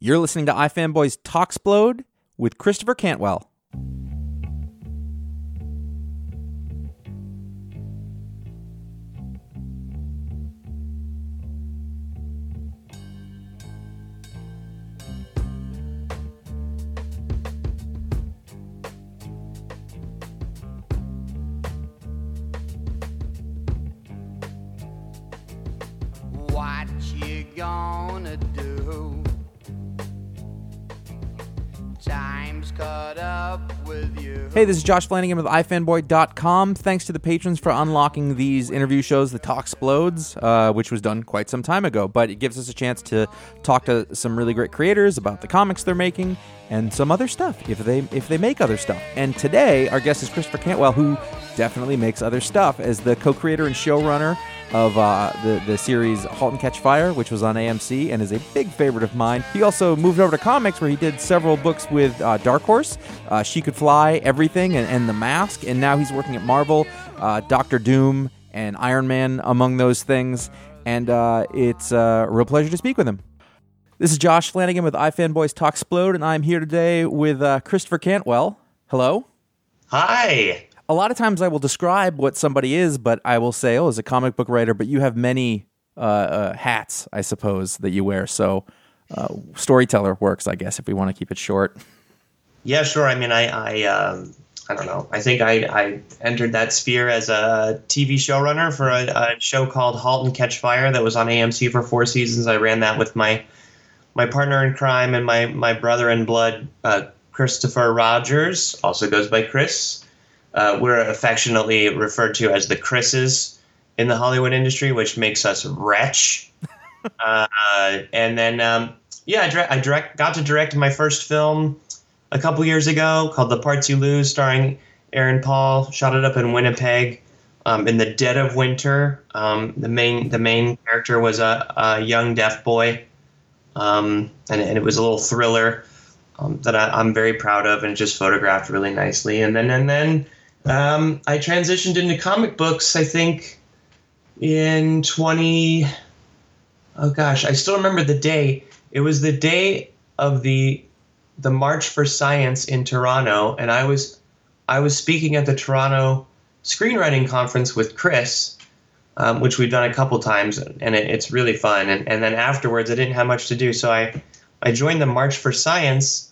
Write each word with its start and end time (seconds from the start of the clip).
You're 0.00 0.18
listening 0.18 0.46
to 0.46 0.52
iFanboys 0.52 1.18
Talksplode 1.22 2.04
with 2.36 2.56
Christopher 2.56 2.94
Cantwell. 2.94 3.50
Hey, 34.58 34.64
this 34.64 34.76
is 34.76 34.82
Josh 34.82 35.06
Flanagan 35.06 35.36
with 35.36 35.46
iFanboy.com. 35.46 36.74
Thanks 36.74 37.04
to 37.04 37.12
the 37.12 37.20
patrons 37.20 37.60
for 37.60 37.70
unlocking 37.70 38.34
these 38.34 38.72
interview 38.72 39.02
shows, 39.02 39.30
The 39.30 39.38
Talksplodes, 39.38 40.36
uh, 40.42 40.72
which 40.72 40.90
was 40.90 41.00
done 41.00 41.22
quite 41.22 41.48
some 41.48 41.62
time 41.62 41.84
ago. 41.84 42.08
But 42.08 42.28
it 42.28 42.40
gives 42.40 42.58
us 42.58 42.68
a 42.68 42.74
chance 42.74 43.00
to 43.02 43.28
talk 43.62 43.84
to 43.84 44.12
some 44.16 44.36
really 44.36 44.54
great 44.54 44.72
creators 44.72 45.16
about 45.16 45.42
the 45.42 45.46
comics 45.46 45.84
they're 45.84 45.94
making 45.94 46.36
and 46.70 46.92
some 46.92 47.12
other 47.12 47.28
stuff 47.28 47.68
if 47.70 47.78
they 47.78 48.00
if 48.10 48.26
they 48.26 48.36
make 48.36 48.60
other 48.60 48.76
stuff. 48.76 49.00
And 49.14 49.36
today, 49.36 49.88
our 49.90 50.00
guest 50.00 50.24
is 50.24 50.28
Christopher 50.28 50.58
Cantwell, 50.58 50.90
who 50.90 51.16
definitely 51.54 51.96
makes 51.96 52.20
other 52.20 52.40
stuff 52.40 52.80
as 52.80 52.98
the 52.98 53.14
co-creator 53.14 53.66
and 53.66 53.76
showrunner 53.76 54.36
of 54.72 54.96
uh, 54.98 55.32
the 55.42 55.62
the 55.66 55.78
series 55.78 56.24
*Halt 56.24 56.52
and 56.52 56.60
Catch 56.60 56.80
Fire*, 56.80 57.12
which 57.12 57.30
was 57.30 57.42
on 57.42 57.54
AMC 57.54 58.12
and 58.12 58.20
is 58.20 58.32
a 58.32 58.38
big 58.54 58.68
favorite 58.68 59.02
of 59.02 59.14
mine. 59.14 59.44
He 59.52 59.62
also 59.62 59.96
moved 59.96 60.20
over 60.20 60.36
to 60.36 60.42
comics, 60.42 60.80
where 60.80 60.90
he 60.90 60.96
did 60.96 61.20
several 61.20 61.56
books 61.56 61.90
with 61.90 62.20
uh, 62.20 62.36
Dark 62.38 62.62
Horse, 62.62 62.98
uh, 63.28 63.42
*She 63.42 63.60
Could 63.62 63.74
Fly*, 63.74 64.16
*Everything*, 64.24 64.76
and, 64.76 64.86
and 64.88 65.08
*The 65.08 65.12
Mask*, 65.12 65.64
and 65.66 65.80
now 65.80 65.96
he's 65.96 66.12
working 66.12 66.36
at 66.36 66.42
Marvel, 66.42 66.86
uh, 67.16 67.40
*Doctor 67.40 67.78
Doom*, 67.78 68.30
and 68.52 68.76
*Iron 68.76 69.06
Man* 69.06 69.40
among 69.44 69.76
those 69.78 70.02
things. 70.02 70.50
And 70.84 71.10
uh, 71.10 71.46
it's 71.52 71.92
uh, 71.92 72.26
a 72.28 72.30
real 72.30 72.46
pleasure 72.46 72.70
to 72.70 72.76
speak 72.76 72.96
with 72.96 73.08
him. 73.08 73.20
This 73.98 74.12
is 74.12 74.18
Josh 74.18 74.50
Flanagan 74.50 74.84
with 74.84 74.94
iFanboys 74.94 75.52
Talksplode, 75.52 76.14
and 76.14 76.24
I'm 76.24 76.42
here 76.42 76.60
today 76.60 77.04
with 77.04 77.40
Christopher 77.64 77.98
Cantwell. 77.98 78.60
Hello. 78.86 79.26
Hi. 79.88 80.67
A 80.88 80.94
lot 80.94 81.10
of 81.10 81.16
times 81.16 81.42
I 81.42 81.48
will 81.48 81.58
describe 81.58 82.18
what 82.18 82.36
somebody 82.36 82.74
is, 82.74 82.98
but 82.98 83.20
I 83.24 83.38
will 83.38 83.52
say, 83.52 83.76
"Oh, 83.76 83.88
as 83.88 83.98
a 83.98 84.02
comic 84.02 84.36
book 84.36 84.48
writer," 84.48 84.74
but 84.74 84.86
you 84.86 85.00
have 85.00 85.16
many 85.16 85.66
uh, 85.96 86.00
uh, 86.00 86.56
hats, 86.56 87.06
I 87.12 87.20
suppose, 87.20 87.76
that 87.78 87.90
you 87.90 88.04
wear. 88.04 88.26
So, 88.26 88.64
uh, 89.16 89.34
storyteller 89.54 90.16
works, 90.20 90.46
I 90.46 90.54
guess, 90.54 90.78
if 90.78 90.86
we 90.86 90.94
want 90.94 91.14
to 91.14 91.18
keep 91.18 91.30
it 91.30 91.38
short. 91.38 91.76
Yeah, 92.64 92.82
sure. 92.82 93.06
I 93.06 93.14
mean, 93.14 93.32
I, 93.32 93.48
I, 93.48 93.82
um, 93.84 94.34
I 94.68 94.74
don't 94.74 94.86
know. 94.86 95.08
I 95.10 95.20
think 95.20 95.40
I, 95.40 95.64
I 95.64 96.00
entered 96.20 96.52
that 96.52 96.72
sphere 96.72 97.08
as 97.08 97.28
a 97.28 97.82
TV 97.88 98.14
showrunner 98.14 98.74
for 98.74 98.88
a, 98.88 99.06
a 99.06 99.40
show 99.40 99.66
called 99.66 99.96
*Halt 99.96 100.26
and 100.26 100.34
Catch 100.34 100.58
Fire* 100.58 100.90
that 100.92 101.02
was 101.02 101.16
on 101.16 101.26
AMC 101.26 101.70
for 101.70 101.82
four 101.82 102.06
seasons. 102.06 102.46
I 102.46 102.56
ran 102.56 102.80
that 102.80 102.98
with 102.98 103.14
my 103.14 103.44
my 104.14 104.26
partner 104.26 104.64
in 104.64 104.74
crime 104.74 105.14
and 105.14 105.24
my 105.24 105.46
my 105.46 105.72
brother 105.72 106.10
in 106.10 106.24
blood, 106.24 106.68
uh, 106.84 107.06
Christopher 107.32 107.92
Rogers, 107.92 108.78
also 108.82 109.08
goes 109.08 109.28
by 109.28 109.42
Chris. 109.42 110.04
Uh, 110.54 110.78
we're 110.80 111.00
affectionately 111.00 111.88
referred 111.88 112.34
to 112.34 112.50
as 112.50 112.68
the 112.68 112.76
Chris's 112.76 113.58
in 113.98 114.08
the 114.08 114.16
Hollywood 114.16 114.52
industry, 114.52 114.92
which 114.92 115.16
makes 115.16 115.44
us 115.44 115.66
wretch. 115.66 116.50
uh, 117.24 117.46
and 118.12 118.38
then, 118.38 118.60
um, 118.60 118.94
yeah, 119.26 119.42
I, 119.42 119.48
direct, 119.48 119.72
I 119.72 119.80
direct, 119.80 120.16
got 120.16 120.34
to 120.34 120.42
direct 120.42 120.74
my 120.74 120.90
first 120.90 121.28
film 121.28 121.78
a 122.32 122.38
couple 122.38 122.64
years 122.64 122.86
ago 122.86 123.30
called 123.34 123.50
The 123.50 123.58
Parts 123.58 123.88
You 123.88 123.96
Lose, 123.96 124.30
starring 124.30 124.78
Aaron 125.12 125.42
Paul. 125.42 125.90
Shot 125.90 126.14
it 126.14 126.24
up 126.24 126.36
in 126.36 126.52
Winnipeg 126.52 127.22
um, 127.66 127.86
in 127.86 127.98
the 127.98 128.10
dead 128.14 128.36
of 128.36 128.56
winter. 128.56 129.22
Um, 129.34 129.74
the 129.76 129.88
main 129.88 130.30
the 130.30 130.38
main 130.38 130.78
character 130.86 131.20
was 131.20 131.38
a, 131.38 131.72
a 131.76 132.00
young 132.00 132.34
deaf 132.34 132.64
boy, 132.64 133.04
um, 133.76 134.30
and, 134.50 134.60
and 134.60 134.76
it 134.76 134.82
was 134.82 134.96
a 134.96 135.02
little 135.02 135.18
thriller 135.18 135.84
um, 136.38 136.60
that 136.62 136.74
I, 136.74 136.88
I'm 136.90 137.12
very 137.12 137.34
proud 137.34 137.66
of, 137.66 137.84
and 137.84 137.96
just 137.96 138.16
photographed 138.16 138.70
really 138.70 138.94
nicely. 138.94 139.42
And 139.42 139.54
then 139.54 139.70
and 139.70 139.88
then 139.88 140.26
um, 140.68 141.20
I 141.26 141.38
transitioned 141.38 141.96
into 141.96 142.18
comic 142.18 142.56
books. 142.56 142.96
I 142.96 143.04
think 143.04 143.58
in 144.40 145.02
20 145.02 145.84
oh 146.96 147.10
gosh 147.10 147.44
i 147.44 147.52
still 147.52 147.76
remember 147.76 148.04
the 148.04 148.18
day 148.18 148.62
it 148.92 149.00
was 149.00 149.20
the 149.20 149.32
day 149.32 149.90
of 150.18 150.42
the 150.42 150.82
the 151.38 151.50
march 151.50 151.88
for 151.88 152.04
science 152.04 152.64
in 152.66 152.84
toronto 152.84 153.56
and 153.56 153.70
i 153.70 153.84
was 153.84 154.20
i 154.68 154.78
was 154.78 154.96
speaking 154.96 155.34
at 155.34 155.44
the 155.46 155.54
toronto 155.54 156.26
screenwriting 156.62 157.28
conference 157.28 157.74
with 157.74 157.96
chris 157.96 158.56
um, 159.16 159.40
which 159.40 159.58
we've 159.58 159.72
done 159.72 159.90
a 159.90 159.94
couple 159.94 160.20
times 160.20 160.58
and 160.58 160.94
it, 160.94 161.10
it's 161.10 161.32
really 161.32 161.54
fun 161.54 161.88
and, 161.88 162.06
and 162.08 162.22
then 162.22 162.34
afterwards 162.34 162.90
i 162.90 162.94
didn't 162.94 163.14
have 163.14 163.26
much 163.26 163.48
to 163.48 163.56
do 163.56 163.72
so 163.72 163.90
i 163.90 164.22
i 164.62 164.70
joined 164.70 165.02
the 165.02 165.06
march 165.06 165.36
for 165.36 165.50
science 165.50 166.27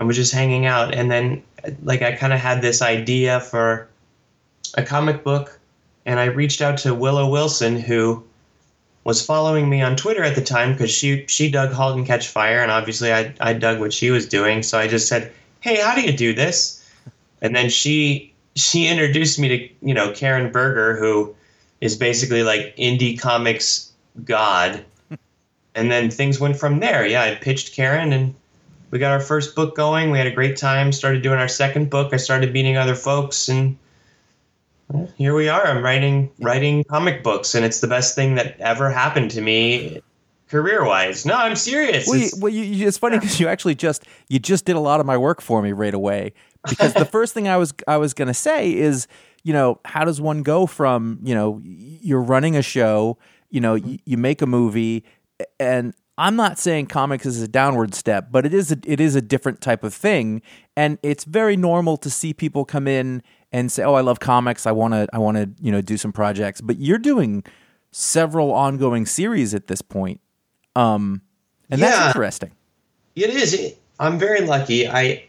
and 0.00 0.08
was 0.08 0.16
just 0.16 0.32
hanging 0.32 0.66
out 0.66 0.92
and 0.92 1.10
then 1.10 1.40
like 1.84 2.02
i 2.02 2.10
kind 2.10 2.32
of 2.32 2.40
had 2.40 2.60
this 2.60 2.82
idea 2.82 3.38
for 3.38 3.88
a 4.74 4.82
comic 4.82 5.22
book 5.22 5.60
and 6.06 6.18
I 6.18 6.24
reached 6.24 6.60
out 6.60 6.78
to 6.78 6.94
Willow 6.94 7.28
Wilson, 7.28 7.78
who 7.78 8.24
was 9.04 9.24
following 9.24 9.68
me 9.68 9.82
on 9.82 9.96
Twitter 9.96 10.22
at 10.22 10.34
the 10.34 10.42
time 10.42 10.72
because 10.72 10.90
she 10.90 11.24
she 11.26 11.50
dug 11.50 11.72
*Halt 11.72 11.96
and 11.96 12.06
Catch 12.06 12.28
Fire*, 12.28 12.60
and 12.60 12.70
obviously 12.70 13.12
I 13.12 13.34
I 13.40 13.52
dug 13.52 13.80
what 13.80 13.92
she 13.92 14.10
was 14.10 14.26
doing. 14.26 14.62
So 14.62 14.78
I 14.78 14.88
just 14.88 15.08
said, 15.08 15.32
"Hey, 15.60 15.80
how 15.80 15.94
do 15.94 16.02
you 16.02 16.12
do 16.12 16.32
this?" 16.34 16.84
And 17.42 17.54
then 17.54 17.70
she 17.70 18.32
she 18.56 18.88
introduced 18.88 19.38
me 19.38 19.48
to 19.48 19.86
you 19.86 19.94
know 19.94 20.12
Karen 20.12 20.50
Berger, 20.50 20.96
who 20.96 21.34
is 21.80 21.96
basically 21.96 22.42
like 22.42 22.74
indie 22.76 23.18
comics 23.18 23.90
god. 24.24 24.84
And 25.76 25.90
then 25.90 26.10
things 26.10 26.40
went 26.40 26.58
from 26.58 26.80
there. 26.80 27.06
Yeah, 27.06 27.22
I 27.22 27.36
pitched 27.36 27.74
Karen, 27.74 28.12
and 28.12 28.34
we 28.90 28.98
got 28.98 29.12
our 29.12 29.20
first 29.20 29.54
book 29.54 29.76
going. 29.76 30.10
We 30.10 30.18
had 30.18 30.26
a 30.26 30.32
great 30.32 30.56
time. 30.56 30.92
Started 30.92 31.22
doing 31.22 31.38
our 31.38 31.48
second 31.48 31.90
book. 31.90 32.12
I 32.12 32.16
started 32.16 32.52
meeting 32.52 32.76
other 32.76 32.94
folks, 32.94 33.48
and 33.48 33.76
here 35.16 35.34
we 35.34 35.48
are. 35.48 35.64
I'm 35.66 35.82
writing 35.84 36.30
writing 36.40 36.84
comic 36.84 37.22
books, 37.22 37.54
and 37.54 37.64
it's 37.64 37.80
the 37.80 37.86
best 37.86 38.14
thing 38.14 38.34
that 38.34 38.58
ever 38.60 38.90
happened 38.90 39.30
to 39.32 39.40
me 39.40 40.02
career 40.48 40.84
wise. 40.84 41.24
No, 41.24 41.34
I'm 41.34 41.54
serious. 41.54 42.08
Well, 42.08 42.16
you, 42.18 42.24
It's- 42.26 42.40
well 42.40 42.52
you, 42.52 42.62
you, 42.64 42.88
it's 42.88 42.98
funny 42.98 43.18
because 43.18 43.38
you 43.38 43.46
actually 43.46 43.76
just 43.76 44.04
you 44.28 44.38
just 44.40 44.64
did 44.64 44.74
a 44.76 44.80
lot 44.80 44.98
of 44.98 45.06
my 45.06 45.16
work 45.16 45.40
for 45.40 45.62
me 45.62 45.72
right 45.72 45.94
away. 45.94 46.32
Because 46.68 46.92
the 46.94 47.04
first 47.12 47.34
thing 47.34 47.46
I 47.46 47.56
was 47.56 47.72
I 47.86 47.96
was 47.98 48.14
going 48.14 48.28
to 48.28 48.34
say 48.34 48.74
is, 48.74 49.06
you 49.44 49.52
know, 49.52 49.78
how 49.84 50.04
does 50.04 50.20
one 50.20 50.42
go 50.42 50.66
from 50.66 51.20
you 51.22 51.34
know 51.34 51.60
you're 51.64 52.20
running 52.22 52.56
a 52.56 52.62
show, 52.62 53.16
you 53.50 53.60
know, 53.60 53.74
y- 53.74 54.00
you 54.04 54.16
make 54.16 54.42
a 54.42 54.46
movie, 54.46 55.04
and 55.60 55.94
I'm 56.20 56.36
not 56.36 56.58
saying 56.58 56.88
comics 56.88 57.24
is 57.24 57.40
a 57.40 57.48
downward 57.48 57.94
step, 57.94 58.28
but 58.30 58.44
it 58.44 58.52
is 58.52 58.70
a, 58.70 58.76
it 58.84 59.00
is 59.00 59.16
a 59.16 59.22
different 59.22 59.62
type 59.62 59.82
of 59.82 59.94
thing, 59.94 60.42
and 60.76 60.98
it's 61.02 61.24
very 61.24 61.56
normal 61.56 61.96
to 61.96 62.10
see 62.10 62.34
people 62.34 62.66
come 62.66 62.86
in 62.86 63.22
and 63.52 63.72
say, 63.72 63.84
"Oh, 63.84 63.94
I 63.94 64.02
love 64.02 64.20
comics. 64.20 64.66
I 64.66 64.72
want 64.72 64.92
to 64.92 65.08
I 65.14 65.18
want 65.18 65.38
to 65.38 65.48
you 65.64 65.72
know 65.72 65.80
do 65.80 65.96
some 65.96 66.12
projects." 66.12 66.60
But 66.60 66.78
you're 66.78 66.98
doing 66.98 67.42
several 67.90 68.52
ongoing 68.52 69.06
series 69.06 69.54
at 69.54 69.66
this 69.66 69.80
point, 69.80 70.20
um, 70.76 71.22
and 71.70 71.80
that's 71.80 72.08
interesting. 72.08 72.50
It 73.16 73.30
is. 73.30 73.74
I'm 73.98 74.18
very 74.18 74.42
lucky. 74.42 74.86
I 74.86 75.24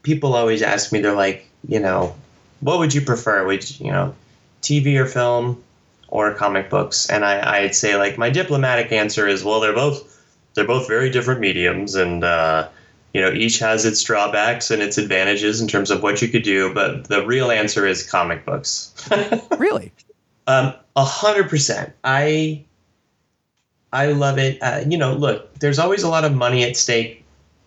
people 0.00 0.34
always 0.34 0.62
ask 0.62 0.90
me. 0.90 1.02
They're 1.02 1.14
like, 1.14 1.50
you 1.66 1.80
know, 1.80 2.16
what 2.60 2.78
would 2.78 2.94
you 2.94 3.02
prefer? 3.02 3.44
Would 3.44 3.78
you, 3.78 3.84
you 3.84 3.92
know, 3.92 4.14
TV 4.62 4.96
or 4.96 5.04
film 5.04 5.62
or 6.08 6.34
comic 6.34 6.70
books? 6.70 7.08
And 7.08 7.24
I, 7.24 7.60
I'd 7.60 7.74
say 7.74 7.96
like 7.96 8.18
my 8.18 8.30
diplomatic 8.30 8.92
answer 8.92 9.28
is, 9.28 9.44
well, 9.44 9.60
they're 9.60 9.74
both 9.74 10.16
they're 10.54 10.66
both 10.66 10.88
very 10.88 11.10
different 11.10 11.40
mediums, 11.40 11.94
and 11.94 12.24
uh, 12.24 12.68
you 13.14 13.20
know, 13.20 13.32
each 13.32 13.58
has 13.60 13.84
its 13.84 14.02
drawbacks 14.02 14.70
and 14.70 14.82
its 14.82 14.98
advantages 14.98 15.60
in 15.60 15.68
terms 15.68 15.90
of 15.90 16.02
what 16.02 16.20
you 16.20 16.28
could 16.28 16.42
do. 16.42 16.74
But 16.74 17.08
the 17.08 17.24
real 17.24 17.50
answer 17.50 17.86
is 17.86 18.08
comic 18.08 18.44
books. 18.44 18.94
Really? 19.58 19.92
Um, 20.46 20.72
a 20.96 21.04
hundred 21.04 21.50
percent. 21.50 21.92
I 22.04 22.64
I 23.92 24.12
love 24.12 24.38
it. 24.38 24.62
Uh, 24.62 24.84
you 24.86 24.96
know, 24.96 25.12
look, 25.12 25.54
there's 25.58 25.78
always 25.78 26.02
a 26.02 26.08
lot 26.08 26.24
of 26.24 26.34
money 26.34 26.64
at 26.64 26.76
stake 26.76 27.24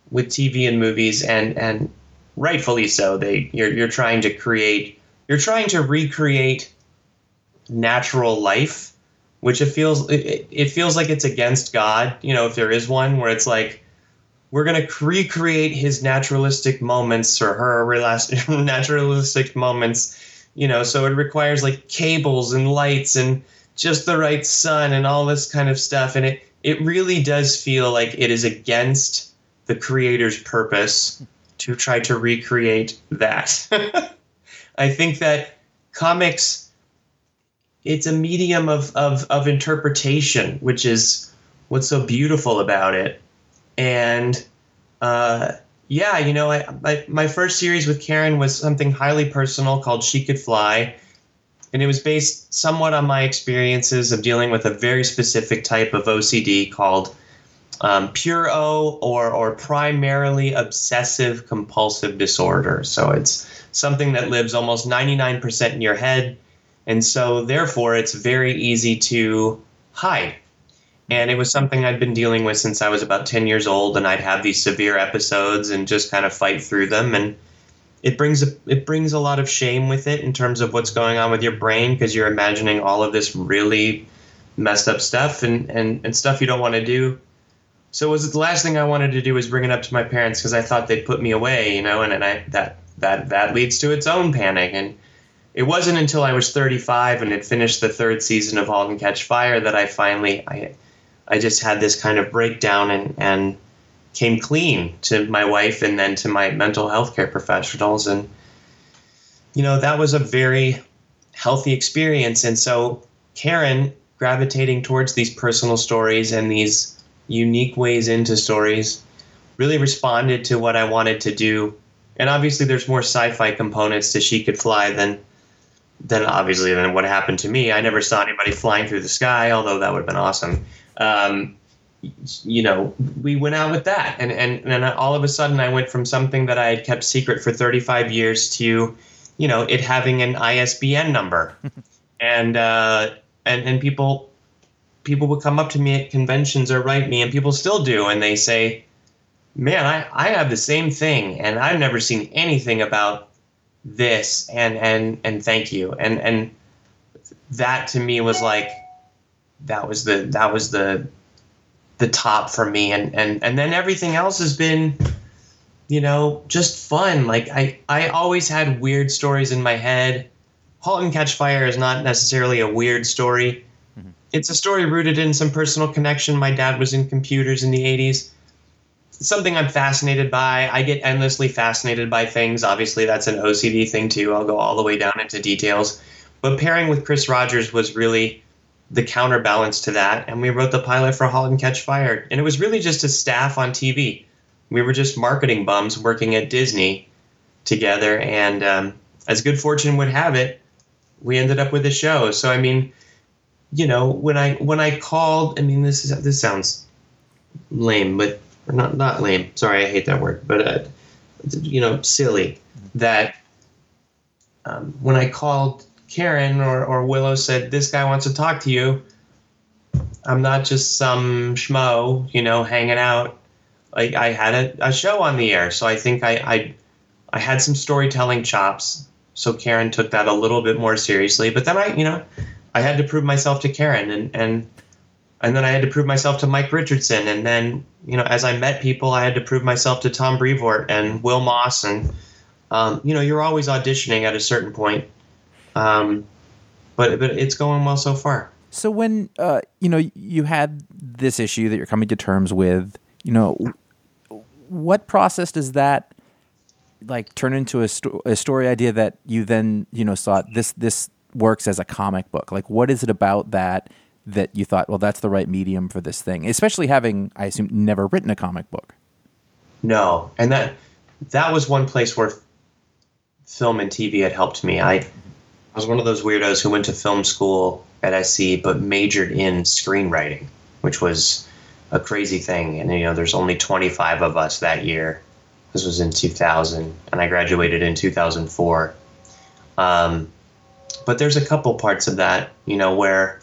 with 0.10 0.28
TV 0.28 0.68
and 0.68 0.80
movies, 0.80 1.24
and 1.24 1.58
and 1.58 1.90
rightfully 2.38 2.88
so. 2.88 3.18
They 3.18 3.50
you're 3.54 3.72
you're 3.72 3.88
trying 3.88 4.22
to 4.22 4.34
create, 4.34 5.00
you're 5.28 5.38
trying 5.38 5.68
to 5.70 5.82
recreate 5.82 6.71
natural 7.72 8.40
life, 8.40 8.94
which 9.40 9.62
it 9.62 9.68
feels 9.68 10.10
it, 10.10 10.48
it 10.52 10.70
feels 10.70 10.96
like 10.96 11.10
it's 11.10 11.26
against 11.26 11.74
God. 11.74 12.16
You 12.22 12.34
know, 12.34 12.46
if 12.46 12.56
there 12.56 12.72
is 12.72 12.88
one 12.88 13.18
where 13.18 13.30
it's 13.30 13.48
like 13.48 13.84
we're 14.52 14.66
gonna 14.66 14.88
recreate 15.00 15.72
his 15.72 16.04
naturalistic 16.04 16.82
moments 16.82 17.42
or 17.42 17.54
her 17.54 17.86
naturalistic 18.50 19.56
moments 19.56 20.18
you 20.54 20.68
know 20.68 20.84
so 20.84 21.06
it 21.06 21.12
requires 21.12 21.64
like 21.64 21.88
cables 21.88 22.52
and 22.52 22.70
lights 22.70 23.16
and 23.16 23.42
just 23.78 24.06
the 24.06 24.18
right 24.18 24.46
sun 24.46 24.92
and 24.92 25.08
all 25.08 25.26
this 25.26 25.50
kind 25.50 25.70
of 25.70 25.80
stuff 25.80 26.18
and 26.18 26.26
it 26.26 26.44
it 26.64 26.82
really 26.82 27.24
does 27.24 27.62
feel 27.62 27.92
like 27.92 28.14
it 28.18 28.30
is 28.30 28.44
against 28.44 29.34
the 29.66 29.76
creator's 29.76 30.42
purpose 30.44 31.24
to 31.60 31.76
try 31.76 32.00
to 32.00 32.18
recreate 32.18 33.00
that. 33.12 34.16
I 34.78 34.90
think 34.90 35.20
that 35.20 35.58
comics 35.92 36.71
it's 37.84 38.06
a 38.06 38.12
medium 38.12 38.70
of, 38.70 38.96
of, 38.96 39.26
of 39.30 39.48
interpretation, 39.48 40.58
which 40.60 40.86
is 40.86 41.32
what's 41.70 41.88
so 41.88 42.06
beautiful 42.06 42.60
about 42.60 42.94
it. 42.94 43.22
And 43.78 44.44
uh, 45.02 45.54
yeah, 45.88 46.20
you 46.20 46.34
know, 46.34 46.52
I, 46.52 46.66
my, 46.82 47.04
my 47.08 47.28
first 47.28 47.60
series 47.60 47.88
with 47.88 48.02
Karen 48.02 48.38
was 48.38 48.58
something 48.58 48.92
highly 48.92 49.30
personal 49.30 49.82
called 49.82 50.04
She 50.04 50.24
Could 50.24 50.40
Fly. 50.40 50.96
And 51.74 51.82
it 51.82 51.88
was 51.88 52.00
based 52.00 52.54
somewhat 52.54 52.94
on 52.94 53.06
my 53.06 53.24
experiences 53.24 54.12
of 54.12 54.22
dealing 54.22 54.52
with 54.52 54.66
a 54.66 54.70
very 54.70 55.04
specific 55.04 55.64
type 55.64 55.94
of 55.94 56.04
OCD 56.04 56.72
called 56.72 57.16
um, 57.80 58.12
pure 58.12 58.50
O 58.52 59.00
or, 59.02 59.32
or 59.32 59.56
primarily 59.56 60.54
obsessive 60.54 61.48
compulsive 61.48 62.18
disorder. 62.18 62.84
So 62.84 63.12
it's 63.12 63.64
something 63.72 64.14
that 64.14 64.30
lives 64.30 64.54
almost 64.54 64.88
99% 64.88 65.74
in 65.74 65.82
your 65.82 65.96
head. 65.96 66.38
And 66.92 67.06
so, 67.06 67.46
therefore, 67.46 67.96
it's 67.96 68.14
very 68.14 68.52
easy 68.52 68.98
to 68.98 69.64
hide. 69.94 70.36
And 71.10 71.32
it 71.32 71.38
was 71.38 71.50
something 71.50 71.86
I'd 71.86 72.02
been 72.02 72.14
dealing 72.14 72.44
with 72.44 72.58
since 72.58 72.82
I 72.82 72.90
was 72.90 73.02
about 73.02 73.26
10 73.26 73.48
years 73.48 73.66
old, 73.66 73.96
and 73.96 74.06
I'd 74.06 74.20
have 74.20 74.44
these 74.44 74.62
severe 74.62 74.98
episodes 74.98 75.70
and 75.70 75.88
just 75.88 76.12
kind 76.12 76.26
of 76.26 76.34
fight 76.34 76.62
through 76.62 76.88
them. 76.88 77.16
And 77.16 77.38
it 78.04 78.18
brings 78.18 78.44
a, 78.44 78.48
it 78.68 78.86
brings 78.86 79.14
a 79.14 79.20
lot 79.20 79.40
of 79.40 79.50
shame 79.50 79.88
with 79.88 80.06
it 80.06 80.20
in 80.20 80.34
terms 80.34 80.60
of 80.60 80.74
what's 80.74 80.90
going 80.90 81.18
on 81.18 81.32
with 81.32 81.42
your 81.42 81.54
brain 81.54 81.94
because 81.94 82.14
you're 82.14 82.28
imagining 82.28 82.82
all 82.82 83.04
of 83.04 83.14
this 83.14 83.38
really 83.38 84.06
messed 84.58 84.90
up 84.90 85.00
stuff 85.00 85.44
and, 85.44 85.72
and, 85.72 86.02
and 86.04 86.14
stuff 86.14 86.42
you 86.42 86.48
don't 86.48 86.60
want 86.60 86.74
to 86.74 86.84
do. 86.84 87.18
So 87.92 88.10
it 88.10 88.12
was 88.12 88.34
the 88.34 88.38
last 88.38 88.64
thing 88.64 88.78
I 88.78 88.84
wanted 88.84 89.14
to 89.14 89.22
do 89.22 89.34
was 89.34 89.48
bring 89.48 89.64
it 89.64 89.72
up 89.72 89.84
to 89.84 89.94
my 89.94 90.04
parents 90.04 90.42
because 90.42 90.54
I 90.54 90.62
thought 90.62 90.90
they'd 90.90 91.06
put 91.06 91.22
me 91.22 91.32
away, 91.32 91.74
you 91.74 91.84
know, 91.84 92.02
and, 92.02 92.12
and 92.12 92.22
I 92.22 92.44
that 92.50 92.80
that 92.98 93.30
that 93.30 93.56
leads 93.56 93.80
to 93.80 93.92
its 93.92 94.08
own 94.08 94.34
panic. 94.34 94.72
And 94.74 94.98
it 95.54 95.64
wasn't 95.64 95.98
until 95.98 96.24
I 96.24 96.34
was 96.34 96.54
35 96.54 97.22
and 97.22 97.32
had 97.32 97.46
finished 97.46 97.82
the 97.82 97.90
third 97.90 98.24
season 98.24 98.58
of 98.58 98.68
*Halt 98.68 98.90
and 98.90 99.00
Catch 99.00 99.24
Fire* 99.24 99.60
that 99.60 99.76
I 99.76 99.86
finally 99.86 100.48
I 100.48 100.76
I 101.28 101.40
just 101.40 101.62
had 101.62 101.80
this 101.80 102.00
kind 102.02 102.18
of 102.18 102.32
breakdown 102.32 102.92
and 102.92 103.14
and 103.18 103.58
came 104.14 104.40
clean 104.40 104.98
to 105.04 105.26
my 105.28 105.46
wife 105.46 105.82
and 105.82 105.98
then 105.98 106.16
to 106.16 106.28
my 106.28 106.52
mental 106.52 106.90
health 106.90 107.16
care 107.16 107.28
professionals. 107.28 108.08
And 108.08 108.30
you 109.54 109.64
know 109.64 109.80
that 109.80 110.00
was 110.00 110.14
a 110.14 110.20
very 110.20 110.82
healthy 111.34 111.74
experience. 111.74 112.44
And 112.44 112.58
so 112.58 113.04
Karen 113.36 113.94
gravitating 114.18 114.84
towards 114.84 115.14
these 115.14 115.34
personal 115.34 115.78
stories 115.78 116.32
and 116.32 116.52
these 116.52 116.98
unique 117.28 117.76
ways 117.76 118.08
into 118.08 118.38
stories 118.38 119.02
really 119.58 119.78
responded 119.78 120.46
to 120.46 120.60
what 120.60 120.76
I 120.76 120.84
wanted 120.84 121.22
to 121.22 121.34
do. 121.34 121.74
And 122.18 122.30
obviously 122.30 122.66
there's 122.66 122.88
more 122.88 123.00
sci-fi 123.00 123.52
components 123.52 124.12
to 124.14 124.22
She 124.22 124.44
Could 124.44 124.60
Fly 124.60 124.92
than 124.92 125.20
than 126.06 126.26
obviously 126.26 126.74
than 126.74 126.94
what 126.94 127.04
happened 127.04 127.40
to 127.40 127.50
me. 127.50 127.72
I 127.72 127.82
never 127.82 128.02
saw 128.02 128.22
anybody 128.22 128.52
flying 128.52 128.88
through 128.88 129.02
the 129.02 129.10
sky, 129.10 129.52
although 129.52 129.80
that 129.80 129.92
would 129.92 130.00
have 130.00 130.08
been 130.08 130.16
awesome. 130.16 130.66
Um, 130.98 131.58
you 132.44 132.64
know, 132.64 132.94
we 133.22 133.36
went 133.36 133.56
out 133.56 133.72
with 133.72 133.86
that, 133.86 134.16
and 134.20 134.32
and 134.32 134.66
and 134.66 134.84
all 134.84 135.14
of 135.14 135.24
a 135.24 135.28
sudden, 135.28 135.60
I 135.60 135.70
went 135.70 135.90
from 135.90 136.06
something 136.06 136.48
that 136.48 136.58
I 136.58 136.68
had 136.68 136.86
kept 136.86 137.04
secret 137.04 137.44
for 137.44 137.52
35 137.52 138.12
years 138.12 138.50
to, 138.58 138.96
you 139.38 139.48
know, 139.48 139.64
it 139.64 139.82
having 139.82 140.22
an 140.22 140.36
ISBN 140.36 141.12
number, 141.12 141.56
and 142.20 142.58
uh, 142.58 143.12
and 143.46 143.64
and 143.64 143.80
people 143.80 144.30
people 145.04 145.28
would 145.28 145.42
come 145.42 145.60
up 145.60 145.70
to 145.72 145.80
me 145.80 146.04
at 146.04 146.10
conventions 146.10 146.72
or 146.72 146.82
write 146.82 147.08
me, 147.08 147.22
and 147.22 147.32
people 147.32 147.52
still 147.52 147.84
do, 147.84 148.08
and 148.08 148.22
they 148.22 148.36
say, 148.36 148.84
"Man, 149.56 149.86
I 149.86 150.08
I 150.12 150.30
have 150.30 150.50
the 150.50 150.58
same 150.58 150.90
thing, 150.90 151.40
and 151.40 151.60
I've 151.60 151.80
never 151.80 152.00
seen 152.00 152.32
anything 152.34 152.82
about 152.82 153.31
this 153.84 154.48
and 154.50 154.78
and 154.78 155.20
and 155.24 155.44
thank 155.44 155.72
you. 155.72 155.94
And 155.94 156.20
and 156.20 156.56
that 157.52 157.88
to 157.90 158.00
me 158.00 158.22
was 158.22 158.42
like 158.42 158.70
that 159.66 159.88
was 159.88 160.04
the 160.04 160.28
that 160.32 160.54
was 160.54 160.72
the 160.72 161.08
the 161.98 162.08
top 162.08 162.50
for 162.50 162.70
me. 162.70 162.92
And 162.92 163.16
and 163.16 163.44
and 163.44 163.58
then 163.58 163.74
everything 163.74 164.16
else 164.16 164.40
has 164.40 164.56
been 164.56 164.98
you 165.88 166.02
know 166.02 166.44
just 166.48 166.88
fun. 166.90 167.28
Like 167.28 167.50
i 167.50 167.80
i 167.90 168.08
always 168.10 168.48
had 168.48 168.82
weird 168.82 169.12
stories 169.12 169.52
in 169.52 169.62
my 169.62 169.74
head. 169.74 170.30
Halt 170.80 171.04
and 171.04 171.14
catch 171.14 171.36
fire 171.36 171.66
is 171.66 171.78
not 171.78 172.04
necessarily 172.04 172.60
a 172.60 172.68
weird 172.68 173.06
story. 173.06 173.66
Mm-hmm. 174.00 174.12
it's 174.32 174.50
a 174.50 174.56
story 174.56 174.86
rooted 174.86 175.18
in 175.18 175.34
some 175.34 175.52
personal 175.52 175.92
connection. 175.92 176.38
My 176.38 176.52
dad 176.52 176.80
was 176.80 176.94
in 176.94 177.10
computers 177.10 177.62
in 177.62 177.72
the 177.72 177.84
80s 177.84 178.32
something 179.22 179.56
I'm 179.56 179.70
fascinated 179.70 180.30
by. 180.30 180.70
I 180.72 180.84
get 180.84 181.02
endlessly 181.04 181.48
fascinated 181.48 182.10
by 182.10 182.26
things. 182.26 182.64
Obviously, 182.64 183.06
that's 183.06 183.28
an 183.28 183.36
OCD 183.36 183.90
thing 183.90 184.10
too. 184.10 184.34
I'll 184.34 184.46
go 184.46 184.58
all 184.58 184.76
the 184.76 184.84
way 184.84 184.98
down 184.98 185.20
into 185.20 185.42
details. 185.42 186.02
But 186.42 186.60
pairing 186.60 186.88
with 186.88 187.06
Chris 187.06 187.30
Rogers 187.30 187.72
was 187.72 187.96
really 187.96 188.44
the 188.90 189.04
counterbalance 189.04 189.82
to 189.82 189.92
that. 189.92 190.28
And 190.28 190.42
we 190.42 190.50
wrote 190.50 190.72
the 190.72 190.82
pilot 190.82 191.16
for 191.16 191.28
*Halt 191.28 191.50
and 191.50 191.60
Catch 191.60 191.82
Fire. 191.82 192.28
And 192.30 192.40
it 192.40 192.44
was 192.44 192.60
really 192.60 192.80
just 192.80 193.04
a 193.04 193.10
staff 193.10 193.58
on 193.58 193.72
TV. 193.72 194.26
We 194.70 194.82
were 194.82 194.94
just 194.94 195.18
marketing 195.18 195.66
bums 195.66 195.98
working 196.00 196.36
at 196.36 196.50
Disney 196.50 197.08
together. 197.64 198.18
And 198.18 198.64
um, 198.64 198.94
as 199.28 199.42
good 199.42 199.60
fortune 199.60 199.98
would 199.98 200.10
have 200.10 200.36
it, 200.36 200.60
we 201.22 201.38
ended 201.38 201.60
up 201.60 201.72
with 201.72 201.86
a 201.86 201.92
show. 201.92 202.32
So, 202.32 202.52
I 202.52 202.58
mean, 202.58 202.92
you 203.72 203.88
know, 203.88 204.10
when 204.10 204.36
I 204.36 204.56
when 204.56 204.80
I 204.80 205.00
called, 205.00 205.60
I 205.60 205.62
mean, 205.62 205.84
this 205.84 206.04
is 206.04 206.24
this 206.24 206.42
sounds 206.42 206.86
lame, 207.70 208.18
but 208.18 208.42
or 208.68 208.74
not 208.74 208.98
not 208.98 209.22
lame. 209.22 209.52
Sorry, 209.56 209.86
I 209.86 209.90
hate 209.90 210.06
that 210.06 210.22
word, 210.22 210.48
but 210.48 210.68
uh, 210.68 210.80
you 211.62 211.82
know, 211.82 212.02
silly. 212.02 212.60
That 212.96 213.36
um, 214.66 214.94
when 215.02 215.16
I 215.16 215.30
called 215.30 215.86
Karen 216.10 216.60
or, 216.60 216.86
or 216.86 217.06
Willow 217.06 217.36
said 217.36 217.72
this 217.72 217.90
guy 217.90 218.04
wants 218.04 218.26
to 218.26 218.34
talk 218.34 218.62
to 218.62 218.72
you, 218.72 219.02
I'm 220.26 220.42
not 220.42 220.66
just 220.66 220.98
some 220.98 221.56
schmo, 221.56 222.32
you 222.34 222.42
know, 222.42 222.64
hanging 222.64 222.98
out. 222.98 223.38
Like 223.96 224.14
I 224.14 224.32
had 224.32 224.54
a, 224.54 224.88
a 224.88 224.94
show 224.94 225.22
on 225.22 225.38
the 225.38 225.54
air, 225.54 225.72
so 225.72 225.88
I 225.88 225.96
think 225.96 226.24
I, 226.24 226.32
I 226.36 226.76
I 227.34 227.40
had 227.40 227.62
some 227.62 227.76
storytelling 227.76 228.44
chops. 228.44 229.08
So 229.34 229.54
Karen 229.54 229.92
took 229.92 230.12
that 230.12 230.28
a 230.28 230.34
little 230.34 230.62
bit 230.62 230.80
more 230.80 230.98
seriously. 230.98 231.50
But 231.50 231.66
then 231.66 231.78
I, 231.78 231.96
you 231.96 232.04
know, 232.04 232.24
I 232.76 232.82
had 232.82 232.98
to 232.98 233.04
prove 233.04 233.24
myself 233.24 233.62
to 233.62 233.70
Karen, 233.70 234.12
and 234.12 234.36
and 234.36 234.70
and 235.42 235.56
then 235.56 235.66
I 235.66 235.70
had 235.70 235.82
to 235.82 235.88
prove 235.88 236.06
myself 236.06 236.40
to 236.42 236.48
Mike 236.48 236.72
Richardson, 236.72 237.28
and 237.28 237.46
then 237.46 237.84
you 238.06 238.16
know 238.16 238.24
as 238.24 238.44
I 238.44 238.58
met 238.58 238.82
people, 238.82 239.12
I 239.12 239.24
had 239.24 239.36
to 239.36 239.42
prove 239.42 239.64
myself 239.64 240.02
to 240.02 240.10
Tom 240.10 240.38
Brevoort 240.38 240.90
and 240.90 241.22
Will 241.24 241.40
Moss, 241.40 241.84
and 241.84 242.12
um, 242.70 243.02
you 243.04 243.14
know 243.14 243.22
you're 243.22 243.42
always 243.42 243.68
auditioning 243.68 244.24
at 244.24 244.36
a 244.36 244.40
certain 244.40 244.72
point, 244.72 245.06
um, 245.76 246.26
but 246.96 247.20
but 247.20 247.32
it's 247.32 247.56
going 247.56 247.84
well 247.84 247.98
so 247.98 248.14
far. 248.14 248.52
So 248.70 248.90
when 248.90 249.30
uh, 249.40 249.62
you 249.80 249.90
know 249.90 250.02
you 250.16 250.44
had 250.44 250.84
this 250.92 251.40
issue 251.40 251.70
that 251.70 251.78
you're 251.78 251.86
coming 251.86 252.08
to 252.10 252.16
terms 252.16 252.54
with, 252.54 252.98
you 253.24 253.34
know, 253.34 253.58
what 254.70 255.08
process 255.08 255.52
does 255.52 255.74
that 255.74 256.14
like 257.08 257.34
turn 257.34 257.54
into 257.54 257.82
a, 257.82 257.88
sto- 257.88 258.22
a 258.26 258.36
story 258.36 258.68
idea 258.68 258.92
that 258.92 259.18
you 259.26 259.44
then 259.44 259.88
you 259.92 260.06
know 260.06 260.16
thought 260.16 260.54
this 260.54 260.72
this 260.74 261.10
works 261.34 261.68
as 261.68 261.80
a 261.80 261.86
comic 261.86 262.32
book? 262.32 262.52
Like, 262.52 262.70
what 262.70 262.92
is 262.92 263.02
it 263.02 263.10
about 263.10 263.52
that? 263.52 263.90
That 264.26 264.50
you 264.54 264.66
thought, 264.66 264.88
well, 264.90 264.98
that's 264.98 265.20
the 265.20 265.30
right 265.30 265.48
medium 265.48 265.90
for 265.90 266.02
this 266.02 266.22
thing, 266.22 266.48
especially 266.48 266.88
having, 266.88 267.32
I 267.36 267.46
assume, 267.46 267.70
never 267.72 268.08
written 268.08 268.30
a 268.30 268.36
comic 268.36 268.70
book. 268.70 268.94
No, 269.84 270.32
and 270.38 270.52
that 270.52 270.74
that 271.30 271.54
was 271.54 271.68
one 271.68 271.88
place 271.88 272.16
where 272.16 272.32
film 273.46 273.80
and 273.80 273.90
TV 273.90 274.22
had 274.22 274.32
helped 274.32 274.64
me. 274.64 274.80
I, 274.80 275.06
was 275.76 275.88
one 275.88 276.00
of 276.00 276.06
those 276.06 276.22
weirdos 276.22 276.62
who 276.62 276.70
went 276.70 276.86
to 276.86 276.94
film 276.94 277.24
school 277.24 277.86
at 278.04 278.26
SC 278.26 278.62
but 278.62 278.82
majored 278.82 279.32
in 279.32 279.64
screenwriting, 279.64 280.46
which 280.82 281.02
was 281.02 281.48
a 281.92 282.00
crazy 282.00 282.40
thing. 282.40 282.80
And 282.80 282.92
you 282.92 283.04
know, 283.04 283.14
there's 283.14 283.34
only 283.34 283.56
25 283.56 284.22
of 284.22 284.38
us 284.38 284.60
that 284.60 284.84
year. 284.84 285.22
This 285.74 285.86
was 285.86 286.02
in 286.02 286.12
2000, 286.12 286.94
and 287.12 287.22
I 287.22 287.28
graduated 287.28 287.82
in 287.82 287.96
2004. 287.96 288.94
Um, 289.78 290.30
but 291.06 291.18
there's 291.18 291.38
a 291.38 291.46
couple 291.46 291.74
parts 291.76 292.08
of 292.08 292.18
that, 292.18 292.50
you 292.66 292.76
know, 292.76 292.96
where 292.96 293.40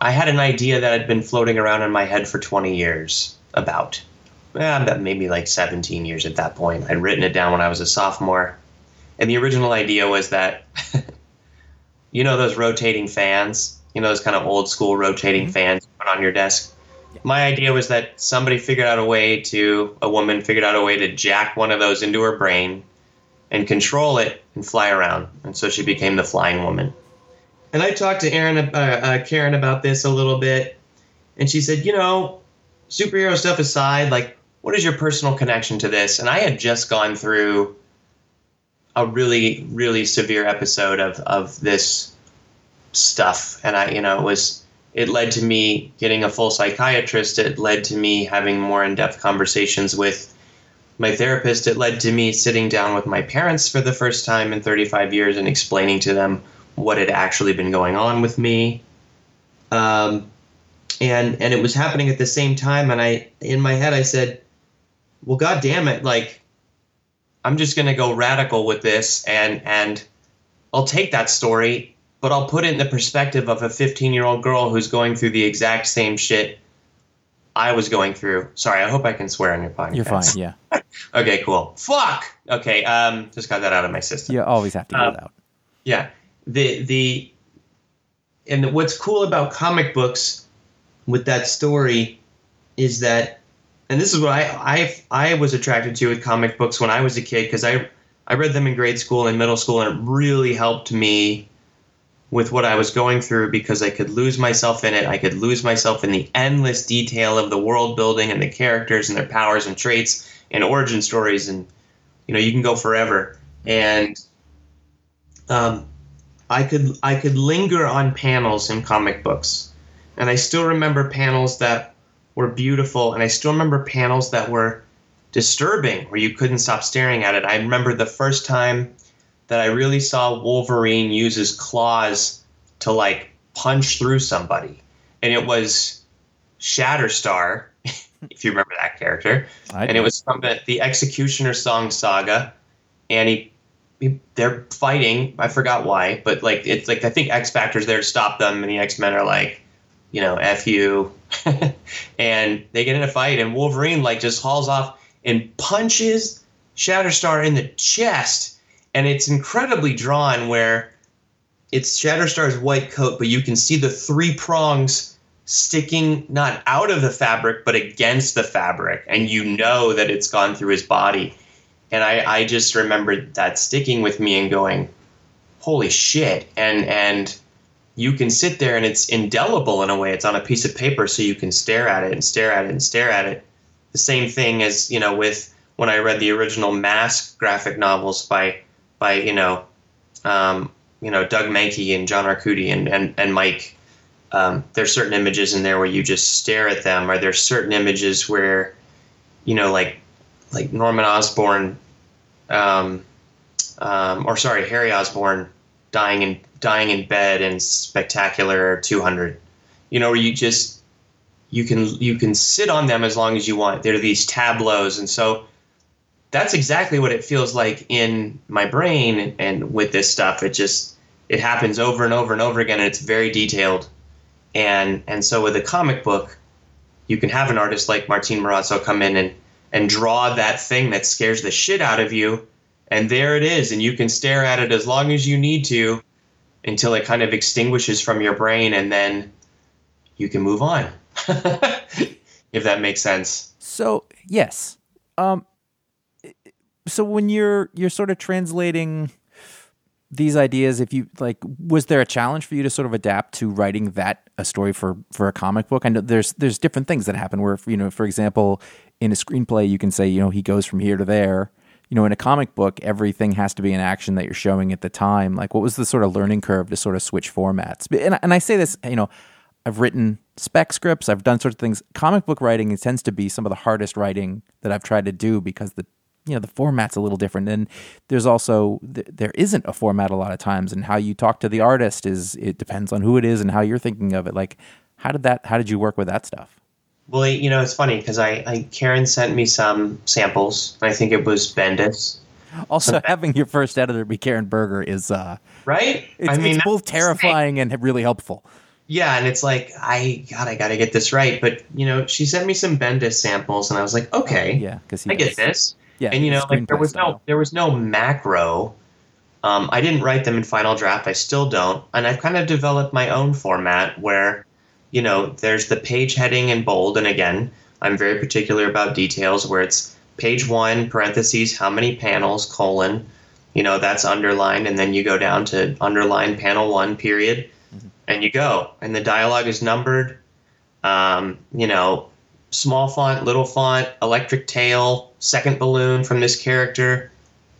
I 0.00 0.10
had 0.10 0.28
an 0.28 0.38
idea 0.38 0.80
that 0.80 0.98
had 0.98 1.08
been 1.08 1.22
floating 1.22 1.58
around 1.58 1.82
in 1.82 1.90
my 1.90 2.04
head 2.04 2.28
for 2.28 2.38
20 2.38 2.76
years 2.76 3.36
about. 3.54 4.02
Eh, 4.54 4.96
maybe 4.98 5.28
like 5.28 5.46
17 5.46 6.04
years 6.04 6.26
at 6.26 6.36
that 6.36 6.54
point. 6.54 6.84
I'd 6.88 7.02
written 7.02 7.24
it 7.24 7.32
down 7.32 7.52
when 7.52 7.60
I 7.60 7.68
was 7.68 7.80
a 7.80 7.86
sophomore. 7.86 8.56
And 9.18 9.30
the 9.30 9.36
original 9.38 9.72
idea 9.72 10.08
was 10.08 10.30
that, 10.30 10.64
you 12.10 12.24
know, 12.24 12.36
those 12.36 12.56
rotating 12.56 13.08
fans, 13.08 13.78
you 13.94 14.00
know, 14.00 14.08
those 14.08 14.20
kind 14.20 14.36
of 14.36 14.46
old 14.46 14.68
school 14.68 14.96
rotating 14.96 15.44
mm-hmm. 15.44 15.52
fans 15.52 15.88
put 15.98 16.08
on 16.08 16.22
your 16.22 16.32
desk. 16.32 16.74
My 17.22 17.46
idea 17.46 17.72
was 17.72 17.88
that 17.88 18.20
somebody 18.20 18.58
figured 18.58 18.86
out 18.86 18.98
a 18.98 19.04
way 19.04 19.40
to, 19.42 19.96
a 20.02 20.08
woman 20.08 20.42
figured 20.42 20.64
out 20.64 20.74
a 20.74 20.82
way 20.82 20.98
to 20.98 21.14
jack 21.14 21.56
one 21.56 21.70
of 21.70 21.80
those 21.80 22.02
into 22.02 22.20
her 22.20 22.36
brain 22.36 22.82
and 23.50 23.66
control 23.66 24.18
it 24.18 24.42
and 24.54 24.66
fly 24.66 24.90
around. 24.90 25.28
And 25.44 25.56
so 25.56 25.70
she 25.70 25.82
became 25.82 26.16
the 26.16 26.24
flying 26.24 26.62
woman. 26.62 26.92
And 27.76 27.82
I 27.82 27.90
talked 27.90 28.22
to 28.22 28.32
Aaron, 28.32 28.56
uh, 28.56 28.70
uh, 28.72 29.24
Karen 29.26 29.52
about 29.52 29.82
this 29.82 30.06
a 30.06 30.08
little 30.08 30.38
bit, 30.38 30.78
and 31.36 31.50
she 31.50 31.60
said, 31.60 31.84
you 31.84 31.92
know, 31.92 32.40
superhero 32.88 33.36
stuff 33.36 33.58
aside, 33.58 34.10
like, 34.10 34.38
what 34.62 34.74
is 34.74 34.82
your 34.82 34.94
personal 34.94 35.34
connection 35.34 35.78
to 35.80 35.88
this? 35.88 36.18
And 36.18 36.26
I 36.26 36.38
had 36.38 36.58
just 36.58 36.88
gone 36.88 37.16
through 37.16 37.76
a 38.96 39.04
really, 39.04 39.66
really 39.68 40.06
severe 40.06 40.46
episode 40.46 41.00
of 41.00 41.20
of 41.26 41.60
this 41.60 42.16
stuff, 42.92 43.60
and 43.62 43.76
I, 43.76 43.90
you 43.90 44.00
know, 44.00 44.20
it 44.20 44.24
was 44.24 44.64
it 44.94 45.10
led 45.10 45.30
to 45.32 45.44
me 45.44 45.92
getting 45.98 46.24
a 46.24 46.30
full 46.30 46.50
psychiatrist. 46.50 47.38
It 47.38 47.58
led 47.58 47.84
to 47.84 47.94
me 47.98 48.24
having 48.24 48.58
more 48.58 48.84
in 48.84 48.94
depth 48.94 49.20
conversations 49.20 49.94
with 49.94 50.34
my 50.96 51.14
therapist. 51.14 51.66
It 51.66 51.76
led 51.76 52.00
to 52.00 52.10
me 52.10 52.32
sitting 52.32 52.70
down 52.70 52.94
with 52.94 53.04
my 53.04 53.20
parents 53.20 53.68
for 53.68 53.82
the 53.82 53.92
first 53.92 54.24
time 54.24 54.54
in 54.54 54.62
35 54.62 55.12
years 55.12 55.36
and 55.36 55.46
explaining 55.46 56.00
to 56.00 56.14
them 56.14 56.42
what 56.76 56.98
had 56.98 57.10
actually 57.10 57.52
been 57.52 57.70
going 57.70 57.96
on 57.96 58.22
with 58.22 58.38
me. 58.38 58.82
Um, 59.72 60.30
and 61.00 61.40
and 61.42 61.52
it 61.52 61.60
was 61.60 61.74
happening 61.74 62.08
at 62.08 62.18
the 62.18 62.26
same 62.26 62.54
time. 62.54 62.90
And 62.90 63.02
I, 63.02 63.28
in 63.40 63.60
my 63.60 63.74
head, 63.74 63.92
I 63.92 64.02
said, 64.02 64.40
"Well, 65.24 65.36
God 65.36 65.62
damn 65.62 65.88
it! 65.88 66.04
Like, 66.04 66.40
I'm 67.44 67.56
just 67.56 67.76
gonna 67.76 67.94
go 67.94 68.14
radical 68.14 68.64
with 68.64 68.82
this, 68.82 69.24
and 69.24 69.60
and 69.64 70.02
I'll 70.72 70.86
take 70.86 71.12
that 71.12 71.28
story 71.28 71.96
but 72.20 72.32
I'll 72.32 72.48
put 72.48 72.64
it 72.64 72.72
in 72.72 72.78
the 72.78 72.86
perspective 72.86 73.48
of 73.48 73.62
a 73.62 73.68
15 73.68 74.12
year 74.12 74.24
old 74.24 74.42
girl 74.42 74.70
who's 74.70 74.88
going 74.88 75.14
through 75.14 75.30
the 75.30 75.44
exact 75.44 75.86
same 75.86 76.16
shit 76.16 76.58
I 77.54 77.72
was 77.72 77.88
going 77.88 78.14
through. 78.14 78.48
Sorry, 78.54 78.82
I 78.82 78.88
hope 78.88 79.04
I 79.04 79.12
can 79.12 79.28
swear 79.28 79.54
on 79.54 79.62
your 79.62 79.70
podcast. 79.70 79.94
You're 79.94 80.04
fine. 80.04 80.24
Yeah. 80.36 80.80
okay, 81.14 81.42
cool. 81.44 81.74
Fuck. 81.76 82.24
Okay, 82.50 82.84
um, 82.84 83.30
just 83.32 83.48
got 83.48 83.60
that 83.60 83.72
out 83.72 83.84
of 83.84 83.90
my 83.90 84.00
system. 84.00 84.34
You 84.34 84.42
always 84.42 84.74
have 84.74 84.88
to 84.88 84.94
get 84.94 85.06
um, 85.06 85.14
it 85.14 85.22
out. 85.22 85.32
Yeah. 85.84 86.10
The 86.46 86.82
the 86.82 87.32
and 88.46 88.72
what's 88.72 88.96
cool 88.96 89.24
about 89.24 89.52
comic 89.52 89.94
books 89.94 90.46
with 91.06 91.24
that 91.26 91.46
story 91.46 92.20
is 92.76 93.00
that 93.00 93.40
and 93.88 94.00
this 94.00 94.14
is 94.14 94.20
what 94.20 94.32
I 94.32 94.44
I 95.10 95.30
I 95.30 95.34
was 95.34 95.54
attracted 95.54 95.96
to 95.96 96.08
with 96.08 96.22
comic 96.22 96.58
books 96.58 96.80
when 96.80 96.90
I 96.90 97.00
was 97.00 97.16
a 97.16 97.22
kid 97.22 97.44
because 97.44 97.64
I 97.64 97.88
I 98.26 98.34
read 98.34 98.52
them 98.52 98.66
in 98.66 98.74
grade 98.74 98.98
school 98.98 99.26
and 99.26 99.38
middle 99.38 99.56
school 99.56 99.80
and 99.80 99.98
it 99.98 100.02
really 100.02 100.54
helped 100.54 100.92
me 100.92 101.48
with 102.30 102.50
what 102.50 102.64
I 102.64 102.74
was 102.74 102.90
going 102.90 103.20
through 103.20 103.52
because 103.52 103.82
I 103.82 103.90
could 103.90 104.10
lose 104.10 104.36
myself 104.36 104.82
in 104.82 104.94
it. 104.94 105.06
I 105.06 105.16
could 105.16 105.34
lose 105.34 105.62
myself 105.62 106.02
in 106.02 106.10
the 106.10 106.28
endless 106.34 106.84
detail 106.84 107.38
of 107.38 107.50
the 107.50 107.58
world 107.58 107.96
building 107.96 108.32
and 108.32 108.42
the 108.42 108.50
characters 108.50 109.08
and 109.08 109.16
their 109.16 109.26
powers 109.26 109.66
and 109.66 109.76
traits 109.76 110.28
and 110.50 110.64
origin 110.64 111.02
stories 111.02 111.48
and 111.48 111.66
you 112.26 112.34
know 112.34 112.40
you 112.40 112.52
can 112.52 112.62
go 112.62 112.74
forever 112.74 113.38
and 113.64 114.20
um, 115.48 115.86
I 116.48 116.62
could 116.62 116.98
I 117.02 117.16
could 117.16 117.36
linger 117.36 117.86
on 117.86 118.14
panels 118.14 118.70
in 118.70 118.82
comic 118.82 119.22
books 119.22 119.72
and 120.16 120.30
I 120.30 120.36
still 120.36 120.64
remember 120.64 121.10
panels 121.10 121.58
that 121.58 121.94
were 122.34 122.48
beautiful 122.48 123.14
and 123.14 123.22
I 123.22 123.26
still 123.26 123.52
remember 123.52 123.84
panels 123.84 124.30
that 124.30 124.50
were 124.50 124.82
disturbing 125.32 126.06
where 126.06 126.20
you 126.20 126.30
couldn't 126.30 126.58
stop 126.58 126.82
staring 126.82 127.24
at 127.24 127.34
it. 127.34 127.44
I 127.44 127.56
remember 127.56 127.94
the 127.94 128.06
first 128.06 128.46
time 128.46 128.94
that 129.48 129.60
I 129.60 129.66
really 129.66 130.00
saw 130.00 130.40
Wolverine 130.42 131.10
use 131.10 131.36
his 131.36 131.52
claws 131.52 132.42
to 132.80 132.92
like 132.92 133.30
punch 133.54 133.98
through 133.98 134.20
somebody. 134.20 134.82
And 135.22 135.32
it 135.32 135.46
was 135.46 136.02
Shatterstar, 136.60 137.64
if 138.30 138.44
you 138.44 138.50
remember 138.50 138.72
that 138.80 138.98
character. 138.98 139.46
I 139.74 139.86
and 139.86 139.96
it 139.96 140.00
was 140.00 140.22
from 140.22 140.40
the, 140.40 140.60
the 140.66 140.80
X-Cutioner 140.80 141.54
Song 141.54 141.90
saga. 141.90 142.52
And 143.10 143.28
he, 143.28 143.34
he, 143.36 143.52
they're 144.34 144.66
fighting. 144.70 145.34
I 145.38 145.48
forgot 145.48 145.86
why, 145.86 146.22
but 146.24 146.42
like 146.42 146.66
it's 146.66 146.88
like 146.88 147.04
I 147.04 147.10
think 147.10 147.30
X 147.30 147.50
Factor's 147.50 147.86
there 147.86 147.98
to 147.98 148.02
stop 148.02 148.38
them, 148.38 148.62
and 148.62 148.70
the 148.70 148.78
X 148.78 148.98
Men 148.98 149.14
are 149.14 149.24
like, 149.24 149.60
you 150.10 150.20
know, 150.20 150.36
f 150.36 150.66
you, 150.66 151.12
and 152.18 152.64
they 152.72 152.84
get 152.84 152.96
in 152.96 153.02
a 153.02 153.08
fight, 153.08 153.38
and 153.38 153.54
Wolverine 153.54 154.02
like 154.02 154.20
just 154.20 154.42
hauls 154.42 154.68
off 154.68 155.00
and 155.24 155.54
punches 155.56 156.44
Shatterstar 156.76 157.44
in 157.44 157.54
the 157.54 157.68
chest 157.76 158.56
and 158.96 159.06
it's 159.06 159.28
incredibly 159.28 159.92
drawn 159.92 160.48
where 160.48 160.90
it's 161.70 162.00
Shatterstar's 162.00 162.56
white 162.56 162.90
coat, 162.90 163.18
but 163.18 163.28
you 163.28 163.42
can 163.42 163.54
see 163.54 163.76
the 163.76 163.90
three 163.90 164.34
prongs 164.34 165.18
sticking 165.44 166.24
not 166.30 166.62
out 166.66 166.90
of 166.90 167.02
the 167.02 167.10
fabric 167.10 167.66
but 167.66 167.74
against 167.74 168.34
the 168.34 168.42
fabric, 168.42 169.04
and 169.06 169.28
you 169.28 169.44
know 169.44 169.92
that 169.92 170.08
it's 170.08 170.28
gone 170.28 170.54
through 170.54 170.70
his 170.70 170.82
body. 170.82 171.34
And 171.90 172.02
I, 172.02 172.38
I 172.40 172.44
just 172.44 172.74
remembered 172.74 173.34
that 173.34 173.58
sticking 173.58 174.02
with 174.02 174.18
me 174.18 174.38
and 174.38 174.50
going, 174.50 174.88
holy 175.60 175.90
shit. 175.90 176.48
And 176.56 176.84
and 176.86 177.36
you 177.96 178.12
can 178.12 178.30
sit 178.30 178.58
there 178.58 178.76
and 178.76 178.84
it's 178.84 179.08
indelible 179.08 179.82
in 179.82 179.90
a 179.90 179.98
way. 179.98 180.12
It's 180.12 180.24
on 180.24 180.36
a 180.36 180.40
piece 180.40 180.64
of 180.64 180.76
paper 180.76 181.06
so 181.06 181.22
you 181.22 181.34
can 181.34 181.50
stare 181.50 181.88
at 181.88 182.04
it 182.04 182.12
and 182.12 182.22
stare 182.22 182.52
at 182.52 182.66
it 182.66 182.70
and 182.70 182.82
stare 182.82 183.10
at 183.10 183.26
it. 183.26 183.44
The 183.92 183.98
same 183.98 184.28
thing 184.28 184.62
as, 184.62 184.90
you 184.90 185.00
know, 185.00 185.16
with 185.16 185.52
when 185.76 185.88
I 185.88 185.98
read 185.98 186.20
the 186.20 186.30
original 186.30 186.72
Mask 186.72 187.38
graphic 187.38 187.78
novels 187.78 188.26
by 188.26 188.60
by 188.98 189.14
you 189.14 189.32
know, 189.32 189.64
um, 190.24 190.70
you 191.00 191.10
know 191.10 191.26
Doug 191.26 191.46
Mahnke 191.46 191.94
and 191.94 192.08
John 192.08 192.24
Arcudi 192.24 192.68
and 192.72 192.88
and 192.88 193.14
and 193.16 193.34
Mike. 193.34 193.76
Um, 194.32 194.64
there's 194.74 194.92
certain 194.92 195.12
images 195.12 195.54
in 195.54 195.62
there 195.62 195.78
where 195.78 195.86
you 195.86 196.02
just 196.02 196.38
stare 196.38 196.68
at 196.68 196.82
them, 196.82 197.10
or 197.10 197.16
there's 197.16 197.40
certain 197.40 197.72
images 197.72 198.28
where, 198.28 198.74
you 199.44 199.54
know, 199.54 199.72
like 199.72 199.98
like 200.52 200.72
Norman 200.72 201.04
Osborn, 201.04 201.78
um, 202.48 203.04
um, 203.78 204.26
or 204.26 204.36
sorry, 204.36 204.68
Harry 204.68 204.92
Osborn 204.92 205.48
dying 205.92 206.22
in 206.22 206.40
dying 206.60 206.90
in 206.90 207.06
bed 207.06 207.42
in 207.42 207.60
Spectacular 207.60 208.80
200. 208.80 209.40
You 209.90 210.00
know, 210.00 210.10
where 210.10 210.20
you 210.20 210.32
just 210.32 210.80
you 211.50 211.64
can 211.64 211.86
you 212.00 212.16
can 212.16 212.34
sit 212.34 212.68
on 212.68 212.86
them 212.86 213.04
as 213.04 213.16
long 213.16 213.36
as 213.36 213.46
you 213.46 213.56
want. 213.56 213.82
They're 213.82 213.98
these 213.98 214.26
tableaus, 214.26 214.98
and 214.98 215.08
so 215.08 215.46
that's 216.30 216.54
exactly 216.54 216.98
what 216.98 217.12
it 217.12 217.24
feels 217.24 217.54
like 217.54 217.86
in 217.88 218.38
my 218.48 218.66
brain 218.66 219.34
and 219.38 219.72
with 219.72 219.92
this 219.92 220.10
stuff 220.10 220.42
it 220.42 220.50
just 220.50 220.94
it 221.28 221.40
happens 221.40 221.78
over 221.78 222.04
and 222.04 222.12
over 222.12 222.32
and 222.32 222.42
over 222.42 222.60
again 222.60 222.78
and 222.78 222.86
it's 222.86 223.00
very 223.00 223.30
detailed 223.30 223.88
and 224.54 225.02
and 225.06 225.24
so 225.24 225.42
with 225.42 225.56
a 225.56 225.60
comic 225.60 226.04
book 226.04 226.36
you 227.06 227.16
can 227.16 227.30
have 227.30 227.50
an 227.50 227.58
artist 227.58 227.88
like 227.88 228.08
martin 228.08 228.40
morazzo 228.40 228.82
come 228.82 229.02
in 229.02 229.16
and 229.16 229.34
and 229.72 229.88
draw 229.88 230.34
that 230.34 230.60
thing 230.60 230.90
that 230.90 231.06
scares 231.06 231.42
the 231.42 231.50
shit 231.50 231.80
out 231.80 232.00
of 232.00 232.12
you 232.12 232.46
and 232.88 233.10
there 233.10 233.36
it 233.36 233.42
is 233.42 233.72
and 233.72 233.82
you 233.82 233.94
can 233.94 234.08
stare 234.08 234.44
at 234.44 234.58
it 234.58 234.72
as 234.72 234.86
long 234.86 235.12
as 235.12 235.26
you 235.26 235.36
need 235.36 235.64
to 235.64 236.02
until 236.64 236.94
it 236.94 237.04
kind 237.04 237.22
of 237.22 237.32
extinguishes 237.32 238.00
from 238.00 238.20
your 238.20 238.34
brain 238.34 238.74
and 238.74 238.92
then 238.92 239.32
you 240.16 240.28
can 240.28 240.42
move 240.42 240.62
on 240.62 240.90
if 241.28 242.64
that 242.64 242.80
makes 242.80 243.00
sense. 243.00 243.54
So 243.58 244.04
yes. 244.26 244.78
Um 245.18 245.46
so 246.86 247.04
when 247.04 247.28
you're 247.28 247.70
you're 247.74 247.90
sort 247.90 248.10
of 248.10 248.18
translating 248.18 249.10
these 250.10 250.36
ideas 250.36 250.78
if 250.78 250.92
you 250.92 251.08
like 251.18 251.36
was 251.58 251.86
there 251.86 252.00
a 252.00 252.06
challenge 252.06 252.46
for 252.46 252.54
you 252.54 252.62
to 252.62 252.70
sort 252.70 252.86
of 252.86 252.94
adapt 252.94 253.34
to 253.34 253.50
writing 253.50 253.90
that 253.90 254.30
a 254.38 254.44
story 254.44 254.72
for 254.72 254.96
for 255.12 255.28
a 255.28 255.32
comic 255.32 255.68
book? 255.68 255.84
I 255.84 255.88
know 255.88 256.00
there's 256.00 256.32
there's 256.34 256.58
different 256.58 256.88
things 256.88 257.06
that 257.06 257.16
happen 257.16 257.40
where 257.40 257.58
you 257.66 257.76
know 257.76 257.90
for 257.90 258.06
example 258.06 258.60
in 259.00 259.12
a 259.12 259.14
screenplay 259.14 259.68
you 259.68 259.78
can 259.78 259.90
say 259.90 260.06
you 260.06 260.20
know 260.20 260.30
he 260.30 260.42
goes 260.42 260.66
from 260.66 260.80
here 260.80 260.96
to 260.96 261.04
there. 261.04 261.50
You 261.88 261.94
know 261.94 262.04
in 262.04 262.12
a 262.12 262.16
comic 262.16 262.54
book 262.54 262.80
everything 262.82 263.32
has 263.32 263.54
to 263.54 263.62
be 263.62 263.72
an 263.72 263.80
action 263.80 264.16
that 264.16 264.24
you're 264.24 264.34
showing 264.34 264.72
at 264.72 264.80
the 264.80 264.88
time. 264.88 265.34
Like 265.34 265.54
what 265.54 265.62
was 265.62 265.76
the 265.76 265.86
sort 265.86 266.04
of 266.04 266.14
learning 266.14 266.40
curve 266.40 266.70
to 266.70 266.76
sort 266.76 266.96
of 266.96 267.02
switch 267.02 267.32
formats? 267.34 267.86
And, 267.90 268.18
and 268.22 268.34
i 268.34 268.38
say 268.38 268.56
this 268.56 268.76
you 268.84 268.96
know 268.96 269.08
i've 269.64 269.78
written 269.78 270.18
spec 270.36 270.72
scripts 270.72 271.08
i've 271.08 271.22
done 271.22 271.40
sorts 271.40 271.54
of 271.54 271.58
things. 271.58 271.82
Comic 271.94 272.26
book 272.26 272.40
writing 272.40 272.76
tends 272.76 273.02
to 273.04 273.12
be 273.12 273.28
some 273.28 273.46
of 273.46 273.50
the 273.50 273.56
hardest 273.56 273.96
writing 273.96 274.42
that 274.62 274.72
i've 274.72 274.82
tried 274.82 275.04
to 275.04 275.12
do 275.12 275.40
because 275.40 275.74
the 275.74 275.86
you 276.26 276.34
know 276.34 276.40
the 276.40 276.48
format's 276.48 276.96
a 276.96 277.00
little 277.00 277.16
different. 277.16 277.48
And 277.48 277.68
there's 278.08 278.26
also 278.26 278.80
there 278.82 279.30
isn't 279.34 279.64
a 279.66 279.72
format 279.72 280.10
a 280.10 280.16
lot 280.16 280.32
of 280.32 280.38
times 280.38 280.72
and 280.72 280.84
how 280.84 280.96
you 280.96 281.14
talk 281.14 281.40
to 281.40 281.48
the 281.48 281.60
artist 281.60 282.04
is 282.04 282.34
it 282.36 282.58
depends 282.58 282.92
on 282.92 283.02
who 283.02 283.16
it 283.16 283.24
is 283.24 283.40
and 283.40 283.52
how 283.52 283.60
you're 283.60 283.78
thinking 283.78 284.12
of 284.12 284.26
it. 284.26 284.34
Like 284.34 284.56
how 284.96 285.12
did 285.12 285.22
that 285.22 285.46
how 285.46 285.56
did 285.56 285.70
you 285.70 285.78
work 285.78 285.96
with 285.96 286.08
that 286.08 286.26
stuff 286.26 286.60
well 287.08 287.26
you 287.26 287.50
know 287.50 287.62
it's 287.62 287.74
funny 287.74 287.98
because 287.98 288.18
I, 288.18 288.44
I 288.46 288.68
karen 288.70 289.06
sent 289.06 289.34
me 289.34 289.46
some 289.46 290.00
samples. 290.04 290.76
I 290.82 290.92
think 290.92 291.12
it 291.12 291.24
was 291.24 291.52
bendis. 291.52 292.18
Also 292.70 293.00
having 293.04 293.34
your 293.34 293.46
first 293.46 293.78
editor 293.78 294.04
be 294.04 294.18
karen 294.18 294.46
berger 294.46 294.82
is 294.82 295.10
uh 295.10 295.36
right? 295.64 296.08
It's, 296.18 296.28
i 296.28 296.36
mean 296.36 296.56
it's 296.56 296.64
both 296.64 296.84
terrifying 296.84 297.58
and 297.60 297.82
really 297.82 298.02
helpful. 298.02 298.44
Yeah 298.88 299.18
and 299.18 299.26
it's 299.26 299.42
like 299.42 299.70
i 299.80 300.24
god 300.30 300.48
i 300.48 300.54
gotta 300.54 300.76
get 300.76 300.92
this 300.92 301.12
right. 301.12 301.40
But 301.40 301.62
you 301.74 301.86
know 301.86 302.06
she 302.06 302.26
sent 302.26 302.46
me 302.46 302.54
some 302.54 302.78
bendis 302.78 303.14
samples 303.14 303.70
and 303.70 303.78
i 303.78 303.82
was 303.82 303.94
like 303.94 304.12
okay 304.14 304.56
yeah 304.56 304.78
because 304.78 305.06
i 305.06 305.14
get 305.14 305.36
this. 305.36 305.74
Yeah, 305.98 306.10
and 306.12 306.24
you 306.24 306.30
know, 306.30 306.44
like 306.50 306.66
there 306.66 306.76
was 306.76 306.90
style. 306.90 307.12
no 307.12 307.20
there 307.26 307.38
was 307.38 307.52
no 307.52 307.70
macro. 307.70 308.74
Um, 309.44 309.68
I 309.72 309.80
didn't 309.80 310.02
write 310.02 310.24
them 310.24 310.36
in 310.36 310.44
Final 310.44 310.74
Draft. 310.74 311.06
I 311.06 311.12
still 311.12 311.48
don't, 311.48 311.84
and 311.94 312.06
I've 312.06 312.18
kind 312.18 312.36
of 312.36 312.46
developed 312.46 312.92
my 312.92 313.10
own 313.10 313.32
format 313.32 313.98
where, 314.00 314.44
you 314.96 315.02
know, 315.02 315.26
there's 315.26 315.68
the 315.68 315.76
page 315.76 316.14
heading 316.14 316.48
in 316.48 316.64
bold, 316.64 316.96
and 316.96 317.06
again, 317.06 317.52
I'm 317.82 317.98
very 317.98 318.18
particular 318.18 318.66
about 318.66 318.94
details 318.94 319.46
where 319.46 319.60
it's 319.60 319.94
page 320.16 320.48
one 320.48 320.88
parentheses 320.88 321.58
how 321.58 321.68
many 321.68 321.96
panels 321.96 322.46
colon, 322.46 323.04
you 323.52 323.62
know, 323.62 323.78
that's 323.78 324.06
underlined, 324.06 324.66
and 324.66 324.78
then 324.78 324.94
you 324.94 325.04
go 325.04 325.18
down 325.18 325.44
to 325.52 325.76
underline 325.82 326.38
panel 326.38 326.72
one 326.72 326.96
period, 326.96 327.50
mm-hmm. 327.74 327.88
and 328.08 328.24
you 328.24 328.30
go, 328.30 328.70
and 328.80 328.96
the 328.96 329.02
dialogue 329.02 329.46
is 329.46 329.60
numbered. 329.60 330.16
Um, 330.82 331.36
you 331.52 331.66
know, 331.66 332.08
small 332.50 332.88
font, 332.88 333.26
little 333.26 333.44
font, 333.44 333.90
electric 334.00 334.46
tail, 334.46 335.12
second 335.18 335.58
balloon 335.58 336.04
from 336.04 336.20
this 336.20 336.40
character, 336.42 337.10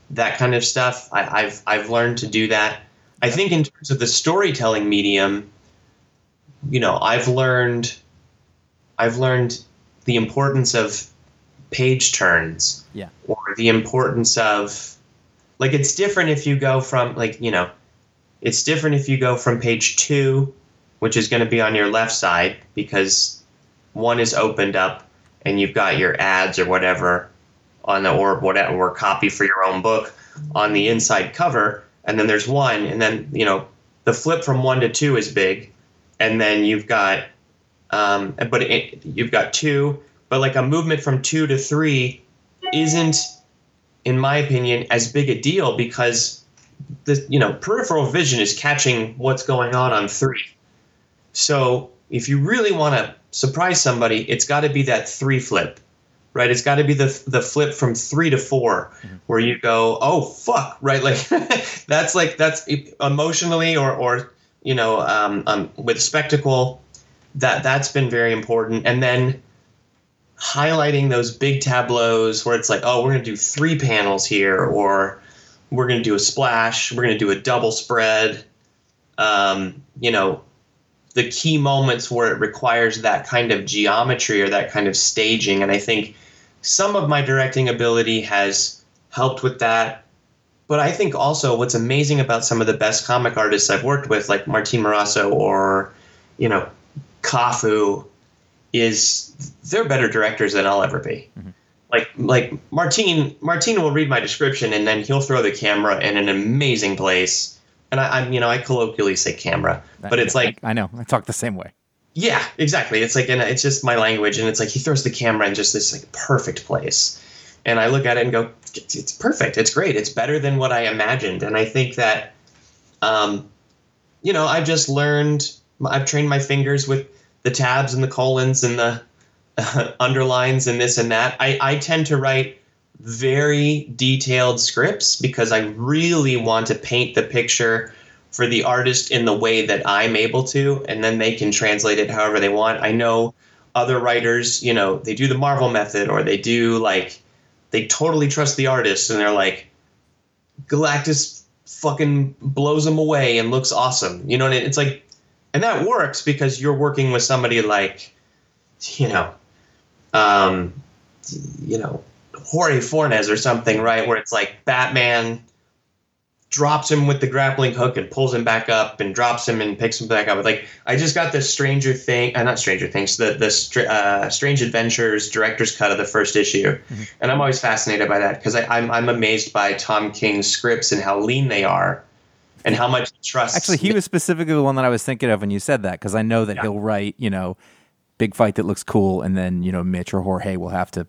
that 0.08 0.38
kind 0.38 0.54
of 0.54 0.64
stuff. 0.64 1.10
I, 1.12 1.42
I've 1.42 1.62
I've 1.66 1.90
learned 1.90 2.16
to 2.18 2.26
do 2.26 2.48
that. 2.48 2.80
I 3.20 3.28
think 3.28 3.52
in 3.52 3.64
terms 3.64 3.90
of 3.90 3.98
the 3.98 4.06
storytelling 4.06 4.88
medium, 4.88 5.50
you 6.70 6.80
know, 6.80 6.98
I've 6.98 7.28
learned 7.28 7.94
I've 8.98 9.18
learned 9.18 9.60
the 10.04 10.16
importance 10.16 10.74
of 10.74 11.06
page 11.70 12.12
turns 12.12 12.84
Yeah. 12.94 13.08
or 13.26 13.36
the 13.56 13.68
importance 13.68 14.36
of 14.38 14.94
like 15.58 15.72
it's 15.72 15.94
different 15.94 16.30
if 16.30 16.46
you 16.46 16.56
go 16.56 16.80
from 16.80 17.16
like 17.16 17.40
you 17.40 17.50
know 17.50 17.68
it's 18.40 18.62
different 18.62 18.96
if 18.96 19.08
you 19.08 19.18
go 19.18 19.36
from 19.36 19.60
page 19.60 19.96
two 19.96 20.54
which 21.00 21.16
is 21.16 21.28
going 21.28 21.42
to 21.42 21.48
be 21.48 21.60
on 21.60 21.74
your 21.74 21.90
left 21.90 22.12
side 22.12 22.56
because 22.74 23.42
one 23.92 24.20
is 24.20 24.32
opened 24.32 24.76
up 24.76 25.02
and 25.44 25.60
you've 25.60 25.74
got 25.74 25.98
your 25.98 26.18
ads 26.20 26.58
or 26.58 26.66
whatever 26.68 27.28
on 27.84 28.04
the 28.04 28.14
or 28.14 28.38
whatever 28.38 28.74
or 28.76 28.94
copy 28.94 29.28
for 29.28 29.44
your 29.44 29.64
own 29.64 29.82
book 29.82 30.12
on 30.54 30.72
the 30.72 30.88
inside 30.88 31.34
cover 31.34 31.82
and 32.04 32.18
then 32.18 32.26
there's 32.28 32.46
one 32.46 32.84
and 32.86 33.02
then 33.02 33.28
you 33.32 33.44
know 33.44 33.66
the 34.04 34.12
flip 34.12 34.44
from 34.44 34.62
one 34.62 34.80
to 34.80 34.88
two 34.88 35.16
is 35.16 35.30
big 35.32 35.72
and 36.18 36.40
then 36.40 36.64
you've 36.64 36.86
got 36.86 37.24
um, 37.90 38.32
but 38.50 38.62
it, 38.62 39.04
you've 39.04 39.30
got 39.30 39.52
two 39.52 40.02
but 40.28 40.40
like 40.40 40.56
a 40.56 40.62
movement 40.62 41.00
from 41.00 41.22
two 41.22 41.46
to 41.46 41.56
three 41.56 42.22
isn't 42.72 43.16
in 44.04 44.18
my 44.18 44.36
opinion 44.36 44.86
as 44.90 45.12
big 45.12 45.28
a 45.28 45.40
deal 45.40 45.76
because 45.76 46.44
the 47.04 47.24
you 47.28 47.38
know 47.38 47.52
peripheral 47.54 48.06
vision 48.06 48.40
is 48.40 48.58
catching 48.58 49.16
what's 49.18 49.44
going 49.44 49.74
on 49.74 49.92
on 49.92 50.08
three. 50.08 50.44
So 51.32 51.90
if 52.10 52.28
you 52.28 52.38
really 52.38 52.72
want 52.72 52.94
to 52.94 53.14
surprise 53.30 53.80
somebody 53.80 54.28
it's 54.30 54.46
got 54.46 54.60
to 54.60 54.68
be 54.68 54.82
that 54.82 55.08
three 55.08 55.40
flip 55.40 55.80
right? 56.32 56.50
It's 56.50 56.62
got 56.62 56.74
to 56.74 56.84
be 56.84 56.92
the 56.92 57.22
the 57.26 57.40
flip 57.40 57.72
from 57.72 57.94
three 57.94 58.30
to 58.30 58.38
4 58.38 58.92
where 59.26 59.38
you 59.38 59.58
go 59.58 59.98
oh 60.00 60.22
fuck 60.22 60.78
right? 60.80 61.02
Like 61.02 61.28
that's 61.86 62.14
like 62.14 62.36
that's 62.36 62.66
emotionally 63.00 63.76
or 63.76 63.92
or 63.94 64.32
you 64.66 64.74
know 64.74 65.00
um, 65.00 65.44
um, 65.46 65.70
with 65.76 66.02
spectacle 66.02 66.82
that 67.36 67.62
that's 67.62 67.92
been 67.92 68.10
very 68.10 68.32
important. 68.32 68.84
And 68.86 69.02
then 69.02 69.40
highlighting 70.38 71.08
those 71.08 71.34
big 71.34 71.60
tableaus 71.62 72.44
where 72.44 72.58
it's 72.58 72.68
like 72.68 72.82
oh 72.84 73.02
we're 73.02 73.12
going 73.12 73.24
to 73.24 73.30
do 73.30 73.36
three 73.36 73.78
panels 73.78 74.26
here 74.26 74.58
or 74.58 75.22
we're 75.70 75.86
going 75.86 75.98
to 75.98 76.04
do 76.04 76.14
a 76.14 76.18
splash 76.18 76.92
we're 76.92 77.02
going 77.02 77.14
to 77.14 77.18
do 77.18 77.30
a 77.30 77.40
double 77.40 77.72
spread 77.72 78.44
um, 79.16 79.82
you 80.00 80.10
know 80.10 80.42
the 81.14 81.30
key 81.30 81.56
moments 81.56 82.10
where 82.10 82.30
it 82.30 82.38
requires 82.38 83.00
that 83.00 83.26
kind 83.26 83.50
of 83.50 83.64
geometry 83.64 84.42
or 84.42 84.50
that 84.50 84.70
kind 84.70 84.86
of 84.88 84.96
staging. 84.96 85.62
And 85.62 85.70
i 85.70 85.78
think 85.78 86.16
some 86.60 86.96
of 86.96 87.08
my 87.08 87.22
directing 87.22 87.68
ability 87.68 88.20
has 88.22 88.84
helped 89.10 89.42
with 89.42 89.60
that 89.60 90.05
but 90.68 90.80
i 90.80 90.90
think 90.90 91.14
also 91.14 91.56
what's 91.56 91.74
amazing 91.74 92.20
about 92.20 92.44
some 92.44 92.60
of 92.60 92.66
the 92.66 92.74
best 92.74 93.06
comic 93.06 93.36
artists 93.36 93.70
i've 93.70 93.84
worked 93.84 94.08
with 94.08 94.28
like 94.28 94.46
martin 94.46 94.82
morazzo 94.82 95.30
or 95.32 95.92
you 96.38 96.48
know 96.48 96.68
Cafu 97.22 98.06
is 98.72 99.34
they're 99.64 99.88
better 99.88 100.08
directors 100.08 100.52
than 100.52 100.66
i'll 100.66 100.82
ever 100.82 100.98
be 100.98 101.28
mm-hmm. 101.38 101.50
like 101.92 102.08
like 102.16 102.52
martin 102.70 103.34
martin 103.40 103.80
will 103.80 103.90
read 103.90 104.08
my 104.08 104.20
description 104.20 104.72
and 104.72 104.86
then 104.86 105.02
he'll 105.02 105.20
throw 105.20 105.42
the 105.42 105.52
camera 105.52 105.98
in 106.00 106.16
an 106.16 106.28
amazing 106.28 106.96
place 106.96 107.58
and 107.90 108.00
I, 108.00 108.20
i'm 108.20 108.32
you 108.32 108.40
know 108.40 108.48
i 108.48 108.58
colloquially 108.58 109.16
say 109.16 109.32
camera 109.32 109.82
but 110.08 110.18
it's 110.18 110.34
like 110.34 110.58
I 110.62 110.72
know. 110.72 110.90
I 110.96 111.04
talk 111.04 111.26
the 111.26 111.32
same 111.32 111.56
way. 111.56 111.72
yeah, 112.14 112.42
exactly. 112.58 113.02
It's 113.02 113.14
like, 113.14 113.28
and 113.28 113.40
it's 113.42 113.62
just 113.62 113.84
my 113.84 113.96
language, 113.96 114.38
and 114.38 114.48
it's 114.48 114.60
like 114.60 114.68
he 114.68 114.78
throws 114.78 115.04
the 115.04 115.10
camera 115.10 115.46
in 115.46 115.54
just 115.54 115.72
this 115.72 115.92
like 115.92 116.10
perfect 116.12 116.64
place, 116.64 117.22
and 117.64 117.78
I 117.78 117.88
look 117.88 118.06
at 118.06 118.16
it 118.16 118.22
and 118.22 118.32
go, 118.32 118.50
it's, 118.76 118.94
it's 118.94 119.12
perfect. 119.12 119.56
It's 119.58 119.72
great. 119.72 119.96
It's 119.96 120.10
better 120.10 120.38
than 120.38 120.56
what 120.56 120.72
I 120.72 120.82
imagined, 120.82 121.42
and 121.42 121.56
I 121.56 121.64
think 121.64 121.96
that, 121.96 122.34
um, 123.02 123.48
you 124.22 124.32
know, 124.32 124.46
I've 124.46 124.66
just 124.66 124.88
learned. 124.88 125.52
I've 125.84 126.06
trained 126.06 126.28
my 126.28 126.38
fingers 126.38 126.88
with 126.88 127.06
the 127.42 127.50
tabs 127.50 127.92
and 127.94 128.02
the 128.02 128.08
colons 128.08 128.64
and 128.64 128.78
the 128.78 129.02
uh, 129.58 129.92
underlines 130.00 130.66
and 130.66 130.80
this 130.80 130.98
and 130.98 131.10
that. 131.10 131.36
I 131.40 131.58
I 131.60 131.78
tend 131.78 132.06
to 132.06 132.16
write 132.16 132.60
very 133.00 133.90
detailed 133.94 134.60
scripts 134.60 135.16
because 135.16 135.52
I 135.52 135.66
really 135.76 136.36
want 136.36 136.66
to 136.68 136.74
paint 136.74 137.14
the 137.14 137.22
picture 137.22 137.92
for 138.30 138.46
the 138.46 138.64
artist 138.64 139.10
in 139.10 139.24
the 139.24 139.36
way 139.36 139.66
that 139.66 139.82
I'm 139.86 140.16
able 140.16 140.44
to, 140.44 140.84
and 140.88 141.02
then 141.02 141.18
they 141.18 141.34
can 141.34 141.50
translate 141.50 141.98
it 141.98 142.10
however 142.10 142.40
they 142.40 142.48
want. 142.48 142.82
I 142.82 142.92
know 142.92 143.34
other 143.74 143.98
writers, 143.98 144.62
you 144.62 144.72
know, 144.72 144.98
they 144.98 145.14
do 145.14 145.28
the 145.28 145.36
Marvel 145.36 145.68
method 145.70 146.08
or 146.08 146.22
they 146.22 146.38
do 146.38 146.78
like 146.78 147.20
they 147.70 147.86
totally 147.86 148.28
trust 148.28 148.56
the 148.56 148.68
artist 148.68 149.10
and 149.10 149.18
they're 149.18 149.32
like 149.32 149.66
Galactus 150.66 151.42
fucking 151.66 152.34
blows 152.40 152.84
them 152.84 152.98
away 152.98 153.38
and 153.38 153.50
looks 153.50 153.72
awesome. 153.72 154.28
You 154.28 154.38
know, 154.38 154.46
and 154.46 154.54
it's 154.54 154.76
like 154.76 155.02
and 155.52 155.62
that 155.62 155.86
works 155.86 156.22
because 156.22 156.60
you're 156.60 156.74
working 156.74 157.12
with 157.12 157.22
somebody 157.22 157.62
like 157.62 158.14
you 158.96 159.08
know 159.08 159.34
um 160.12 160.72
you 161.64 161.78
know 161.78 162.02
Jorge 162.44 162.80
Fornes 162.80 163.28
or 163.28 163.36
something, 163.36 163.80
right? 163.80 164.06
Where 164.06 164.16
it's 164.16 164.32
like 164.32 164.56
Batman 164.64 165.42
drops 166.48 166.90
him 166.90 167.06
with 167.08 167.20
the 167.20 167.26
grappling 167.26 167.74
hook 167.74 167.96
and 167.96 168.08
pulls 168.10 168.32
him 168.32 168.44
back 168.44 168.68
up 168.68 169.00
and 169.00 169.14
drops 169.14 169.48
him 169.48 169.60
and 169.60 169.76
picks 169.78 170.00
him 170.00 170.06
back 170.08 170.28
up. 170.28 170.44
Like 170.44 170.66
I 170.86 170.96
just 170.96 171.14
got 171.14 171.32
the 171.32 171.42
Stranger 171.42 171.92
Thing, 171.92 172.34
uh, 172.36 172.42
not 172.44 172.58
Stranger 172.58 172.86
Things, 172.86 173.16
the 173.16 173.34
the 173.34 173.50
Str- 173.50 173.80
uh, 173.88 174.30
Strange 174.30 174.62
Adventures 174.62 175.28
director's 175.28 175.76
cut 175.76 175.90
of 175.90 175.98
the 175.98 176.04
first 176.04 176.36
issue, 176.36 176.78
and 177.20 177.30
I'm 177.32 177.40
always 177.40 177.60
fascinated 177.60 178.08
by 178.08 178.18
that 178.20 178.38
because 178.38 178.54
I'm 178.54 178.90
I'm 178.90 179.08
amazed 179.08 179.52
by 179.52 179.72
Tom 179.74 180.12
King's 180.12 180.46
scripts 180.46 180.92
and 180.92 181.02
how 181.02 181.18
lean 181.18 181.48
they 181.48 181.64
are, 181.64 182.04
and 182.64 182.74
how 182.76 182.86
much 182.88 183.10
trust. 183.22 183.56
Actually, 183.56 183.78
he 183.78 183.92
was 183.92 184.04
specifically 184.04 184.54
the 184.54 184.62
one 184.62 184.76
that 184.76 184.84
I 184.84 184.88
was 184.88 185.02
thinking 185.02 185.30
of 185.30 185.40
when 185.40 185.50
you 185.50 185.58
said 185.60 185.82
that 185.82 185.92
because 185.92 186.14
I 186.14 186.22
know 186.22 186.44
that 186.44 186.56
Yeah. 186.56 186.62
he'll 186.62 186.78
write, 186.80 187.16
you 187.18 187.28
know, 187.28 187.56
big 188.18 188.34
fight 188.36 188.54
that 188.54 188.64
looks 188.66 188.84
cool, 188.84 189.20
and 189.20 189.36
then 189.36 189.62
you 189.64 189.72
know 189.72 189.82
Mitch 189.82 190.14
or 190.14 190.22
Jorge 190.22 190.56
will 190.56 190.68
have 190.70 190.90
to, 190.92 191.06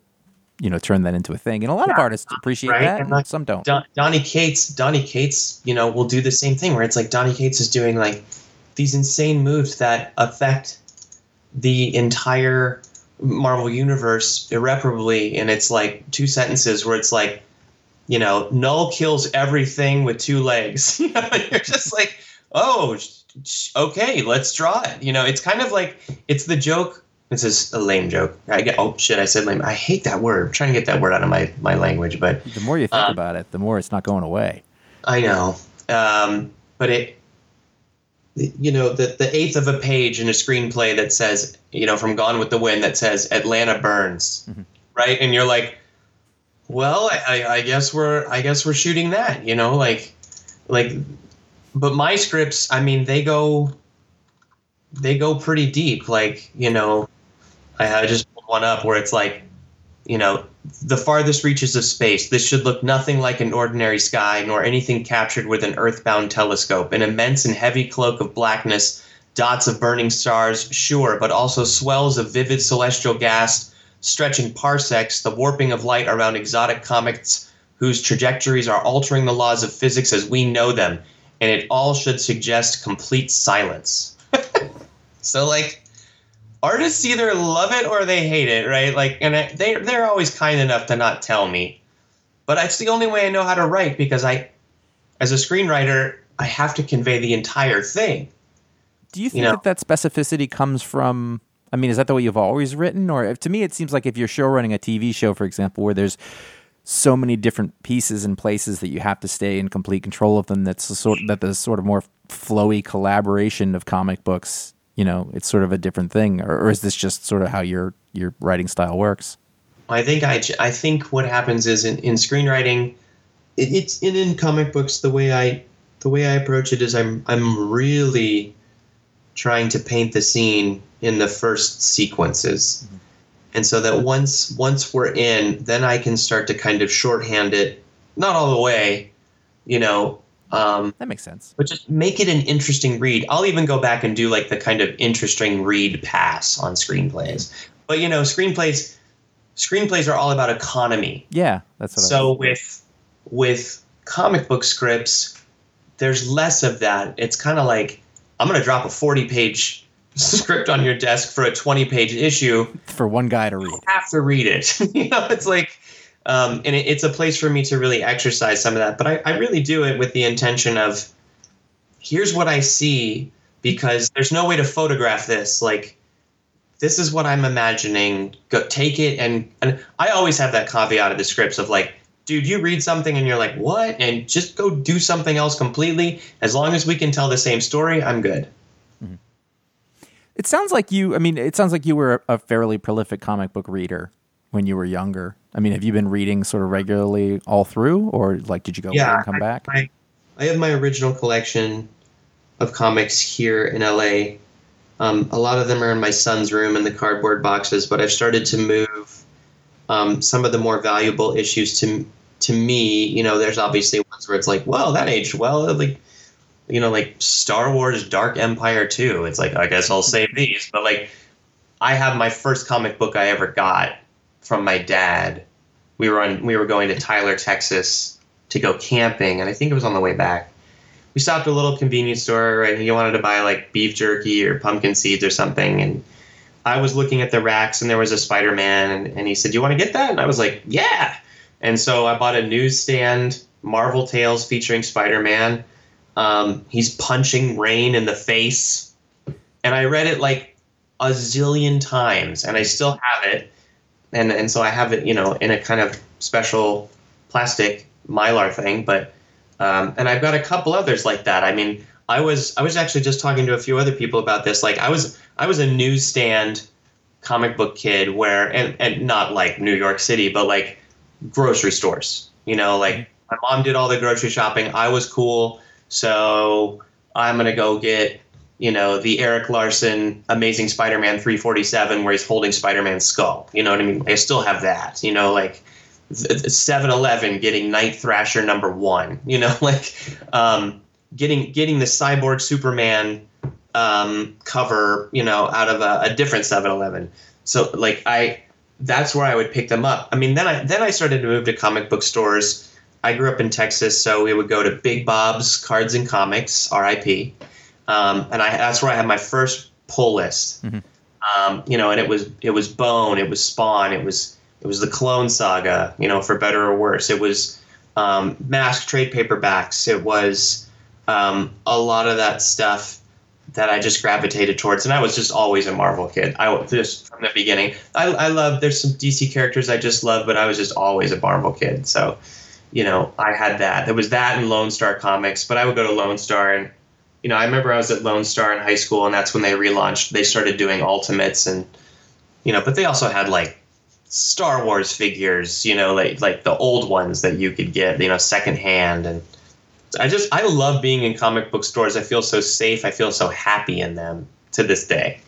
you 0.60 0.70
know, 0.70 0.78
turn 0.78 1.02
that 1.02 1.14
into 1.14 1.32
a 1.32 1.38
thing. 1.38 1.62
And 1.62 1.70
a 1.70 1.74
lot 1.74 1.90
of 1.90 1.98
artists 1.98 2.32
appreciate 2.36 2.70
Right, 2.70 2.82
that, 2.82 3.00
and 3.00 3.10
like 3.10 3.26
some 3.26 3.44
don't. 3.44 3.64
Don, 3.64 3.84
Donny 3.94 4.20
Cates, 4.20 4.68
Donny 4.68 5.02
Cates, 5.02 5.60
you 5.64 5.74
know, 5.74 5.90
will 5.90 6.06
do 6.06 6.20
the 6.20 6.32
same 6.32 6.56
thing 6.56 6.74
where 6.74 6.82
it's 6.82 6.96
like 6.96 7.10
Donny 7.10 7.34
Cates 7.34 7.60
is 7.60 7.70
doing 7.70 7.96
like 7.96 8.24
these 8.74 8.94
insane 8.94 9.42
moves 9.42 9.78
that 9.78 10.12
affect 10.16 10.78
the 11.54 11.94
entire 11.94 12.82
Marvel 13.20 13.68
universe 13.68 14.50
irreparably, 14.50 15.36
and 15.36 15.50
it's 15.50 15.70
like 15.70 16.08
two 16.10 16.26
sentences 16.26 16.84
where 16.84 16.96
it's 16.96 17.12
like, 17.12 17.42
you 18.06 18.18
know, 18.18 18.48
Null 18.50 18.90
kills 18.92 19.30
everything 19.32 20.04
with 20.04 20.18
two 20.18 20.42
legs. 20.42 21.00
you 21.00 21.12
know 21.12 21.28
you're 21.50 21.60
just 21.60 21.92
like, 21.92 22.18
oh, 22.52 22.98
okay, 23.76 24.22
let's 24.22 24.52
draw 24.54 24.80
it. 24.82 25.02
You 25.02 25.12
know, 25.12 25.24
it's 25.24 25.40
kind 25.40 25.60
of 25.60 25.72
like 25.72 25.96
it's 26.28 26.46
the 26.46 26.56
joke. 26.56 27.04
This 27.30 27.44
is 27.44 27.72
a 27.74 27.78
lame 27.78 28.08
joke. 28.08 28.38
I 28.48 28.62
get 28.62 28.76
oh 28.78 28.96
shit, 28.96 29.18
I 29.18 29.26
said 29.26 29.44
lame. 29.44 29.60
I 29.62 29.74
hate 29.74 30.04
that 30.04 30.20
word. 30.20 30.46
I'm 30.46 30.52
trying 30.52 30.72
to 30.72 30.78
get 30.78 30.86
that 30.86 31.00
word 31.00 31.12
out 31.12 31.22
of 31.22 31.28
my 31.28 31.52
my 31.60 31.74
language, 31.74 32.18
but 32.18 32.42
The 32.44 32.60
more 32.62 32.78
you 32.78 32.86
think 32.86 33.02
Um, 33.02 33.12
about 33.12 33.36
it, 33.36 33.50
the 33.50 33.58
more 33.58 33.78
it's 33.78 33.92
not 33.92 34.02
going 34.02 34.24
away. 34.24 34.62
I 35.04 35.20
know, 35.20 35.56
um, 35.88 36.50
but 36.78 36.90
it, 36.90 37.18
you 38.34 38.72
know, 38.72 38.92
the 38.92 39.16
the 39.18 39.34
eighth 39.36 39.56
of 39.56 39.68
a 39.68 39.78
page 39.78 40.20
in 40.20 40.28
a 40.28 40.32
screenplay 40.32 40.96
that 40.96 41.12
says, 41.12 41.58
you 41.72 41.84
know, 41.86 41.96
from 41.96 42.16
Gone 42.16 42.38
with 42.38 42.50
the 42.50 42.58
Wind 42.58 42.82
that 42.82 42.96
says 42.96 43.28
Atlanta 43.30 43.78
burns, 43.78 44.48
right? 44.94 45.18
And 45.20 45.34
you're 45.34 45.44
like, 45.46 45.76
well, 46.68 47.10
I, 47.12 47.44
I 47.44 47.60
guess 47.62 47.92
we're 47.92 48.26
I 48.28 48.40
guess 48.42 48.64
we're 48.64 48.74
shooting 48.74 49.10
that, 49.10 49.44
you 49.44 49.54
know, 49.54 49.76
like, 49.76 50.14
like, 50.68 50.92
but 51.74 51.94
my 51.94 52.16
scripts, 52.16 52.70
I 52.72 52.80
mean, 52.80 53.04
they 53.04 53.22
go, 53.22 53.70
they 54.92 55.16
go 55.18 55.34
pretty 55.34 55.70
deep, 55.70 56.08
like, 56.08 56.50
you 56.54 56.70
know, 56.70 57.07
I, 57.78 58.02
I 58.02 58.06
just 58.06 58.32
pulled 58.34 58.46
one 58.46 58.64
up 58.64 58.84
where 58.84 58.96
it's 58.96 59.12
like, 59.12 59.42
you 60.06 60.18
know, 60.18 60.44
the 60.82 60.96
farthest 60.96 61.44
reaches 61.44 61.76
of 61.76 61.84
space. 61.84 62.30
This 62.30 62.46
should 62.46 62.64
look 62.64 62.82
nothing 62.82 63.20
like 63.20 63.40
an 63.40 63.52
ordinary 63.52 63.98
sky, 63.98 64.44
nor 64.46 64.62
anything 64.62 65.04
captured 65.04 65.46
with 65.46 65.64
an 65.64 65.74
earthbound 65.76 66.30
telescope. 66.30 66.92
An 66.92 67.02
immense 67.02 67.44
and 67.44 67.54
heavy 67.54 67.86
cloak 67.86 68.20
of 68.20 68.34
blackness, 68.34 69.04
dots 69.34 69.66
of 69.66 69.80
burning 69.80 70.10
stars, 70.10 70.68
sure, 70.70 71.18
but 71.20 71.30
also 71.30 71.64
swells 71.64 72.18
of 72.18 72.32
vivid 72.32 72.60
celestial 72.60 73.14
gas 73.14 73.74
stretching 74.00 74.52
parsecs, 74.52 75.22
the 75.22 75.30
warping 75.30 75.72
of 75.72 75.84
light 75.84 76.06
around 76.06 76.36
exotic 76.36 76.82
comets 76.82 77.50
whose 77.76 78.02
trajectories 78.02 78.68
are 78.68 78.82
altering 78.82 79.24
the 79.24 79.32
laws 79.32 79.62
of 79.62 79.72
physics 79.72 80.12
as 80.12 80.28
we 80.28 80.44
know 80.44 80.72
them. 80.72 80.98
And 81.40 81.50
it 81.50 81.66
all 81.70 81.94
should 81.94 82.20
suggest 82.20 82.82
complete 82.82 83.30
silence. 83.30 84.16
so, 85.22 85.46
like, 85.46 85.84
artists 86.62 87.04
either 87.04 87.34
love 87.34 87.72
it 87.72 87.86
or 87.86 88.04
they 88.04 88.28
hate 88.28 88.48
it, 88.48 88.66
right? 88.68 88.94
Like, 88.94 89.18
and 89.20 89.34
I- 89.36 89.52
they 89.52 89.76
they're 89.76 90.06
always 90.06 90.36
kind 90.36 90.60
enough 90.60 90.86
to 90.86 90.96
not 90.96 91.22
tell 91.22 91.48
me, 91.48 91.80
but 92.46 92.58
it's 92.58 92.78
the 92.78 92.88
only 92.88 93.06
way 93.06 93.26
I 93.26 93.30
know 93.30 93.44
how 93.44 93.54
to 93.54 93.66
write 93.66 93.96
because 93.98 94.24
I, 94.24 94.50
as 95.20 95.32
a 95.32 95.36
screenwriter, 95.36 96.16
I 96.38 96.44
have 96.44 96.74
to 96.74 96.82
convey 96.82 97.18
the 97.18 97.34
entire 97.34 97.82
thing. 97.82 98.28
Do 99.12 99.22
you 99.22 99.30
think 99.30 99.44
know- 99.44 99.52
that 99.52 99.62
that 99.64 99.78
specificity 99.78 100.50
comes 100.50 100.82
from 100.82 101.40
I 101.72 101.76
mean, 101.76 101.90
is 101.90 101.98
that 101.98 102.06
the 102.06 102.14
way 102.14 102.22
you've 102.22 102.36
always 102.36 102.74
written, 102.74 103.10
or 103.10 103.26
if, 103.26 103.40
to 103.40 103.50
me, 103.50 103.62
it 103.62 103.74
seems 103.74 103.92
like 103.92 104.06
if 104.06 104.16
you're 104.16 104.26
show 104.28 104.46
running 104.46 104.72
a 104.72 104.78
TV 104.78 105.14
show, 105.14 105.34
for 105.34 105.44
example, 105.44 105.84
where 105.84 105.92
there's 105.92 106.16
so 106.84 107.14
many 107.14 107.36
different 107.36 107.82
pieces 107.82 108.24
and 108.24 108.38
places 108.38 108.80
that 108.80 108.88
you 108.88 109.00
have 109.00 109.20
to 109.20 109.28
stay 109.28 109.58
in 109.58 109.68
complete 109.68 110.02
control 110.02 110.38
of 110.38 110.46
them. 110.46 110.64
That's 110.64 110.88
the 110.88 110.94
sort 110.94 111.18
that 111.26 111.42
the 111.42 111.54
sort 111.54 111.78
of 111.78 111.84
more 111.84 112.02
flowy 112.28 112.82
collaboration 112.82 113.74
of 113.74 113.84
comic 113.84 114.24
books. 114.24 114.72
You 114.98 115.04
know, 115.04 115.30
it's 115.32 115.46
sort 115.46 115.62
of 115.62 115.70
a 115.70 115.78
different 115.78 116.10
thing, 116.10 116.42
or, 116.42 116.58
or 116.58 116.70
is 116.70 116.80
this 116.80 116.96
just 116.96 117.24
sort 117.24 117.42
of 117.42 117.48
how 117.50 117.60
your 117.60 117.94
your 118.12 118.34
writing 118.40 118.66
style 118.66 118.98
works? 118.98 119.36
I 119.88 120.02
think 120.02 120.24
I, 120.24 120.42
I 120.58 120.72
think 120.72 121.12
what 121.12 121.24
happens 121.24 121.68
is 121.68 121.84
in, 121.84 121.98
in 121.98 122.14
screenwriting, 122.14 122.94
it, 123.56 123.72
it's 123.72 124.02
in, 124.02 124.16
in 124.16 124.34
comic 124.34 124.72
books 124.72 124.98
the 124.98 125.08
way 125.08 125.32
I 125.32 125.62
the 126.00 126.08
way 126.08 126.26
I 126.26 126.32
approach 126.32 126.72
it 126.72 126.82
is 126.82 126.96
I'm 126.96 127.22
I'm 127.28 127.70
really 127.70 128.52
trying 129.36 129.68
to 129.68 129.78
paint 129.78 130.14
the 130.14 130.20
scene 130.20 130.82
in 131.00 131.20
the 131.20 131.28
first 131.28 131.80
sequences. 131.80 132.84
Mm-hmm. 132.84 132.96
And 133.54 133.66
so 133.66 133.80
that 133.80 134.02
once 134.02 134.50
once 134.58 134.92
we're 134.92 135.14
in, 135.14 135.62
then 135.62 135.84
I 135.84 135.98
can 135.98 136.16
start 136.16 136.48
to 136.48 136.54
kind 136.54 136.82
of 136.82 136.90
shorthand 136.90 137.54
it, 137.54 137.84
not 138.16 138.34
all 138.34 138.52
the 138.52 138.60
way, 138.60 139.12
you 139.64 139.78
know. 139.78 140.20
Um, 140.50 140.94
that 140.98 141.08
makes 141.08 141.22
sense. 141.22 141.54
But 141.56 141.66
just 141.66 141.90
make 141.90 142.20
it 142.20 142.28
an 142.28 142.40
interesting 142.42 142.98
read. 142.98 143.26
I'll 143.28 143.46
even 143.46 143.66
go 143.66 143.80
back 143.80 144.02
and 144.04 144.16
do 144.16 144.28
like 144.28 144.48
the 144.48 144.56
kind 144.56 144.80
of 144.80 144.94
interesting 144.98 145.62
read 145.62 146.02
pass 146.02 146.58
on 146.58 146.74
screenplays. 146.74 147.52
But 147.86 148.00
you 148.00 148.08
know, 148.08 148.22
screenplays 148.22 148.96
screenplays 149.56 150.10
are 150.10 150.16
all 150.16 150.30
about 150.30 150.50
economy. 150.50 151.26
Yeah, 151.30 151.60
that's 151.78 151.96
what. 151.96 152.04
I'm 152.04 152.08
saying. 152.08 152.20
So 152.20 152.32
with 152.32 152.82
with 153.30 153.84
comic 154.04 154.48
book 154.48 154.64
scripts, 154.64 155.40
there's 155.98 156.30
less 156.30 156.62
of 156.62 156.78
that. 156.80 157.14
It's 157.18 157.36
kind 157.36 157.58
of 157.58 157.66
like 157.66 158.00
I'm 158.40 158.48
going 158.48 158.58
to 158.58 158.64
drop 158.64 158.84
a 158.84 158.88
40 158.88 159.28
page 159.28 159.84
script 160.14 160.68
on 160.68 160.84
your 160.84 160.96
desk 160.96 161.32
for 161.32 161.44
a 161.44 161.54
20 161.54 161.84
page 161.84 162.14
issue 162.14 162.66
for 162.86 163.06
one 163.06 163.28
guy 163.28 163.50
to 163.50 163.56
read. 163.56 163.66
You 163.66 163.80
have 163.86 164.08
to 164.10 164.20
read 164.20 164.46
it. 164.46 164.80
you 164.94 165.08
know, 165.08 165.26
it's 165.30 165.46
like, 165.46 165.78
um, 166.28 166.60
and 166.64 166.76
it, 166.76 166.86
it's 166.86 167.02
a 167.02 167.08
place 167.08 167.38
for 167.38 167.50
me 167.50 167.64
to 167.64 167.78
really 167.78 168.02
exercise 168.02 168.62
some 168.62 168.74
of 168.74 168.78
that. 168.78 168.98
But 168.98 169.06
I, 169.06 169.22
I 169.24 169.38
really 169.38 169.62
do 169.62 169.84
it 169.84 169.98
with 169.98 170.12
the 170.12 170.24
intention 170.24 170.76
of 170.76 171.08
here's 171.98 172.34
what 172.34 172.46
I 172.46 172.60
see 172.60 173.32
because 173.62 174.10
there's 174.10 174.30
no 174.30 174.46
way 174.46 174.56
to 174.56 174.64
photograph 174.64 175.26
this. 175.26 175.60
Like, 175.60 175.96
this 176.78 176.98
is 176.98 177.12
what 177.12 177.26
I'm 177.26 177.44
imagining. 177.44 178.36
Go 178.50 178.64
take 178.68 178.98
it 179.00 179.18
and 179.18 179.50
and 179.62 179.84
I 179.98 180.08
always 180.08 180.38
have 180.38 180.52
that 180.52 180.70
caveat 180.70 181.10
of 181.10 181.18
the 181.18 181.24
scripts 181.24 181.58
of 181.58 181.70
like, 181.70 181.94
dude, 182.26 182.46
you 182.46 182.60
read 182.60 182.82
something 182.82 183.16
and 183.16 183.26
you're 183.26 183.38
like, 183.38 183.56
what? 183.56 183.96
And 183.98 184.28
just 184.28 184.54
go 184.54 184.70
do 184.70 185.00
something 185.00 185.38
else 185.38 185.56
completely. 185.56 186.20
As 186.42 186.54
long 186.54 186.74
as 186.74 186.86
we 186.86 186.94
can 186.94 187.10
tell 187.10 187.28
the 187.28 187.38
same 187.38 187.60
story, 187.60 188.02
I'm 188.02 188.20
good. 188.20 188.46
It 190.36 190.46
sounds 190.46 190.70
like 190.70 190.92
you. 190.92 191.16
I 191.16 191.18
mean, 191.18 191.36
it 191.36 191.56
sounds 191.56 191.72
like 191.72 191.84
you 191.84 191.96
were 191.96 192.22
a 192.28 192.38
fairly 192.38 192.78
prolific 192.78 193.20
comic 193.20 193.52
book 193.52 193.66
reader 193.66 194.12
when 194.50 194.66
you 194.66 194.76
were 194.76 194.84
younger. 194.84 195.37
I 195.54 195.60
mean, 195.60 195.72
have 195.72 195.82
you 195.82 195.92
been 195.92 196.08
reading 196.08 196.44
sort 196.44 196.62
of 196.62 196.70
regularly 196.70 197.40
all 197.46 197.64
through, 197.64 198.08
or 198.10 198.38
like 198.38 198.62
did 198.62 198.76
you 198.76 198.82
go 198.82 198.90
yeah, 198.92 199.16
and 199.16 199.24
come 199.24 199.36
I, 199.36 199.38
back? 199.38 199.66
I, 199.68 199.90
I 200.36 200.44
have 200.44 200.58
my 200.58 200.72
original 200.72 201.12
collection 201.12 201.88
of 202.60 202.72
comics 202.72 203.20
here 203.20 203.64
in 203.64 203.82
LA. 203.82 204.36
Um, 205.00 205.28
a 205.30 205.38
lot 205.38 205.58
of 205.58 205.68
them 205.68 205.82
are 205.82 205.92
in 205.92 206.00
my 206.00 206.10
son's 206.10 206.52
room 206.52 206.76
in 206.76 206.84
the 206.84 206.90
cardboard 206.90 207.42
boxes, 207.42 207.86
but 207.86 208.00
I've 208.00 208.12
started 208.12 208.44
to 208.46 208.58
move 208.58 209.24
um, 209.88 210.20
some 210.20 210.44
of 210.44 210.52
the 210.52 210.58
more 210.58 210.80
valuable 210.80 211.36
issues 211.36 211.78
to 211.80 212.04
to 212.40 212.52
me. 212.52 213.06
You 213.06 213.22
know, 213.22 213.38
there's 213.38 213.58
obviously 213.58 214.00
ones 214.10 214.28
where 214.28 214.36
it's 214.36 214.48
like, 214.48 214.66
well, 214.66 214.92
that 214.92 215.08
aged 215.08 215.34
well. 215.34 215.72
Like 215.72 215.98
you 216.68 216.80
know, 216.80 216.90
like 216.90 217.16
Star 217.18 217.72
Wars 217.72 218.06
Dark 218.08 218.36
Empire 218.36 218.86
2. 218.86 219.24
It's 219.24 219.38
like, 219.38 219.56
I 219.56 219.66
guess 219.66 219.90
I'll 219.90 220.02
save 220.02 220.34
these. 220.34 220.68
But 220.70 220.84
like, 220.84 221.10
I 221.80 221.94
have 221.94 222.16
my 222.16 222.28
first 222.28 222.68
comic 222.68 222.98
book 222.98 223.16
I 223.16 223.28
ever 223.28 223.46
got 223.46 223.96
from 224.48 224.64
my 224.64 224.78
dad. 224.78 225.44
We 225.98 226.08
were 226.08 226.22
on, 226.22 226.44
we 226.44 226.56
were 226.56 226.66
going 226.66 226.88
to 226.88 226.98
Tyler, 226.98 227.36
Texas 227.36 228.18
to 228.48 228.58
go 228.58 228.76
camping, 228.78 229.40
and 229.40 229.48
I 229.48 229.52
think 229.52 229.70
it 229.70 229.74
was 229.74 229.84
on 229.84 229.94
the 229.94 230.00
way 230.00 230.14
back. 230.14 230.50
We 231.14 231.20
stopped 231.20 231.46
at 231.46 231.52
a 231.52 231.54
little 231.54 231.76
convenience 231.76 232.22
store, 232.22 232.64
and 232.64 232.80
he 232.80 232.90
wanted 232.90 233.12
to 233.12 233.18
buy 233.18 233.40
like 233.42 233.72
beef 233.72 233.94
jerky 233.94 234.46
or 234.46 234.58
pumpkin 234.58 234.94
seeds 234.94 235.22
or 235.22 235.30
something. 235.30 235.80
And 235.80 236.04
I 236.64 236.80
was 236.80 236.96
looking 236.96 237.22
at 237.22 237.30
the 237.30 237.40
racks, 237.40 237.82
and 237.82 237.90
there 237.90 237.98
was 237.98 238.12
a 238.12 238.18
Spider 238.18 238.54
Man, 238.54 238.90
and, 238.90 239.18
and 239.18 239.28
he 239.28 239.34
said, 239.34 239.52
Do 239.52 239.56
you 239.56 239.62
want 239.62 239.78
to 239.78 239.84
get 239.84 239.92
that? 239.92 240.10
And 240.10 240.20
I 240.20 240.26
was 240.26 240.38
like, 240.38 240.62
Yeah. 240.66 241.16
And 241.60 241.78
so 241.78 242.06
I 242.06 242.18
bought 242.18 242.36
a 242.36 242.46
newsstand 242.46 243.42
Marvel 243.62 244.06
Tales 244.06 244.46
featuring 244.46 244.82
Spider 244.82 245.20
Man 245.20 245.64
um, 246.18 246.66
he's 246.68 246.96
punching 246.96 247.58
rain 247.58 247.94
in 247.94 248.04
the 248.04 248.14
face. 248.14 248.92
And 249.62 249.72
I 249.72 249.84
read 249.84 250.08
it 250.08 250.18
like 250.18 250.56
a 250.98 251.10
zillion 251.10 251.80
times, 251.80 252.44
and 252.44 252.56
I 252.56 252.64
still 252.64 252.98
have 253.00 253.32
it. 253.32 253.52
And, 254.12 254.32
and 254.32 254.50
so 254.50 254.62
I 254.62 254.70
have 254.70 254.92
it, 254.92 255.06
you 255.06 255.14
know, 255.14 255.32
in 255.34 255.50
a 255.50 255.60
kind 255.60 255.80
of 255.80 256.00
special 256.18 256.90
plastic 257.28 257.86
mylar 258.08 258.52
thing. 258.52 258.84
But 258.84 259.12
um, 259.60 259.94
and 259.96 260.08
I've 260.08 260.22
got 260.22 260.34
a 260.34 260.40
couple 260.40 260.72
others 260.72 261.04
like 261.04 261.24
that. 261.24 261.44
I 261.44 261.54
mean, 261.54 261.84
I 262.08 262.20
was 262.20 262.56
I 262.56 262.62
was 262.62 262.76
actually 262.76 263.02
just 263.02 263.20
talking 263.20 263.46
to 263.46 263.54
a 263.54 263.58
few 263.58 263.78
other 263.78 263.92
people 263.92 264.20
about 264.20 264.44
this. 264.44 264.62
Like 264.62 264.78
I 264.78 264.88
was 264.88 265.18
I 265.36 265.46
was 265.46 265.58
a 265.58 265.66
newsstand 265.66 266.66
comic 267.20 267.56
book 267.56 267.76
kid 267.76 268.14
where 268.14 268.52
and, 268.54 268.76
and 268.78 269.06
not 269.06 269.32
like 269.32 269.60
New 269.60 269.74
York 269.74 269.98
City, 269.98 270.28
but 270.28 270.46
like 270.46 270.78
grocery 271.30 271.72
stores. 271.72 272.30
You 272.44 272.56
know, 272.56 272.78
like 272.78 273.10
my 273.30 273.36
mom 273.42 273.62
did 273.62 273.76
all 273.76 273.88
the 273.88 273.98
grocery 273.98 274.30
shopping. 274.30 274.74
I 274.74 274.88
was 274.88 275.10
cool. 275.10 275.60
So 275.88 276.82
I'm 277.14 277.36
gonna 277.36 277.54
go 277.54 277.78
get 277.78 278.20
you 278.58 278.70
know 278.70 278.98
the 278.98 279.20
Erik 279.20 279.48
Larsen 279.48 280.24
Amazing 280.28 280.68
Spider-Man 280.68 281.18
347 281.18 282.04
where 282.04 282.12
he's 282.12 282.26
holding 282.26 282.52
Spider-Man's 282.52 283.04
skull. 283.04 283.48
You 283.52 283.62
know 283.62 283.70
what 283.70 283.80
I 283.80 283.84
mean? 283.84 284.04
I 284.06 284.16
still 284.16 284.42
have 284.42 284.62
that. 284.62 285.02
You 285.02 285.12
know, 285.12 285.32
like 285.32 285.62
7-Eleven 286.12 287.40
getting 287.40 287.70
Night 287.70 287.96
Thrasher 287.96 288.44
number 288.44 288.70
one. 288.70 289.20
You 289.26 289.38
know, 289.38 289.56
like 289.60 289.94
um, 290.32 290.80
getting 291.14 291.52
getting 291.52 291.78
the 291.78 291.84
Cyborg 291.86 292.40
Superman 292.40 293.26
um, 293.74 294.36
cover. 294.44 295.08
You 295.12 295.22
know, 295.22 295.48
out 295.48 295.68
of 295.68 295.80
a, 295.80 296.12
a 296.12 296.14
different 296.14 296.44
7-Eleven. 296.44 297.10
So 297.44 297.70
like 297.74 298.02
I, 298.06 298.42
that's 298.80 299.14
where 299.14 299.24
I 299.24 299.34
would 299.34 299.52
pick 299.52 299.68
them 299.68 299.84
up. 299.84 300.08
I 300.12 300.16
mean, 300.16 300.34
then 300.34 300.46
I 300.46 300.64
then 300.64 300.82
I 300.82 300.90
started 300.90 301.22
to 301.22 301.28
move 301.28 301.44
to 301.44 301.52
comic 301.52 301.88
book 301.88 302.02
stores 302.02 302.68
I 303.04 303.12
grew 303.12 303.30
up 303.30 303.40
in 303.40 303.50
Texas, 303.50 304.00
so 304.00 304.24
we 304.24 304.34
would 304.34 304.48
go 304.48 304.62
to 304.62 304.72
Big 304.72 305.06
Bob's 305.06 305.56
Cards 305.56 305.94
and 305.94 306.08
Comics, 306.08 306.70
R.I.P. 306.72 307.34
Um, 307.88 308.26
and 308.30 308.40
I, 308.42 308.56
that's 308.56 308.82
where 308.82 308.92
I 308.92 308.94
had 308.94 309.06
my 309.06 309.16
first 309.16 309.70
pull 309.88 310.14
list. 310.14 310.64
Mm-hmm. 310.64 310.78
Um, 311.36 311.64
you 311.66 311.76
know, 311.76 311.90
and 311.90 311.98
it 311.98 312.08
was 312.08 312.30
it 312.42 312.50
was 312.50 312.68
Bone, 312.68 313.18
it 313.18 313.28
was 313.28 313.42
Spawn, 313.42 313.92
it 313.92 314.04
was 314.04 314.36
it 314.60 314.66
was 314.66 314.80
the 314.80 314.86
Clone 314.86 315.28
Saga. 315.28 315.94
You 315.98 316.06
know, 316.06 316.22
for 316.22 316.38
better 316.38 316.62
or 316.64 316.76
worse, 316.76 317.10
it 317.10 317.20
was 317.20 317.60
um, 317.96 318.36
mask 318.46 318.86
trade 318.86 319.12
paperbacks. 319.12 319.88
It 319.88 320.04
was 320.04 320.68
um, 321.08 321.50
a 321.66 321.80
lot 321.80 322.06
of 322.06 322.18
that 322.18 322.40
stuff 322.40 323.00
that 323.54 323.70
I 323.70 323.80
just 323.80 324.02
gravitated 324.02 324.58
towards, 324.58 324.84
and 324.84 324.92
I 324.92 325.00
was 325.00 325.16
just 325.16 325.32
always 325.32 325.66
a 325.66 325.74
Marvel 325.74 326.08
kid. 326.08 326.36
I 326.38 326.64
just 326.66 327.08
from 327.08 327.22
the 327.22 327.30
beginning. 327.34 327.74
I, 327.94 328.12
I 328.12 328.28
love. 328.28 328.60
There's 328.60 328.80
some 328.80 328.92
DC 328.92 329.32
characters 329.32 329.68
I 329.68 329.78
just 329.78 330.04
love, 330.04 330.26
but 330.26 330.36
I 330.36 330.46
was 330.46 330.56
just 330.56 330.76
always 330.76 331.10
a 331.10 331.20
Marvel 331.20 331.52
kid. 331.52 331.86
So 331.86 332.18
you 332.70 332.84
know, 332.84 333.12
I 333.18 333.32
had 333.32 333.58
that. 333.58 333.86
There 333.86 333.94
was 333.94 334.10
that 334.10 334.40
in 334.40 334.48
Lone 334.48 334.70
Star 334.70 334.94
Comics, 334.94 335.46
but 335.46 335.56
I 335.56 335.64
would 335.64 335.74
go 335.74 335.86
to 335.86 335.92
Lone 335.92 336.18
Star 336.18 336.54
and 336.54 336.70
you 337.22 337.28
know, 337.28 337.36
I 337.36 337.44
remember 337.44 337.72
I 337.72 337.76
was 337.76 337.90
at 337.90 338.02
Lone 338.02 338.24
Star 338.24 338.56
in 338.56 338.62
high 338.62 338.76
school 338.76 339.04
and 339.04 339.14
that's 339.14 339.34
when 339.34 339.42
they 339.42 339.52
relaunched 339.52 340.10
they 340.10 340.22
started 340.22 340.56
doing 340.56 340.82
ultimates 340.82 341.46
and 341.46 341.66
you 342.44 342.52
know, 342.52 342.62
but 342.64 342.76
they 342.76 342.84
also 342.84 343.08
had 343.08 343.28
like 343.28 343.58
Star 344.04 344.64
Wars 344.64 344.94
figures, 344.94 345.66
you 345.66 345.74
know, 345.74 345.94
like 345.94 346.20
like 346.20 346.44
the 346.44 346.56
old 346.56 346.88
ones 346.88 347.22
that 347.22 347.38
you 347.38 347.52
could 347.52 347.72
get, 347.72 348.00
you 348.00 348.08
know, 348.08 348.18
secondhand 348.18 349.06
and 349.06 349.22
I 349.98 350.08
just 350.08 350.32
I 350.32 350.46
love 350.46 350.82
being 350.82 351.02
in 351.02 351.16
comic 351.16 351.50
book 351.50 351.64
stores. 351.64 351.96
I 351.96 352.02
feel 352.02 352.22
so 352.22 352.40
safe. 352.40 352.84
I 352.84 352.90
feel 352.90 353.10
so 353.10 353.28
happy 353.28 353.80
in 353.80 353.94
them 353.94 354.26
to 354.52 354.62
this 354.62 354.86
day 354.86 355.20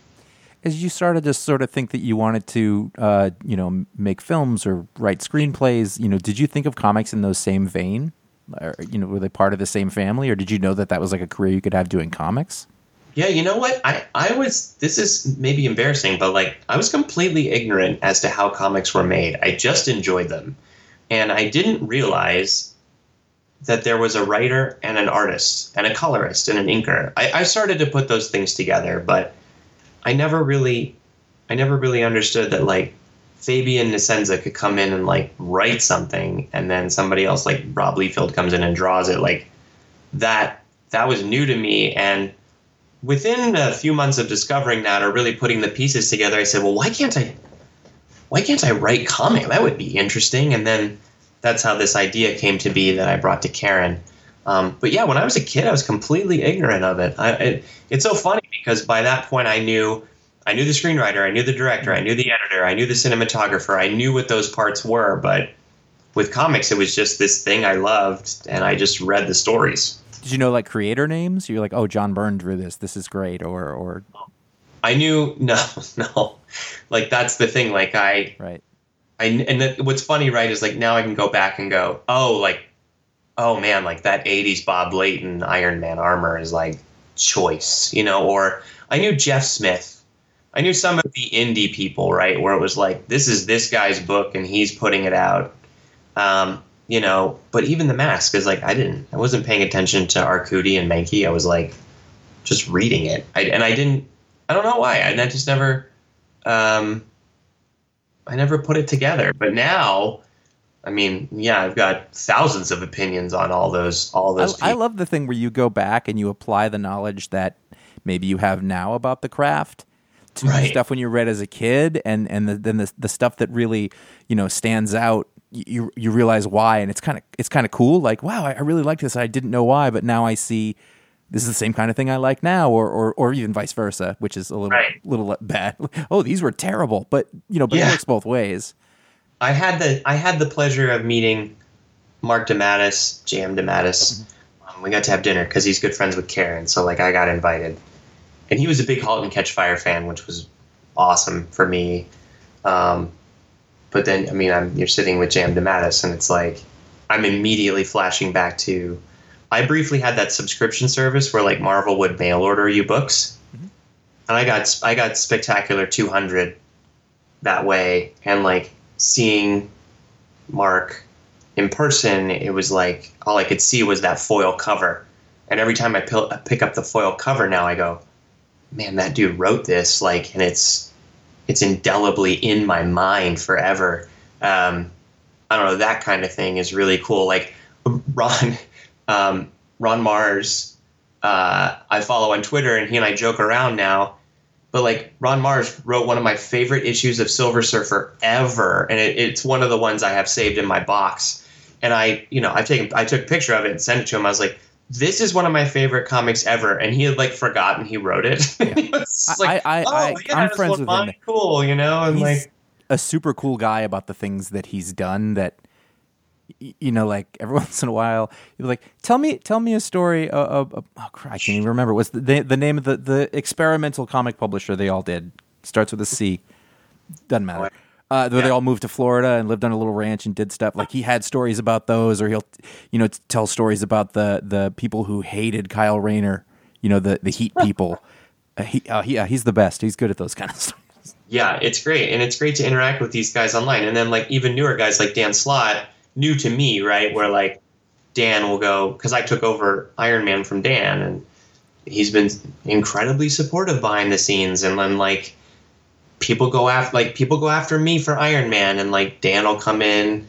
as 0.62 0.82
you 0.82 0.88
started 0.88 1.24
to 1.24 1.34
sort 1.34 1.62
of 1.62 1.70
think 1.70 1.90
that 1.90 2.00
you 2.00 2.16
wanted 2.16 2.46
to, 2.46 2.90
uh, 2.98 3.30
you 3.44 3.56
know, 3.56 3.84
make 3.96 4.20
films 4.20 4.66
or 4.66 4.86
write 4.98 5.20
screenplays, 5.20 5.98
you 5.98 6.08
know, 6.08 6.18
did 6.18 6.38
you 6.38 6.46
think 6.46 6.66
of 6.66 6.74
comics 6.74 7.12
in 7.12 7.22
those 7.22 7.38
same 7.38 7.66
vein? 7.66 8.12
Or, 8.60 8.74
you 8.90 8.98
know, 8.98 9.06
were 9.06 9.20
they 9.20 9.28
part 9.28 9.52
of 9.52 9.58
the 9.58 9.66
same 9.66 9.90
family, 9.90 10.30
or 10.30 10.34
did 10.34 10.50
you 10.50 10.58
know 10.58 10.74
that 10.74 10.88
that 10.88 11.00
was 11.00 11.12
like 11.12 11.20
a 11.20 11.26
career 11.26 11.52
you 11.52 11.60
could 11.60 11.74
have 11.74 11.88
doing 11.88 12.10
comics? 12.10 12.66
Yeah, 13.14 13.26
you 13.26 13.42
know 13.42 13.56
what? 13.56 13.80
I, 13.84 14.04
I 14.14 14.32
was, 14.34 14.74
this 14.74 14.96
is 14.96 15.36
maybe 15.38 15.66
embarrassing, 15.66 16.18
but 16.18 16.32
like, 16.32 16.58
I 16.68 16.76
was 16.76 16.88
completely 16.90 17.50
ignorant 17.50 17.98
as 18.02 18.20
to 18.20 18.28
how 18.28 18.50
comics 18.50 18.94
were 18.94 19.02
made. 19.02 19.36
I 19.42 19.56
just 19.56 19.88
enjoyed 19.88 20.28
them. 20.28 20.56
And 21.10 21.32
I 21.32 21.48
didn't 21.48 21.86
realize 21.86 22.72
that 23.66 23.84
there 23.84 23.98
was 23.98 24.14
a 24.14 24.24
writer 24.24 24.78
and 24.82 24.96
an 24.96 25.08
artist 25.08 25.76
and 25.76 25.86
a 25.86 25.94
colorist 25.94 26.48
and 26.48 26.58
an 26.58 26.66
inker. 26.66 27.12
I, 27.16 27.32
I 27.32 27.42
started 27.42 27.78
to 27.80 27.86
put 27.86 28.08
those 28.08 28.30
things 28.30 28.54
together, 28.54 29.00
but 29.00 29.34
I 30.04 30.12
never 30.12 30.42
really, 30.42 30.94
I 31.50 31.56
never 31.56 31.76
really 31.76 32.04
understood 32.04 32.52
that 32.52 32.64
like 32.64 32.94
Fabian 33.40 33.90
Nicieza 33.90 34.40
could 34.40 34.54
come 34.54 34.78
in 34.78 34.92
and 34.92 35.06
like 35.06 35.32
write 35.38 35.82
something, 35.82 36.48
and 36.52 36.70
then 36.70 36.90
somebody 36.90 37.24
else 37.24 37.46
like 37.46 37.64
Rob 37.74 37.96
Liefeld 37.96 38.34
comes 38.34 38.52
in 38.52 38.62
and 38.62 38.76
draws 38.76 39.08
it. 39.08 39.20
Like 39.20 39.46
that, 40.12 40.62
that 40.90 41.08
was 41.08 41.22
new 41.22 41.46
to 41.46 41.56
me, 41.56 41.94
and 41.94 42.32
within 43.02 43.56
a 43.56 43.72
few 43.72 43.94
months 43.94 44.18
of 44.18 44.28
discovering 44.28 44.82
that 44.82 45.02
or 45.02 45.12
really 45.12 45.34
putting 45.34 45.60
the 45.60 45.68
pieces 45.68 46.10
together, 46.10 46.36
I 46.36 46.44
said, 46.44 46.62
well, 46.62 46.74
why 46.74 46.90
can't 46.90 47.16
I? 47.16 47.34
Why 48.28 48.42
can't 48.42 48.62
I 48.62 48.70
write 48.70 49.08
comic? 49.08 49.48
That 49.48 49.62
would 49.62 49.78
be 49.78 49.96
interesting. 49.96 50.54
And 50.54 50.66
then 50.66 50.98
that's 51.40 51.62
how 51.62 51.74
this 51.74 51.96
idea 51.96 52.38
came 52.38 52.58
to 52.58 52.70
be 52.70 52.92
that 52.92 53.08
I 53.08 53.16
brought 53.16 53.42
to 53.42 53.48
Karen. 53.48 54.00
Um, 54.46 54.76
but 54.80 54.92
yeah, 54.92 55.04
when 55.04 55.16
I 55.16 55.24
was 55.24 55.36
a 55.36 55.40
kid, 55.40 55.66
I 55.66 55.70
was 55.70 55.82
completely 55.82 56.42
ignorant 56.42 56.84
of 56.84 56.98
it. 56.98 57.14
I, 57.18 57.32
it. 57.32 57.64
It's 57.88 58.04
so 58.04 58.14
funny 58.14 58.42
because 58.50 58.84
by 58.84 59.02
that 59.02 59.26
point, 59.26 59.48
I 59.48 59.58
knew, 59.58 60.06
I 60.46 60.54
knew 60.54 60.64
the 60.64 60.70
screenwriter, 60.70 61.26
I 61.26 61.30
knew 61.30 61.42
the 61.42 61.52
director, 61.52 61.92
I 61.92 61.96
mm-hmm. 61.96 62.04
knew 62.06 62.14
the 62.14 62.32
editor, 62.32 62.64
I 62.64 62.74
knew 62.74 62.86
the 62.86 62.94
cinematographer, 62.94 63.78
I 63.78 63.88
knew 63.88 64.12
what 64.12 64.28
those 64.28 64.50
parts 64.50 64.84
were. 64.84 65.16
But 65.16 65.50
with 66.14 66.32
comics, 66.32 66.72
it 66.72 66.78
was 66.78 66.94
just 66.94 67.18
this 67.18 67.44
thing 67.44 67.64
I 67.64 67.74
loved, 67.74 68.46
and 68.48 68.64
I 68.64 68.74
just 68.74 69.00
read 69.00 69.26
the 69.26 69.34
stories. 69.34 70.00
Did 70.22 70.32
you 70.32 70.38
know 70.38 70.50
like 70.50 70.68
creator 70.68 71.06
names? 71.06 71.48
You're 71.48 71.60
like, 71.60 71.72
oh, 71.72 71.86
John 71.86 72.14
Byrne 72.14 72.38
drew 72.38 72.56
this. 72.56 72.76
This 72.76 72.96
is 72.96 73.08
great. 73.08 73.42
Or 73.42 73.72
or 73.72 74.02
I 74.82 74.94
knew 74.94 75.34
no, 75.40 75.62
no, 75.96 76.36
like 76.90 77.10
that's 77.10 77.36
the 77.36 77.46
thing. 77.46 77.72
Like 77.72 77.94
I, 77.94 78.36
right. 78.38 78.62
I 79.18 79.24
and 79.26 79.86
what's 79.86 80.02
funny, 80.02 80.30
right, 80.30 80.50
is 80.50 80.62
like 80.62 80.76
now 80.76 80.96
I 80.96 81.02
can 81.02 81.14
go 81.14 81.28
back 81.28 81.58
and 81.58 81.70
go, 81.70 82.00
oh, 82.08 82.36
like, 82.36 82.62
oh 83.38 83.60
man, 83.60 83.84
like 83.84 84.02
that 84.02 84.24
'80s 84.24 84.64
Bob 84.64 84.92
Layton 84.92 85.42
Iron 85.42 85.80
Man 85.80 85.98
armor 85.98 86.38
is 86.38 86.52
like 86.52 86.78
choice, 87.16 87.92
you 87.92 88.02
know. 88.02 88.26
Or 88.26 88.62
I 88.90 88.98
knew 88.98 89.14
Jeff 89.14 89.44
Smith. 89.44 89.99
I 90.54 90.60
knew 90.62 90.72
some 90.72 90.98
of 90.98 91.12
the 91.12 91.30
indie 91.30 91.72
people, 91.72 92.12
right, 92.12 92.40
where 92.40 92.54
it 92.54 92.60
was 92.60 92.76
like, 92.76 93.06
this 93.08 93.28
is 93.28 93.46
this 93.46 93.70
guy's 93.70 94.00
book 94.00 94.34
and 94.34 94.46
he's 94.46 94.74
putting 94.74 95.04
it 95.04 95.12
out. 95.12 95.54
Um, 96.16 96.62
you 96.88 97.00
know, 97.00 97.38
but 97.52 97.64
even 97.64 97.86
the 97.86 97.94
mask 97.94 98.34
is 98.34 98.46
like 98.46 98.62
I 98.64 98.74
didn't, 98.74 99.06
I 99.12 99.16
wasn't 99.16 99.46
paying 99.46 99.62
attention 99.62 100.08
to 100.08 100.18
Arcudi 100.18 100.78
and 100.78 100.90
Mahnke. 100.90 101.24
I 101.24 101.30
was 101.30 101.46
like 101.46 101.72
just 102.42 102.68
reading 102.68 103.06
it, 103.06 103.24
I, 103.36 103.42
and 103.42 103.62
I 103.62 103.74
didn't, 103.74 104.08
I 104.48 104.54
don't 104.54 104.64
know 104.64 104.78
why, 104.78 104.96
and 104.96 105.20
I 105.20 105.28
just 105.28 105.46
never, 105.46 105.88
um, 106.44 107.04
I 108.26 108.34
never 108.34 108.58
put 108.58 108.76
it 108.76 108.88
together. 108.88 109.32
But 109.32 109.54
now, 109.54 110.20
I 110.82 110.90
mean, 110.90 111.28
yeah, 111.30 111.62
I've 111.62 111.76
got 111.76 112.12
thousands 112.12 112.72
of 112.72 112.82
opinions 112.82 113.32
on 113.34 113.52
all 113.52 113.70
those, 113.70 114.12
all 114.12 114.34
those. 114.34 114.60
I, 114.60 114.70
I 114.70 114.72
love 114.72 114.96
the 114.96 115.06
thing 115.06 115.28
where 115.28 115.36
you 115.36 115.50
go 115.50 115.70
back 115.70 116.08
and 116.08 116.18
you 116.18 116.28
apply 116.28 116.68
the 116.68 116.78
knowledge 116.78 117.30
that 117.30 117.56
maybe 118.04 118.26
you 118.26 118.38
have 118.38 118.64
now 118.64 118.94
about 118.94 119.22
the 119.22 119.28
craft 119.28 119.84
to 120.36 120.46
Right. 120.46 120.68
stuff 120.68 120.90
when 120.90 120.98
you 120.98 121.08
read 121.08 121.28
as 121.28 121.40
a 121.40 121.46
kid, 121.46 122.00
and 122.04 122.30
and 122.30 122.48
the, 122.48 122.56
then 122.56 122.76
the 122.78 122.92
the 122.98 123.08
stuff 123.08 123.36
that 123.36 123.50
really 123.50 123.90
you 124.28 124.36
know 124.36 124.48
stands 124.48 124.94
out. 124.94 125.28
You 125.52 125.90
you 125.96 126.10
realize 126.12 126.46
why, 126.46 126.78
and 126.78 126.90
it's 126.90 127.00
kind 127.00 127.18
of 127.18 127.24
it's 127.38 127.48
kind 127.48 127.64
of 127.66 127.72
cool. 127.72 128.00
Like 128.00 128.22
wow, 128.22 128.44
I, 128.46 128.52
I 128.52 128.60
really 128.60 128.82
like 128.82 129.00
this. 129.00 129.16
I 129.16 129.26
didn't 129.26 129.50
know 129.50 129.64
why, 129.64 129.90
but 129.90 130.04
now 130.04 130.24
I 130.24 130.34
see 130.34 130.76
this 131.32 131.42
is 131.42 131.48
the 131.48 131.54
same 131.54 131.72
kind 131.72 131.90
of 131.90 131.96
thing 131.96 132.08
I 132.10 132.16
like 132.16 132.42
now, 132.42 132.70
or 132.70 132.88
or, 132.88 133.14
or 133.14 133.32
even 133.32 133.52
vice 133.52 133.72
versa, 133.72 134.16
which 134.20 134.36
is 134.36 134.50
a 134.50 134.54
little 134.54 134.70
Right. 134.70 135.00
little 135.04 135.36
bad. 135.40 135.76
Oh, 136.10 136.22
these 136.22 136.40
were 136.40 136.52
terrible, 136.52 137.06
but 137.10 137.28
you 137.48 137.58
know, 137.58 137.66
but 137.66 137.78
it 137.80 137.82
works 137.90 138.04
both 138.04 138.24
ways. 138.24 138.74
I 139.40 139.50
had 139.52 139.80
the 139.80 140.02
I 140.06 140.14
had 140.14 140.38
the 140.38 140.46
pleasure 140.46 140.88
of 140.90 141.04
meeting 141.04 141.56
Marc 142.22 142.46
DeMatteis, 142.48 143.24
J.M. 143.24 143.56
DeMatteis. 143.56 144.22
Um, 144.68 144.82
we 144.82 144.90
got 144.90 145.02
to 145.04 145.10
have 145.10 145.22
dinner 145.22 145.44
because 145.44 145.64
he's 145.64 145.80
good 145.80 145.94
friends 145.96 146.14
with 146.14 146.28
Karen, 146.28 146.66
so 146.68 146.84
like 146.84 147.00
I 147.00 147.10
got 147.10 147.28
invited, 147.28 147.76
and 148.50 148.58
he 148.58 148.66
was 148.66 148.80
a 148.80 148.84
big 148.84 149.00
*Halt 149.00 149.22
and 149.22 149.32
Catch 149.32 149.52
Fire* 149.52 149.76
fan, 149.76 150.06
which 150.06 150.26
was 150.26 150.46
awesome 150.96 151.46
for 151.48 151.66
me. 151.66 152.06
Um, 152.64 153.10
but 153.90 154.04
then, 154.04 154.28
I 154.28 154.32
mean, 154.32 154.50
I'm 154.50 154.76
you're 154.76 154.86
sitting 154.86 155.18
with 155.18 155.30
J.M. 155.30 155.54
DeMatteis, 155.54 156.04
and 156.04 156.12
it's 156.12 156.30
like 156.30 156.62
I'm 157.08 157.24
immediately 157.24 157.84
flashing 157.84 158.32
back 158.32 158.58
to. 158.58 159.00
I 159.52 159.66
briefly 159.66 159.98
had 159.98 160.16
that 160.16 160.30
subscription 160.30 160.88
service 160.88 161.32
where 161.32 161.42
like 161.42 161.60
Marvel 161.60 161.98
would 161.98 162.18
mail 162.18 162.42
order 162.42 162.68
you 162.68 162.84
books, 162.84 163.36
and 163.52 164.36
I 164.36 164.44
got 164.44 164.78
I 164.82 164.94
got 164.94 165.16
Spectacular 165.16 165.86
200 165.86 166.56
that 167.42 167.64
way, 167.64 168.12
and 168.24 168.44
like 168.44 168.70
seeing 168.96 169.70
Mark 170.48 171.02
in 171.56 171.68
person, 171.68 172.30
it 172.30 172.50
was 172.50 172.70
like 172.70 173.12
all 173.26 173.36
I 173.36 173.44
could 173.44 173.60
see 173.60 173.82
was 173.82 174.00
that 174.00 174.18
foil 174.18 174.52
cover. 174.52 175.04
And 175.48 175.58
every 175.58 175.74
time 175.74 175.96
I 175.96 176.00
pick 176.00 176.62
up 176.62 176.74
the 176.74 176.82
foil 176.82 177.12
cover 177.12 177.48
now, 177.48 177.66
I 177.66 177.74
go, 177.74 178.00
man, 178.72 178.96
that 178.96 179.14
dude 179.14 179.38
wrote 179.38 179.64
this, 179.64 180.00
like, 180.00 180.34
and 180.34 180.42
it's 180.42 180.92
it's 181.48 181.62
indelibly 181.62 182.34
in 182.34 182.64
my 182.64 182.84
mind 182.84 183.40
forever. 183.40 184.08
Um, 184.40 184.90
I 185.50 185.56
don't 185.56 185.66
know, 185.66 185.76
that 185.76 186.02
kind 186.02 186.24
of 186.24 186.32
thing 186.32 186.58
is 186.58 186.72
really 186.72 186.98
cool. 186.98 187.26
Like 187.26 187.54
Ron, 188.14 188.56
um, 189.08 189.48
Ron 189.80 190.02
Marz, 190.04 190.74
uh, 191.22 191.76
I 191.90 192.00
follow 192.00 192.32
on 192.32 192.42
Twitter, 192.42 192.76
and 192.76 192.88
he 192.88 192.96
and 192.96 193.04
I 193.04 193.14
joke 193.14 193.40
around 193.40 193.76
now. 193.76 194.16
But 194.72 194.82
like 194.82 195.12
Ron 195.18 195.42
Marz 195.42 195.80
wrote 195.84 196.06
one 196.06 196.16
of 196.16 196.22
my 196.22 196.36
favorite 196.36 196.84
issues 196.84 197.18
of 197.18 197.28
Silver 197.28 197.62
Surfer 197.62 198.14
ever, 198.22 198.86
and 198.88 199.00
it, 199.00 199.18
it's 199.18 199.44
one 199.44 199.62
of 199.62 199.70
the 199.70 199.78
ones 199.78 200.04
I 200.04 200.10
have 200.10 200.28
saved 200.28 200.58
in 200.58 200.66
my 200.66 200.78
box. 200.78 201.46
And 201.82 201.92
I, 201.92 202.26
you 202.30 202.40
know, 202.40 202.52
I 202.54 202.62
taken 202.62 202.90
I 202.94 203.04
took 203.04 203.22
a 203.22 203.26
picture 203.26 203.54
of 203.54 203.64
it 203.64 203.72
and 203.72 203.80
sent 203.80 204.00
it 204.00 204.06
to 204.08 204.16
him. 204.16 204.26
I 204.26 204.28
was 204.28 204.38
like, 204.38 204.58
"This 204.90 205.20
is 205.20 205.32
one 205.32 205.46
of 205.46 205.52
my 205.52 205.64
favorite 205.64 206.06
comics 206.06 206.44
ever," 206.46 206.76
and 206.76 206.92
he 206.92 207.04
had 207.04 207.16
like 207.16 207.32
forgotten 207.32 207.84
he 207.86 207.96
wrote 207.96 208.26
it. 208.26 208.42
He 208.58 208.90
was 208.90 209.26
just 209.26 209.42
I- 209.42 209.62
I- 209.64 209.84
"Oh, 209.84 209.94
I- 209.94 210.14
yeah, 210.26 210.36
I'm 210.36 210.50
friends 210.50 210.78
with 210.78 210.86
mine- 210.86 211.08
him. 211.08 211.14
Cool, 211.24 211.64
you 211.64 211.74
know, 211.74 212.02
and 212.04 212.16
he's 212.18 212.22
like 212.22 212.52
a 212.90 212.98
super 212.98 213.32
cool 213.32 213.56
guy 213.56 213.80
about 213.80 214.06
the 214.08 214.14
things 214.14 214.50
that 214.50 214.66
he's 214.66 214.92
done 214.92 215.34
that 215.34 215.54
you 216.58 216.90
know 216.90 217.06
like 217.06 217.36
every 217.38 217.54
once 217.64 217.80
in 217.82 217.88
a 217.88 217.92
while 217.92 218.28
you're 218.58 218.66
like 218.66 218.82
tell 219.02 219.18
me 219.18 219.38
tell 219.38 219.60
me 219.60 219.72
a 219.72 219.78
story 219.80 220.28
of, 220.28 220.74
of 220.74 220.84
oh 220.96 221.06
crap, 221.12 221.34
I 221.34 221.38
can't 221.38 221.56
even 221.56 221.68
remember. 221.68 221.94
What's 221.94 222.10
the, 222.10 222.20
the 222.20 222.40
the 222.40 222.56
name 222.56 222.76
of 222.76 222.84
the 222.84 222.96
the 222.96 223.30
experimental 223.36 224.06
comic 224.06 224.36
publisher 224.36 224.74
they 224.76 224.88
all 224.88 225.02
did? 225.02 225.30
Starts 225.62 225.92
with 225.92 226.00
a 226.00 226.06
C. 226.06 226.40
Doesn't 227.28 227.46
matter 227.46 227.66
oh, 227.66 227.68
uh, 228.10 228.28
where 228.28 228.42
they 228.42 228.50
all 228.50 228.60
moved 228.60 228.82
to 228.82 228.88
Florida 228.88 229.32
and 229.34 229.48
lived 229.48 229.64
on 229.64 229.72
a 229.72 229.78
little 229.78 229.92
ranch 229.92 230.26
and 230.26 230.34
did 230.34 230.52
stuff 230.52 230.74
like 230.74 230.90
he 230.90 231.02
had 231.02 231.24
stories 231.24 231.58
about 231.58 231.86
those 231.86 232.20
or 232.20 232.28
he'll 232.28 232.44
you 232.90 232.98
know 232.98 233.08
tell 233.28 233.46
stories 233.46 233.82
about 233.82 234.12
the 234.14 234.40
the 234.42 234.72
people 234.76 235.04
who 235.04 235.20
hated 235.20 235.68
Kyle 235.68 236.00
Rayner 236.00 236.44
you 236.80 236.88
know 236.88 237.00
the 237.00 237.20
the 237.22 237.30
Heat 237.30 237.52
people 237.62 238.02
uh, 238.56 238.62
he, 238.64 238.82
uh, 238.88 239.02
he, 239.02 239.14
yeah 239.14 239.26
he's 239.26 239.44
the 239.44 239.52
best 239.52 239.80
he's 239.82 239.96
good 239.96 240.10
at 240.10 240.16
those 240.16 240.34
kind 240.34 240.50
of 240.50 240.56
stuff 240.60 240.80
yeah, 241.30 241.60
it's 241.62 241.82
great, 241.82 242.10
and 242.10 242.22
it's 242.22 242.36
great 242.36 242.56
to 242.56 242.66
interact 242.66 243.00
with 243.00 243.12
these 243.12 243.32
guys 243.32 243.54
online. 243.54 243.84
And 243.84 243.96
then 243.96 244.10
like 244.10 244.28
even 244.30 244.56
newer 244.56 244.76
guys 244.76 244.98
like 244.98 245.14
Dan 245.14 245.32
Slott, 245.32 245.86
new 246.16 246.34
to 246.34 246.50
me, 246.50 246.80
right? 246.80 247.14
Where 247.14 247.28
like 247.28 247.62
Dan 248.14 248.48
will 248.48 248.58
go 248.58 248.92
because 248.92 249.12
I 249.12 249.22
took 249.22 249.44
over 249.44 249.88
Iron 249.96 250.24
Man 250.24 250.42
from 250.42 250.60
Dan, 250.60 251.00
and 251.00 251.24
he's 251.86 252.10
been 252.10 252.30
incredibly 252.64 253.28
supportive 253.28 253.80
behind 253.80 254.10
the 254.10 254.18
scenes. 254.18 254.64
And 254.64 254.76
then 254.76 254.98
like 254.98 255.36
people 256.20 256.50
go 256.50 256.68
after 256.68 256.96
like 256.96 257.14
people 257.14 257.38
go 257.38 257.48
after 257.48 257.78
me 257.78 257.98
for 257.98 258.16
Iron 258.16 258.48
Man, 258.48 258.78
and 258.78 258.92
like 258.92 259.20
Dan 259.20 259.44
will 259.44 259.56
come 259.56 259.82
in 259.82 260.28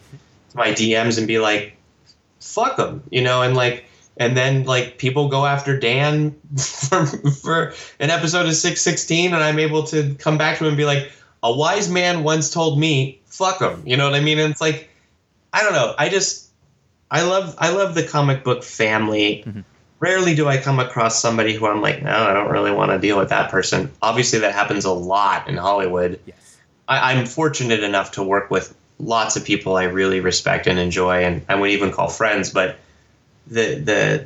to 0.50 0.58
my 0.58 0.70
DMs 0.70 1.18
and 1.18 1.28
be 1.28 1.38
like, 1.38 1.78
"Fuck 2.40 2.80
him," 2.80 3.04
you 3.12 3.22
know, 3.22 3.44
and 3.44 3.56
like. 3.56 3.86
And 4.18 4.36
then, 4.36 4.66
like 4.66 4.98
people 4.98 5.30
go 5.30 5.46
after 5.46 5.80
Dan 5.80 6.36
for, 6.58 7.06
for 7.06 7.74
an 8.00 8.10
episode 8.10 8.46
of 8.46 8.54
six 8.54 8.82
sixteen, 8.82 9.34
and 9.34 9.42
I'm 9.42 9.58
able 9.58 9.84
to 9.84 10.14
come 10.16 10.38
back 10.38 10.58
to 10.58 10.66
him 10.66 10.68
and 10.68 10.78
be 10.78 10.86
like, 10.86 11.12
"A 11.42 11.52
wise 11.52 11.90
man 11.90 12.24
once 12.24 12.52
told 12.52 12.78
me, 12.78 13.22
fuck 13.26 13.62
him." 13.62 13.82
You 13.86 13.96
know 13.96 14.06
what 14.06 14.14
I 14.14 14.20
mean? 14.20 14.38
And 14.38 14.52
it's 14.52 14.62
like, 14.62 14.90
I 15.54 15.64
don't 15.64 15.74
know. 15.74 15.96
I 15.98 16.10
just, 16.10 16.50
I 17.10 17.24
love, 17.24 17.56
I 17.58 17.72
love 17.72 17.96
the 17.96 18.04
comic 18.04 18.44
book 18.44 18.64
family. 18.64 19.44
Mm-hmm. 19.46 19.62
Rarely 20.02 20.36
do 20.36 20.50
I 20.50 20.58
come 20.58 20.80
across 20.80 21.22
somebody 21.22 21.54
who 21.54 21.66
I'm 21.66 21.82
like, 21.82 22.04
no, 22.04 22.12
I 22.12 22.34
don't 22.34 22.52
really 22.52 22.72
want 22.72 22.92
to 22.92 23.00
deal 23.00 23.18
with 23.18 23.30
that 23.30 23.50
person. 23.50 23.90
Obviously, 24.02 24.40
that 24.40 24.54
happens 24.54 24.84
a 24.84 24.92
lot 24.92 25.48
in 25.48 25.56
Hollywood. 25.56 26.20
yes 26.26 26.42
I, 26.92 27.14
I'm 27.14 27.26
fortunate 27.26 27.84
enough 27.84 28.12
to 28.14 28.24
work 28.24 28.52
with 28.52 28.76
lots 29.00 29.36
of 29.36 29.46
people 29.46 29.78
I 29.78 29.84
really 29.86 30.20
respect 30.20 30.68
and 30.68 30.78
enjoy, 30.78 31.24
and 31.24 31.44
I 31.48 31.56
would 31.56 31.70
even 31.72 31.92
call 31.92 32.10
friends. 32.10 32.52
But 32.52 32.78
the 33.48 33.76
the 33.76 34.26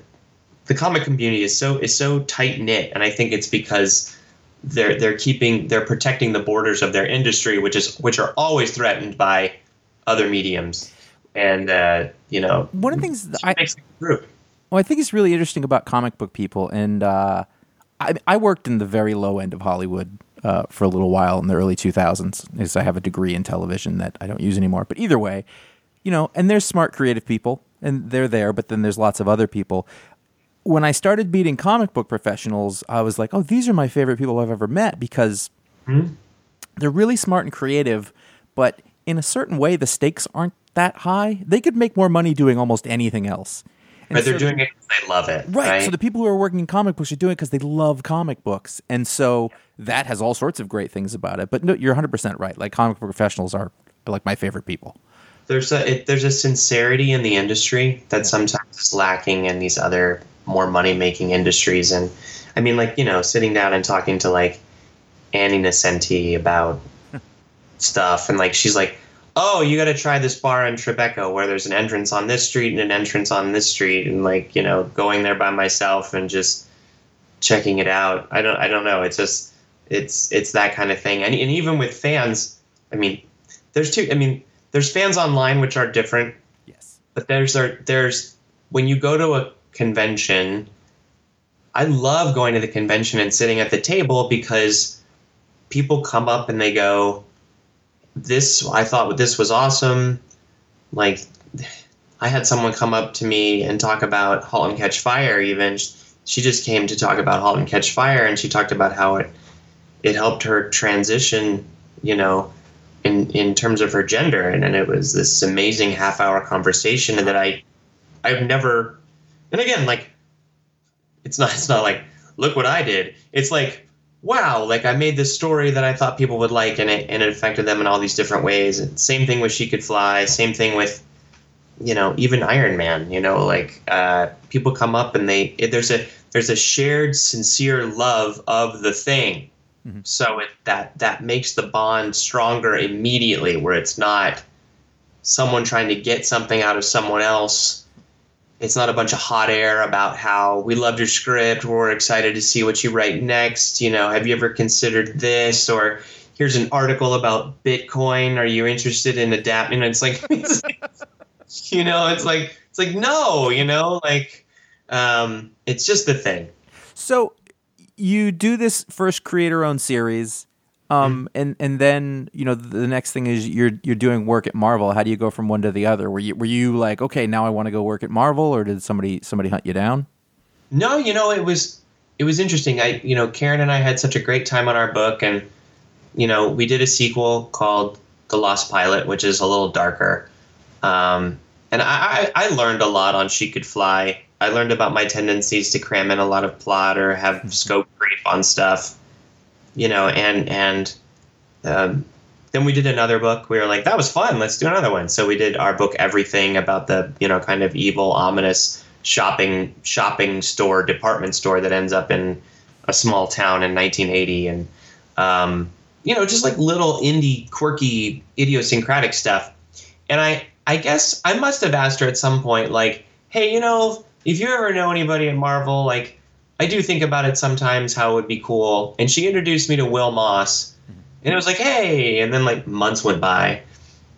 the 0.66 0.74
comic 0.74 1.04
community 1.04 1.44
is 1.44 1.56
so 1.56 1.78
is 1.78 1.96
so 1.96 2.22
tight 2.22 2.60
knit, 2.60 2.92
and 2.94 3.04
I 3.04 3.12
think 3.12 3.32
it's 3.32 3.48
because 3.48 4.18
they're 4.64 5.00
they're 5.00 5.18
keeping 5.18 5.68
they're 5.68 5.86
protecting 5.86 6.34
the 6.34 6.40
borders 6.40 6.82
of 6.82 6.92
their 6.92 7.06
industry, 7.06 7.60
which 7.60 7.76
is 7.76 7.96
which 7.98 8.18
are 8.18 8.34
always 8.36 8.72
threatened 8.72 9.18
by 9.18 9.54
other 10.08 10.28
mediums, 10.28 10.92
and 11.36 11.70
uh, 11.70 12.08
you 12.30 12.42
know 12.42 12.68
one 12.72 12.94
of 12.94 13.00
the 13.00 13.04
things 13.04 13.30
that 13.30 13.42
I, 13.44 13.52
it 13.52 13.58
makes 13.58 13.76
a 13.76 14.00
group. 14.00 14.26
Well, 14.70 14.80
I 14.80 14.84
think 14.84 15.00
it's 15.00 15.14
really 15.14 15.34
interesting 15.34 15.64
about 15.64 15.86
comic 15.86 16.18
book 16.18 16.34
people, 16.34 16.70
and 16.70 17.04
uh, 17.04 17.46
I, 18.00 18.16
I 18.28 18.38
worked 18.38 18.68
in 18.68 18.80
the 18.80 18.86
very 18.86 19.14
low 19.14 19.40
end 19.40 19.54
of 19.54 19.62
Hollywood 19.62 20.18
uh, 20.44 20.64
for 20.70 20.84
a 20.84 20.88
little 20.88 21.10
while 21.10 21.40
in 21.40 21.48
the 21.48 21.56
early 21.56 21.76
2000s. 21.76 22.60
As 22.60 22.76
I 22.76 22.84
have 22.84 22.98
a 22.98 23.02
degree 23.02 23.36
in 23.36 23.44
television 23.44 23.98
that 24.00 24.18
I 24.20 24.28
don't 24.28 24.42
use 24.42 24.58
anymore. 24.58 24.86
But 24.86 24.98
either 24.98 25.18
way, 25.20 25.46
you 26.04 26.12
know, 26.12 26.32
and 26.36 26.50
there's 26.50 26.66
smart, 26.66 26.94
creative 26.94 27.26
people, 27.26 27.62
and 27.82 28.10
they're 28.12 28.28
there. 28.28 28.54
But 28.54 28.68
then 28.68 28.82
there's 28.82 28.98
lots 28.98 29.20
of 29.20 29.28
other 29.28 29.48
people. 29.48 29.88
When 30.64 30.84
I 30.84 30.92
started 30.92 31.32
meeting 31.32 31.58
comic 31.58 31.94
book 31.94 32.10
professionals, 32.10 32.84
I 32.90 33.02
was 33.02 33.20
like, 33.20 33.34
"Oh, 33.34 33.42
these 33.44 33.70
are 33.70 33.74
my 33.74 33.88
favorite 33.88 34.18
people 34.18 34.40
I've 34.40 34.50
ever 34.52 34.68
met," 34.68 35.00
because 35.00 35.50
they're 36.78 36.90
really 36.90 37.16
smart 37.16 37.46
and 37.46 37.54
creative, 37.54 38.12
but 38.56 38.82
in 39.06 39.18
a 39.18 39.24
certain 39.24 39.58
way, 39.58 39.76
the 39.76 39.86
stakes 39.88 40.28
aren't 40.34 40.54
that 40.74 40.98
high. 40.98 41.44
They 41.46 41.62
could 41.62 41.76
make 41.76 41.96
more 41.96 42.10
money 42.10 42.34
doing 42.34 42.58
almost 42.58 42.88
anything 42.88 43.28
else. 43.28 43.64
And 44.10 44.16
but 44.18 44.26
they're 44.26 44.38
doing 44.38 44.60
it 44.60 44.70
because 44.74 44.88
they 45.02 45.08
love 45.08 45.30
it. 45.30 45.46
Right. 45.50 45.68
Right. 45.70 45.82
So 45.84 45.92
the 45.92 45.98
people 45.98 46.22
who 46.22 46.28
are 46.28 46.38
working 46.38 46.60
in 46.60 46.68
comic 46.68 46.96
books 46.96 47.12
are 47.12 47.16
doing 47.16 47.32
it 47.32 47.36
because 47.36 47.50
they 47.50 47.60
love 47.60 48.04
comic 48.04 48.44
books. 48.44 48.82
And 48.90 49.08
so 49.08 49.52
that 49.80 50.06
has 50.06 50.22
all 50.22 50.34
sorts 50.34 50.60
of 50.60 50.70
great 50.70 50.92
things 50.92 51.14
about 51.14 51.40
it. 51.40 51.50
But 51.50 51.64
no, 51.64 51.74
you're 51.74 51.96
100% 51.96 52.40
right. 52.40 52.58
Like 52.58 52.72
comic 52.72 53.00
book 53.00 53.08
professionals 53.08 53.54
are 53.54 53.72
like 54.08 54.26
my 54.26 54.36
favorite 54.36 54.66
people. 54.66 54.96
there's 55.48 55.72
a 55.72 55.92
it, 55.92 56.06
there's 56.08 56.24
a 56.24 56.32
sincerity 56.32 57.12
in 57.12 57.24
the 57.24 57.36
industry 57.36 58.04
that 58.10 58.26
sometimes 58.26 58.78
is 58.80 58.94
lacking 58.94 59.46
in 59.46 59.60
these 59.60 59.78
other 59.78 60.22
more 60.46 60.68
money 60.68 60.94
making 60.94 61.32
industries 61.32 61.92
and 61.92 62.12
i 62.56 62.62
mean 62.62 62.78
like 62.78 62.98
you 62.98 63.04
know 63.06 63.22
sitting 63.22 63.54
down 63.54 63.74
and 63.74 63.84
talking 63.84 64.18
to 64.20 64.30
like 64.30 64.60
annie 65.34 65.60
Nocenti 65.60 66.36
about 66.36 66.80
stuff 67.78 68.30
and 68.30 68.38
like 68.38 68.54
she's 68.54 68.76
like 68.76 68.98
oh 69.36 69.62
you 69.62 69.78
got 69.78 69.86
to 69.86 69.94
try 69.94 70.20
this 70.20 70.40
bar 70.40 70.66
in 70.66 70.76
tribeca 70.76 71.32
where 71.32 71.48
there's 71.48 71.66
an 71.66 71.74
entrance 71.74 72.12
on 72.12 72.28
this 72.28 72.48
street 72.48 72.72
and 72.72 72.80
an 72.80 72.92
entrance 72.92 73.32
on 73.32 73.52
this 73.52 73.70
street 73.70 74.08
and 74.08 74.24
like 74.24 74.56
you 74.56 74.64
know 74.64 74.84
going 74.96 75.24
there 75.24 75.36
by 75.36 75.50
myself 75.50 76.14
and 76.14 76.30
just 76.30 76.68
checking 77.42 77.80
it 77.80 77.88
out. 77.88 78.28
I 78.32 78.42
don't 78.42 78.58
i 78.58 78.68
don't 78.68 78.86
know. 78.86 79.02
It's 79.02 79.18
just 79.18 79.54
it's 79.90 80.32
it's 80.32 80.52
that 80.54 80.74
kind 80.74 80.92
of 80.92 81.00
thing. 81.00 81.24
And, 81.24 81.34
and 81.36 81.52
even 81.52 81.78
with 81.78 81.94
fans 81.94 82.60
i 82.92 82.96
mean 82.96 83.22
there's 83.74 83.92
two 83.92 84.08
i 84.12 84.14
mean 84.14 84.44
there's 84.72 84.92
fans 84.92 85.18
online 85.18 85.62
which 85.62 85.78
are 85.78 85.92
different. 85.92 86.36
Yes. 86.66 87.00
but 87.14 87.28
there's 87.28 87.54
there, 87.54 87.82
there's 87.86 88.36
when 88.70 88.88
you 88.88 88.98
go 88.98 89.18
to 89.18 89.34
a 89.36 89.52
convention 89.74 90.68
i 91.74 91.84
love 91.84 92.34
going 92.34 92.54
to 92.54 92.62
the 92.62 92.68
convention 92.68 93.20
and 93.20 93.34
sitting 93.34 93.60
at 93.60 93.70
the 93.70 93.80
table 93.80 94.30
because 94.30 95.02
people 95.70 96.02
come 96.02 96.30
up 96.30 96.48
and 96.48 96.62
they 96.62 96.74
go 96.74 97.24
this 98.16 98.68
i 98.70 98.84
thought 98.84 99.18
this 99.18 99.38
was 99.38 99.52
awesome. 99.52 100.20
Like 100.94 101.20
i 102.22 102.28
had 102.28 102.48
someone 102.48 102.74
come 102.74 102.94
up 102.94 103.14
to 103.16 103.26
me 103.26 103.64
and 103.64 103.80
talk 103.80 104.02
about 104.02 104.44
halt 104.44 104.70
and 104.70 104.78
catch 104.78 105.00
fire 105.00 105.42
even. 105.42 105.78
She 106.28 106.42
just 106.42 106.66
came 106.66 106.88
to 106.88 106.96
talk 106.96 107.20
about 107.20 107.42
halt 107.42 107.58
and 107.58 107.68
catch 107.68 107.92
fire 107.92 108.26
and 108.26 108.40
she 108.40 108.50
talked 108.50 108.72
about 108.72 108.94
how 108.94 109.18
it 109.18 109.30
it 110.04 110.16
helped 110.16 110.44
her 110.44 110.70
transition 110.70 111.66
you 112.04 112.16
know 112.16 112.52
in 113.04 113.30
in 113.32 113.54
terms 113.54 113.82
of 113.82 113.92
her 113.92 114.04
gender. 114.04 114.50
And, 114.50 114.64
and 114.64 114.76
it 114.76 114.88
was 114.88 115.14
this 115.14 115.44
amazing 115.44 115.92
half 115.92 116.20
hour 116.20 116.42
conversation 116.42 117.20
and 117.20 117.28
that 117.28 117.36
i 117.36 117.62
i've 118.24 118.44
never 118.44 118.98
and 119.52 119.60
again 119.60 119.86
like 119.86 120.10
it's 121.26 121.38
not 121.38 121.54
it's 121.54 121.70
not 121.70 121.84
like 121.84 122.02
look 122.38 122.56
what 122.56 122.66
i 122.66 122.82
did. 122.82 123.14
It's 123.34 123.52
like 123.52 123.85
wow 124.26 124.66
like 124.66 124.86
i 124.86 124.92
made 124.92 125.16
this 125.16 125.34
story 125.34 125.70
that 125.70 125.84
i 125.84 125.94
thought 125.94 126.18
people 126.18 126.40
would 126.40 126.52
like 126.52 126.80
and 126.80 126.90
it 126.90 127.10
and 127.10 127.22
it 127.22 127.30
affected 127.30 127.66
them 127.66 127.80
in 127.80 127.88
all 127.88 128.00
these 128.00 128.16
different 128.16 128.44
ways. 128.44 128.80
And 128.80 129.00
same 129.00 129.26
thing 129.26 129.40
with 129.40 129.52
she 129.52 129.70
could 129.70 129.84
fly 129.84 130.26
same 130.26 130.54
thing 130.54 130.76
with 130.76 131.02
you 131.80 131.94
know 131.94 132.14
even 132.18 132.42
iron 132.42 132.76
man 132.76 133.12
you 133.12 133.22
know 133.22 133.46
like 133.46 133.82
uh, 133.88 134.28
people 134.50 134.72
come 134.72 134.96
up 134.96 135.14
and 135.16 135.30
they 135.30 135.54
it, 135.58 135.72
there's 135.72 135.92
a 135.92 136.06
there's 136.36 136.50
a 136.50 136.56
shared 136.56 137.16
sincere 137.16 137.86
love 137.86 138.42
of 138.46 138.82
the 138.82 138.92
thing. 138.92 139.50
So 140.04 140.40
it, 140.40 140.50
that 140.66 140.98
that 141.00 141.24
makes 141.24 141.54
the 141.54 141.64
bond 141.64 142.14
stronger 142.14 142.76
immediately 142.76 143.56
where 143.56 143.76
it's 143.76 143.98
not 143.98 144.44
someone 145.22 145.64
trying 145.64 145.88
to 145.88 145.96
get 145.96 146.26
something 146.26 146.62
out 146.62 146.76
of 146.76 146.84
someone 146.84 147.22
else 147.22 147.85
it's 148.60 148.76
not 148.76 148.90
a 148.90 148.94
bunch 148.94 149.14
of 149.14 149.20
hot 149.20 149.50
air 149.50 149.82
about 149.82 150.16
how 150.16 150.60
we 150.62 150.76
loved 150.76 151.00
your 151.00 151.08
script. 151.08 151.66
We're 151.66 151.92
excited 151.92 152.36
to 152.36 152.42
see 152.42 152.64
what 152.64 152.84
you 152.84 152.92
write 152.92 153.22
next. 153.22 153.82
You 153.82 153.92
know 153.92 154.10
have 154.10 154.26
you 154.26 154.36
ever 154.36 154.50
considered 154.50 155.20
this? 155.20 155.70
Or 155.70 156.00
here's 156.38 156.56
an 156.56 156.70
article 156.72 157.14
about 157.14 157.64
bitcoin. 157.64 158.38
Are 158.38 158.46
you 158.46 158.66
interested 158.66 159.18
in 159.18 159.34
adapting 159.34 159.84
it's 159.84 160.02
like 160.02 160.22
you 160.30 161.84
know 161.84 162.08
it's 162.08 162.26
like 162.26 162.58
it's 162.70 162.80
like 162.80 162.96
no 162.96 163.50
you 163.50 163.66
know 163.66 164.00
like 164.04 164.46
um 164.90 165.52
it's 165.66 165.86
just 165.86 166.06
the 166.06 166.14
thing. 166.14 166.50
So 166.94 167.34
you 167.98 168.32
do 168.32 168.58
this 168.58 168.86
first 168.90 169.24
creator 169.24 169.64
owned 169.64 169.82
series. 169.82 170.48
Um, 170.90 171.30
and, 171.34 171.56
and 171.60 171.80
then, 171.80 172.30
you 172.32 172.46
know, 172.46 172.54
the 172.54 172.88
next 172.88 173.12
thing 173.12 173.26
is 173.28 173.50
you're, 173.50 173.72
you're 173.84 173.96
doing 173.96 174.26
work 174.26 174.46
at 174.46 174.54
Marvel. 174.54 174.92
How 174.92 175.02
do 175.04 175.10
you 175.10 175.18
go 175.18 175.32
from 175.32 175.48
one 175.48 175.62
to 175.64 175.72
the 175.72 175.88
other? 175.88 176.10
Were 176.12 176.20
you, 176.20 176.36
were 176.36 176.46
you 176.46 176.78
like, 176.78 177.02
okay, 177.02 177.26
now 177.26 177.46
I 177.46 177.50
want 177.50 177.66
to 177.66 177.72
go 177.72 177.82
work 177.82 178.04
at 178.04 178.12
Marvel 178.12 178.44
or 178.44 178.64
did 178.64 178.84
somebody, 178.84 179.20
somebody 179.24 179.50
hunt 179.50 179.66
you 179.66 179.74
down? 179.74 180.06
No, 180.72 180.98
you 180.98 181.14
know, 181.14 181.32
it 181.32 181.46
was 181.46 181.82
it 182.18 182.24
was 182.24 182.40
interesting. 182.40 182.80
I 182.80 183.02
you 183.04 183.16
know, 183.16 183.28
Karen 183.28 183.62
and 183.62 183.72
I 183.72 183.78
had 183.78 184.00
such 184.00 184.16
a 184.16 184.20
great 184.20 184.46
time 184.46 184.68
on 184.68 184.76
our 184.76 184.92
book 184.92 185.22
and 185.22 185.44
you 186.16 186.28
know, 186.28 186.50
we 186.50 186.66
did 186.66 186.82
a 186.82 186.88
sequel 186.88 187.46
called 187.46 188.00
The 188.30 188.38
Lost 188.38 188.72
Pilot, 188.72 189.06
which 189.06 189.24
is 189.24 189.40
a 189.40 189.46
little 189.46 189.70
darker. 189.70 190.30
Um, 190.82 191.38
and 191.72 191.82
I, 191.82 192.32
I, 192.36 192.46
I 192.46 192.48
learned 192.50 192.82
a 192.82 192.88
lot 192.88 193.16
on 193.16 193.28
She 193.28 193.52
Could 193.52 193.66
Fly. 193.66 194.22
I 194.40 194.50
learned 194.50 194.72
about 194.72 194.94
my 194.94 195.06
tendencies 195.06 195.72
to 195.72 195.80
cram 195.80 196.12
in 196.12 196.20
a 196.20 196.26
lot 196.26 196.46
of 196.46 196.58
plot 196.58 196.98
or 196.98 197.16
have 197.16 197.54
scope 197.54 197.88
creep 197.98 198.20
on 198.26 198.44
stuff. 198.44 198.98
You 199.76 199.88
know, 199.90 200.08
and 200.08 200.50
and 200.50 200.96
um, 201.64 202.06
then 202.56 202.64
we 202.64 202.72
did 202.72 202.88
another 202.88 203.20
book. 203.20 203.50
We 203.50 203.60
were 203.60 203.66
like, 203.66 203.84
that 203.84 203.98
was 203.98 204.10
fun. 204.10 204.40
Let's 204.40 204.58
do 204.58 204.66
another 204.66 204.90
one. 204.90 205.10
So 205.10 205.28
we 205.28 205.38
did 205.38 205.58
our 205.58 205.74
book, 205.74 205.94
Everything, 206.00 206.56
about 206.56 206.88
the 206.88 207.12
you 207.20 207.28
know 207.28 207.42
kind 207.42 207.64
of 207.64 207.76
evil, 207.76 208.14
ominous 208.14 208.82
shopping 209.04 209.76
shopping 209.84 210.42
store, 210.42 210.84
department 210.84 211.36
store 211.36 211.60
that 211.60 211.74
ends 211.74 211.92
up 211.92 212.12
in 212.12 212.42
a 212.88 212.94
small 212.94 213.28
town 213.28 213.62
in 213.62 213.76
1980, 213.76 214.48
and 214.48 214.68
um, 215.18 215.70
you 216.04 216.16
know 216.16 216.26
just 216.26 216.46
like 216.46 216.58
little 216.58 217.02
indie, 217.02 217.52
quirky, 217.52 218.24
idiosyncratic 218.40 219.14
stuff. 219.14 219.54
And 220.10 220.22
I 220.22 220.48
I 220.66 220.78
guess 220.78 221.22
I 221.26 221.38
must 221.38 221.60
have 221.60 221.74
asked 221.74 222.00
her 222.00 222.08
at 222.08 222.18
some 222.18 222.42
point, 222.42 222.72
like, 222.72 223.06
hey, 223.28 223.54
you 223.54 223.60
know, 223.60 224.06
if 224.24 224.40
you 224.40 224.48
ever 224.48 224.74
know 224.74 224.92
anybody 224.92 225.28
at 225.28 225.36
Marvel, 225.36 225.86
like. 225.86 226.20
I 226.60 226.68
do 226.68 226.82
think 226.82 227.02
about 227.02 227.26
it 227.26 227.38
sometimes 227.38 227.94
how 227.94 228.12
it 228.12 228.16
would 228.16 228.28
be 228.28 228.40
cool. 228.40 228.96
And 228.98 229.12
she 229.12 229.28
introduced 229.28 229.70
me 229.70 229.76
to 229.76 229.86
Will 229.86 230.12
Moss, 230.12 230.74
and 231.24 231.34
it 231.34 231.36
was 231.36 231.46
like, 231.46 231.58
hey, 231.58 232.20
and 232.20 232.34
then 232.34 232.46
like 232.46 232.66
months 232.66 233.04
went 233.04 233.20
by, 233.20 233.62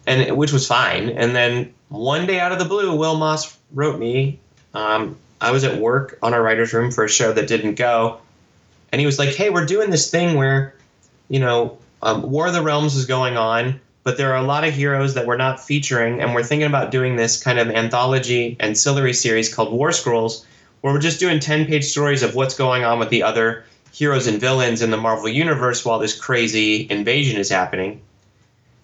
and 0.05 0.37
which 0.37 0.53
was 0.53 0.67
fine. 0.67 1.09
And 1.09 1.35
then 1.35 1.73
one 1.89 2.27
day 2.27 2.39
out 2.39 2.51
of 2.51 2.59
the 2.59 2.65
blue, 2.65 2.95
Will 2.95 3.15
Moss 3.17 3.57
wrote 3.73 3.99
me. 3.99 4.39
Um, 4.73 5.17
I 5.41 5.51
was 5.51 5.63
at 5.63 5.79
work 5.79 6.19
on 6.21 6.33
a 6.33 6.41
writer's 6.41 6.73
room 6.73 6.91
for 6.91 7.03
a 7.03 7.09
show 7.09 7.33
that 7.33 7.47
didn't 7.47 7.75
go, 7.75 8.19
and 8.91 8.99
he 8.99 9.05
was 9.05 9.17
like, 9.17 9.35
hey, 9.35 9.49
we're 9.49 9.65
doing 9.65 9.89
this 9.89 10.11
thing 10.11 10.37
where, 10.37 10.75
you 11.29 11.39
know, 11.39 11.77
um, 12.01 12.29
War 12.29 12.47
of 12.47 12.53
the 12.53 12.61
Realms 12.61 12.95
is 12.95 13.05
going 13.05 13.37
on, 13.37 13.79
but 14.03 14.17
there 14.17 14.31
are 14.31 14.37
a 14.37 14.43
lot 14.43 14.63
of 14.63 14.73
heroes 14.73 15.15
that 15.15 15.25
we're 15.25 15.37
not 15.37 15.59
featuring, 15.59 16.21
and 16.21 16.35
we're 16.35 16.43
thinking 16.43 16.67
about 16.67 16.91
doing 16.91 17.15
this 17.15 17.41
kind 17.41 17.57
of 17.57 17.69
anthology 17.69 18.55
ancillary 18.59 19.13
series 19.13 19.53
called 19.53 19.73
War 19.73 19.91
Scrolls, 19.91 20.45
where 20.81 20.93
we're 20.93 20.99
just 20.99 21.19
doing 21.19 21.39
10 21.39 21.65
page 21.65 21.85
stories 21.85 22.23
of 22.23 22.35
what's 22.35 22.55
going 22.55 22.83
on 22.83 22.99
with 22.99 23.09
the 23.09 23.23
other 23.23 23.63
heroes 23.91 24.27
and 24.27 24.39
villains 24.39 24.81
in 24.81 24.91
the 24.91 24.97
Marvel 24.97 25.27
Universe 25.27 25.83
while 25.83 25.99
this 25.99 26.19
crazy 26.19 26.87
invasion 26.89 27.37
is 27.39 27.49
happening. 27.49 28.01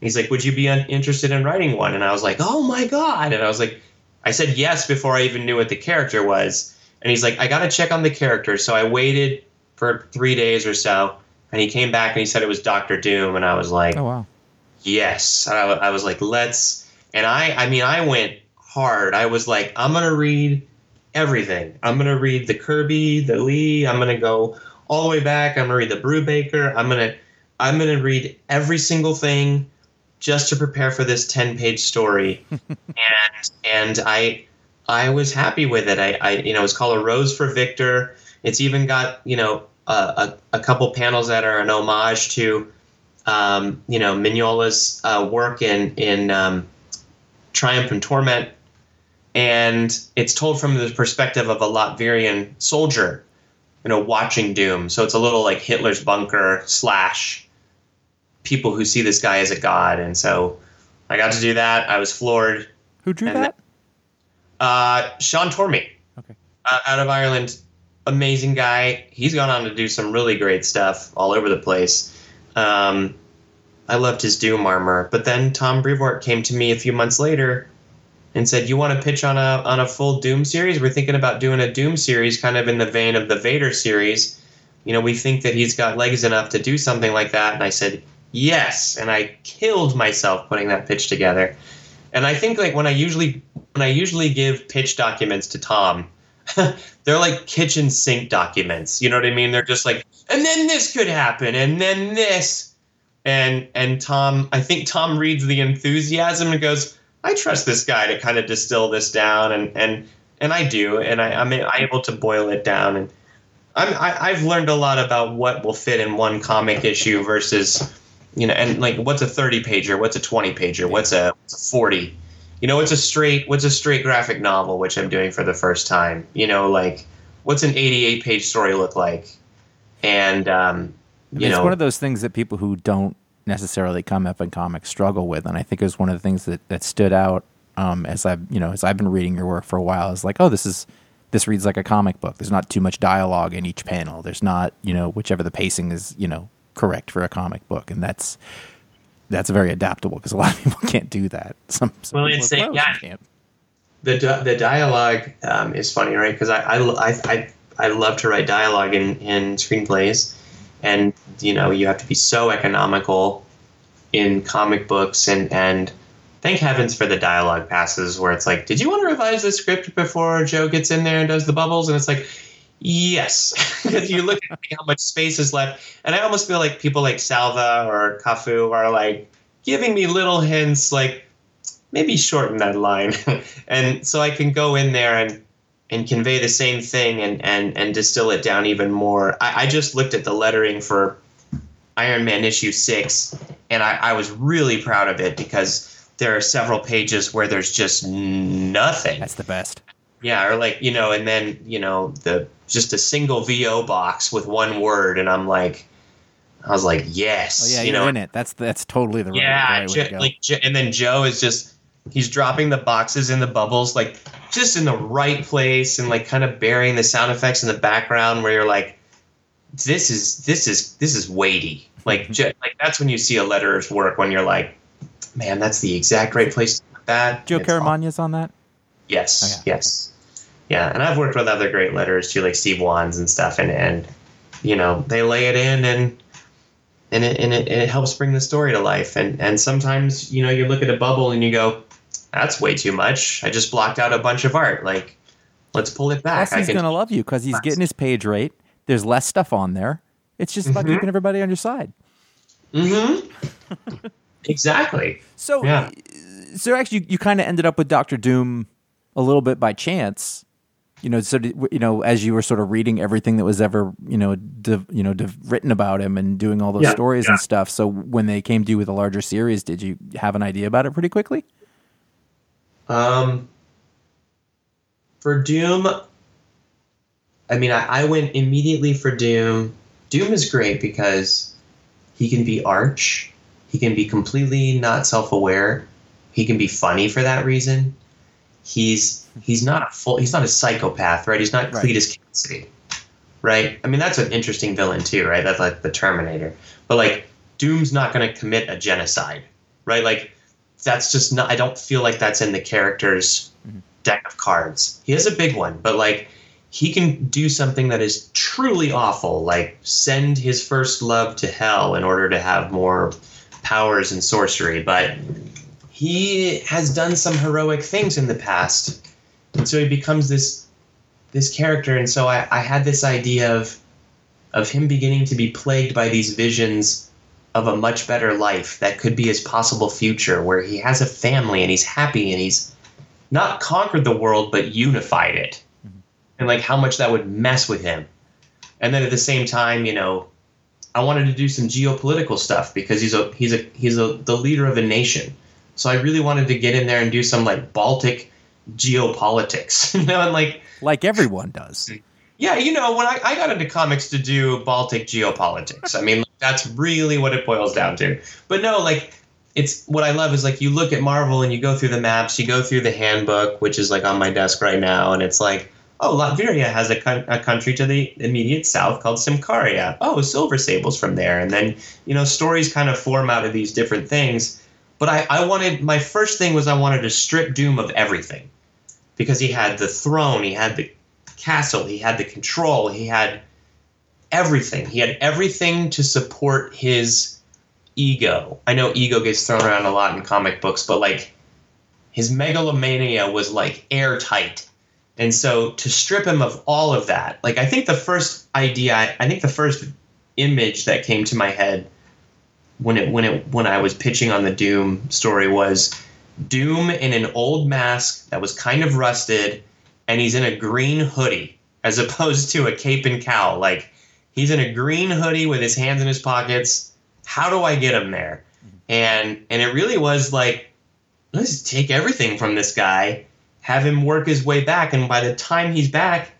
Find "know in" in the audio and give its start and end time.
208.01-208.17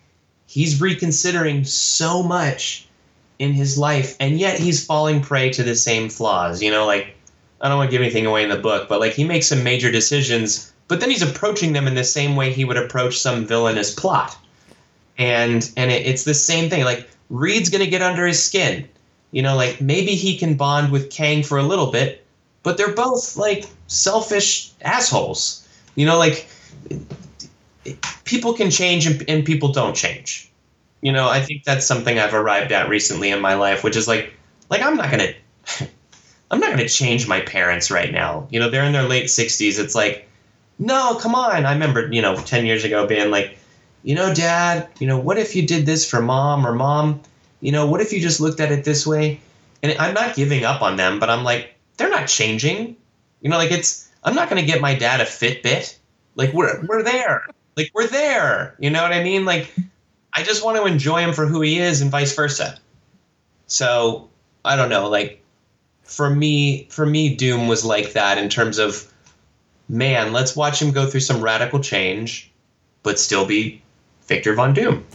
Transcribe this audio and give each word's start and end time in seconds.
he's 0.45 0.81
reconsidering 0.81 1.63
so 1.63 2.21
much 2.21 2.87
in 3.39 3.53
his 3.53 3.77
life, 3.77 4.15
and 4.19 4.39
yet 4.39 4.59
he's 4.59 4.85
falling 4.85 5.21
prey 5.21 5.51
to 5.51 5.63
the 5.63 5.75
same 5.75 6.09
flaws. 6.09 6.61
You 6.61 6.71
know, 6.71 6.85
like 6.85 7.15
I 7.61 7.69
don't 7.69 7.77
want 7.77 7.89
to 7.89 7.91
give 7.91 8.01
anything 8.01 8.25
away 8.25 8.43
in 8.43 8.49
the 8.49 8.57
book, 8.57 8.89
but 8.89 8.99
like 8.99 9.13
he 9.13 9.23
makes 9.23 9.47
some 9.47 9.63
major 9.63 9.91
decisions, 9.91 10.72
but 10.87 10.99
then 10.99 11.09
he's 11.09 11.21
approaching 11.21 11.73
them 11.73 11.87
in 11.87 11.95
the 11.95 12.03
same 12.03 12.35
way 12.35 12.51
he 12.51 12.65
would 12.65 12.77
approach 12.77 13.17
some 13.19 13.45
villainous 13.45 13.93
plot. 13.93 14.37
And 15.17 15.69
and 15.77 15.91
it, 15.91 16.05
it's 16.05 16.23
the 16.23 16.33
same 16.33 16.69
thing. 16.69 16.83
Like 16.83 17.09
Reed's 17.29 17.69
gonna 17.69 17.87
get 17.87 18.01
under 18.01 18.25
his 18.25 18.43
skin. 18.43 18.87
You 19.31 19.41
know, 19.41 19.55
like 19.55 19.81
maybe 19.81 20.15
he 20.15 20.37
can 20.37 20.55
bond 20.55 20.91
with 20.91 21.09
Kang 21.09 21.43
for 21.43 21.57
a 21.57 21.63
little 21.63 21.91
bit, 21.91 22.25
but 22.61 22.77
they're 22.77 22.93
both 22.93 23.35
like 23.37 23.65
selfish 23.87 24.71
assholes. 24.81 25.67
You 25.95 26.05
know, 26.05 26.17
like 26.17 26.47
people 28.25 28.53
can 28.53 28.71
change 28.71 29.05
and, 29.07 29.23
and 29.27 29.45
people 29.45 29.71
don't 29.71 29.95
change. 29.95 30.51
You 31.01 31.11
know, 31.11 31.27
I 31.27 31.41
think 31.41 31.63
that's 31.63 31.85
something 31.85 32.17
I've 32.17 32.33
arrived 32.33 32.71
at 32.71 32.89
recently 32.89 33.29
in 33.29 33.41
my 33.41 33.55
life, 33.55 33.83
which 33.83 33.95
is 33.95 34.07
like, 34.07 34.33
like 34.69 34.81
I'm 34.81 34.95
not 34.95 35.11
gonna, 35.11 35.33
I'm 36.51 36.59
not 36.59 36.69
gonna 36.69 36.87
change 36.87 37.27
my 37.27 37.41
parents 37.41 37.91
right 37.91 38.11
now. 38.11 38.47
You 38.51 38.59
know, 38.59 38.69
they're 38.69 38.85
in 38.85 38.93
their 38.93 39.07
late 39.07 39.25
60s. 39.25 39.79
It's 39.79 39.95
like, 39.95 40.29
no, 40.83 41.15
come 41.15 41.33
on. 41.33 41.65
I 41.65 41.73
remember, 41.73 42.11
you 42.11 42.21
know, 42.21 42.35
10 42.35 42.65
years 42.65 42.83
ago 42.83 43.07
being 43.07 43.31
like, 43.31 43.57
you 44.03 44.15
know, 44.15 44.33
dad, 44.33 44.89
you 44.99 45.07
know, 45.07 45.17
what 45.17 45.37
if 45.37 45.55
you 45.55 45.65
did 45.65 45.85
this 45.85 46.09
for 46.09 46.21
mom 46.21 46.67
or 46.67 46.73
mom? 46.73 47.21
You 47.61 47.71
know, 47.71 47.87
what 47.87 48.01
if 48.01 48.11
you 48.11 48.19
just 48.19 48.41
looked 48.41 48.59
at 48.59 48.71
it 48.71 48.83
this 48.83 49.07
way? 49.07 49.39
And 49.81 49.97
I'm 49.97 50.13
not 50.13 50.35
giving 50.35 50.65
up 50.65 50.81
on 50.81 50.97
them, 50.97 51.19
but 51.19 51.29
I'm 51.29 51.45
like, 51.45 51.75
they're 51.95 52.09
not 52.09 52.27
changing. 52.27 52.97
You 53.41 53.49
know, 53.49 53.57
like 53.57 53.71
it's, 53.71 54.09
I'm 54.25 54.35
not 54.35 54.49
going 54.49 54.61
to 54.61 54.69
get 54.69 54.81
my 54.81 54.93
dad 54.93 55.21
a 55.21 55.23
Fitbit. 55.23 55.97
Like 56.35 56.51
we're, 56.51 56.85
we're 56.85 57.03
there. 57.03 57.47
Like 57.77 57.91
we're 57.93 58.07
there. 58.07 58.75
You 58.77 58.89
know 58.89 59.01
what 59.01 59.13
I 59.13 59.23
mean? 59.23 59.45
Like 59.45 59.73
I 60.33 60.43
just 60.43 60.65
want 60.65 60.75
to 60.77 60.85
enjoy 60.85 61.21
him 61.21 61.31
for 61.31 61.45
who 61.45 61.61
he 61.61 61.79
is 61.79 62.01
and 62.01 62.11
vice 62.11 62.35
versa. 62.35 62.77
So 63.67 64.29
I 64.65 64.75
don't 64.75 64.89
know. 64.89 65.07
Like 65.07 65.41
for 66.03 66.29
me, 66.29 66.87
for 66.89 67.05
me, 67.05 67.35
Doom 67.35 67.69
was 67.69 67.85
like 67.85 68.13
that 68.13 68.37
in 68.37 68.49
terms 68.49 68.79
of, 68.79 69.12
man, 69.87 70.33
let's 70.33 70.55
watch 70.55 70.81
him 70.81 70.91
go 70.91 71.05
through 71.09 71.21
some 71.21 71.41
radical 71.41 71.79
change, 71.79 72.51
but 73.03 73.19
still 73.19 73.45
be 73.45 73.81
Victor 74.27 74.53
Von 74.53 74.73
Doom. 74.73 75.05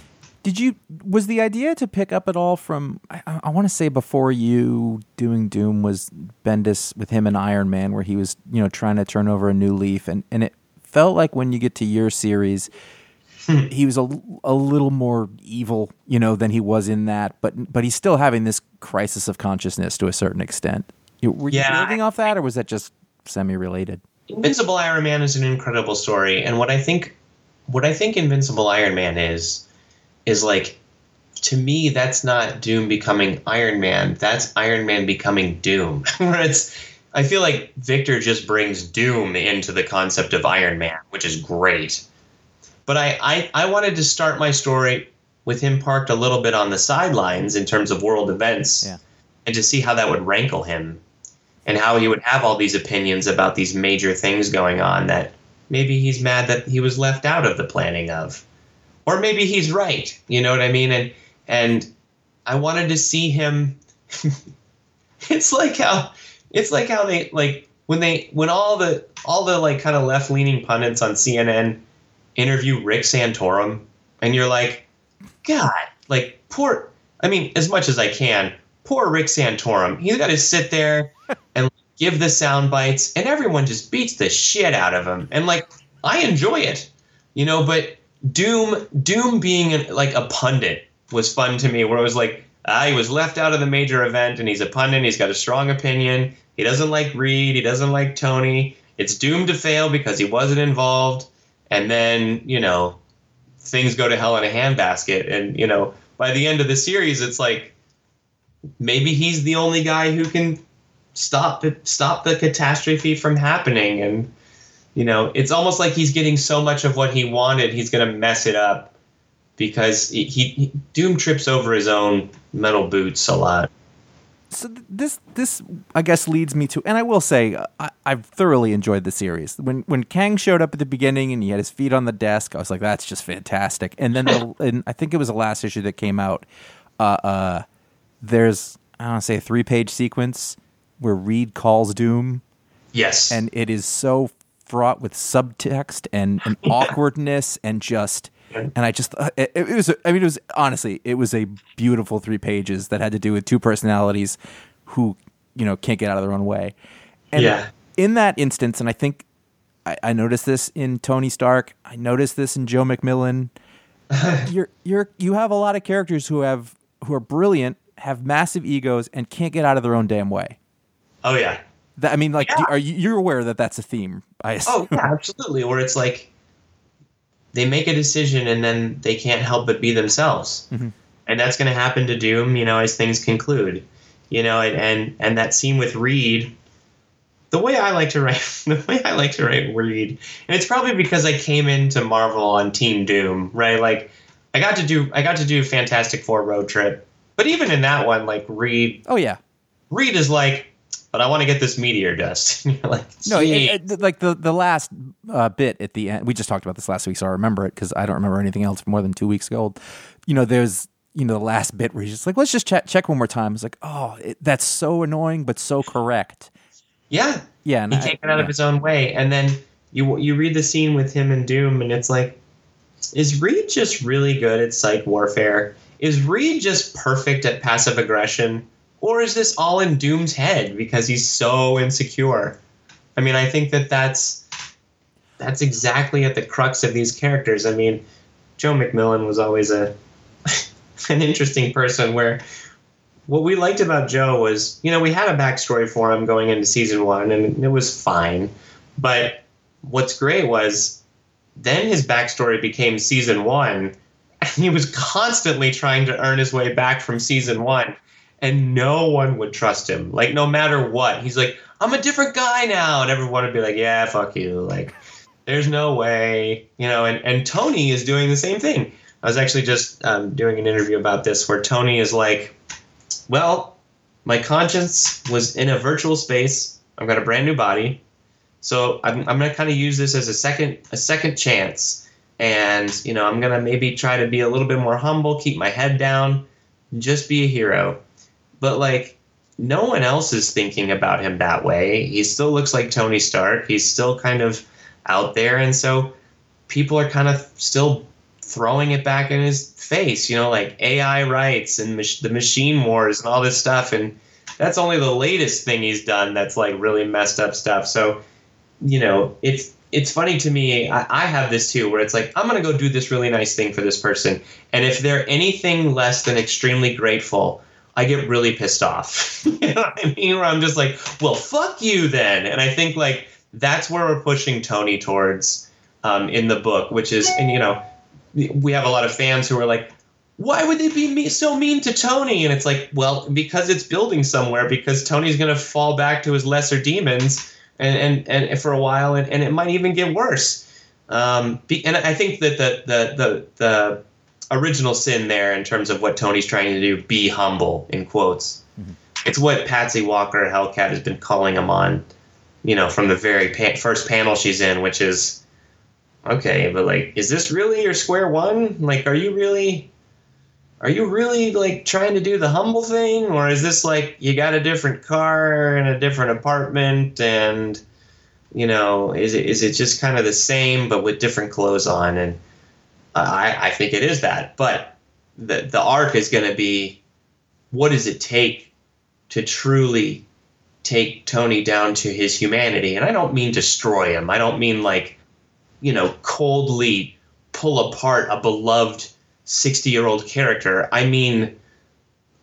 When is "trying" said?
8.68-8.96, 255.70-256.06, 346.46-346.74, 361.84-362.14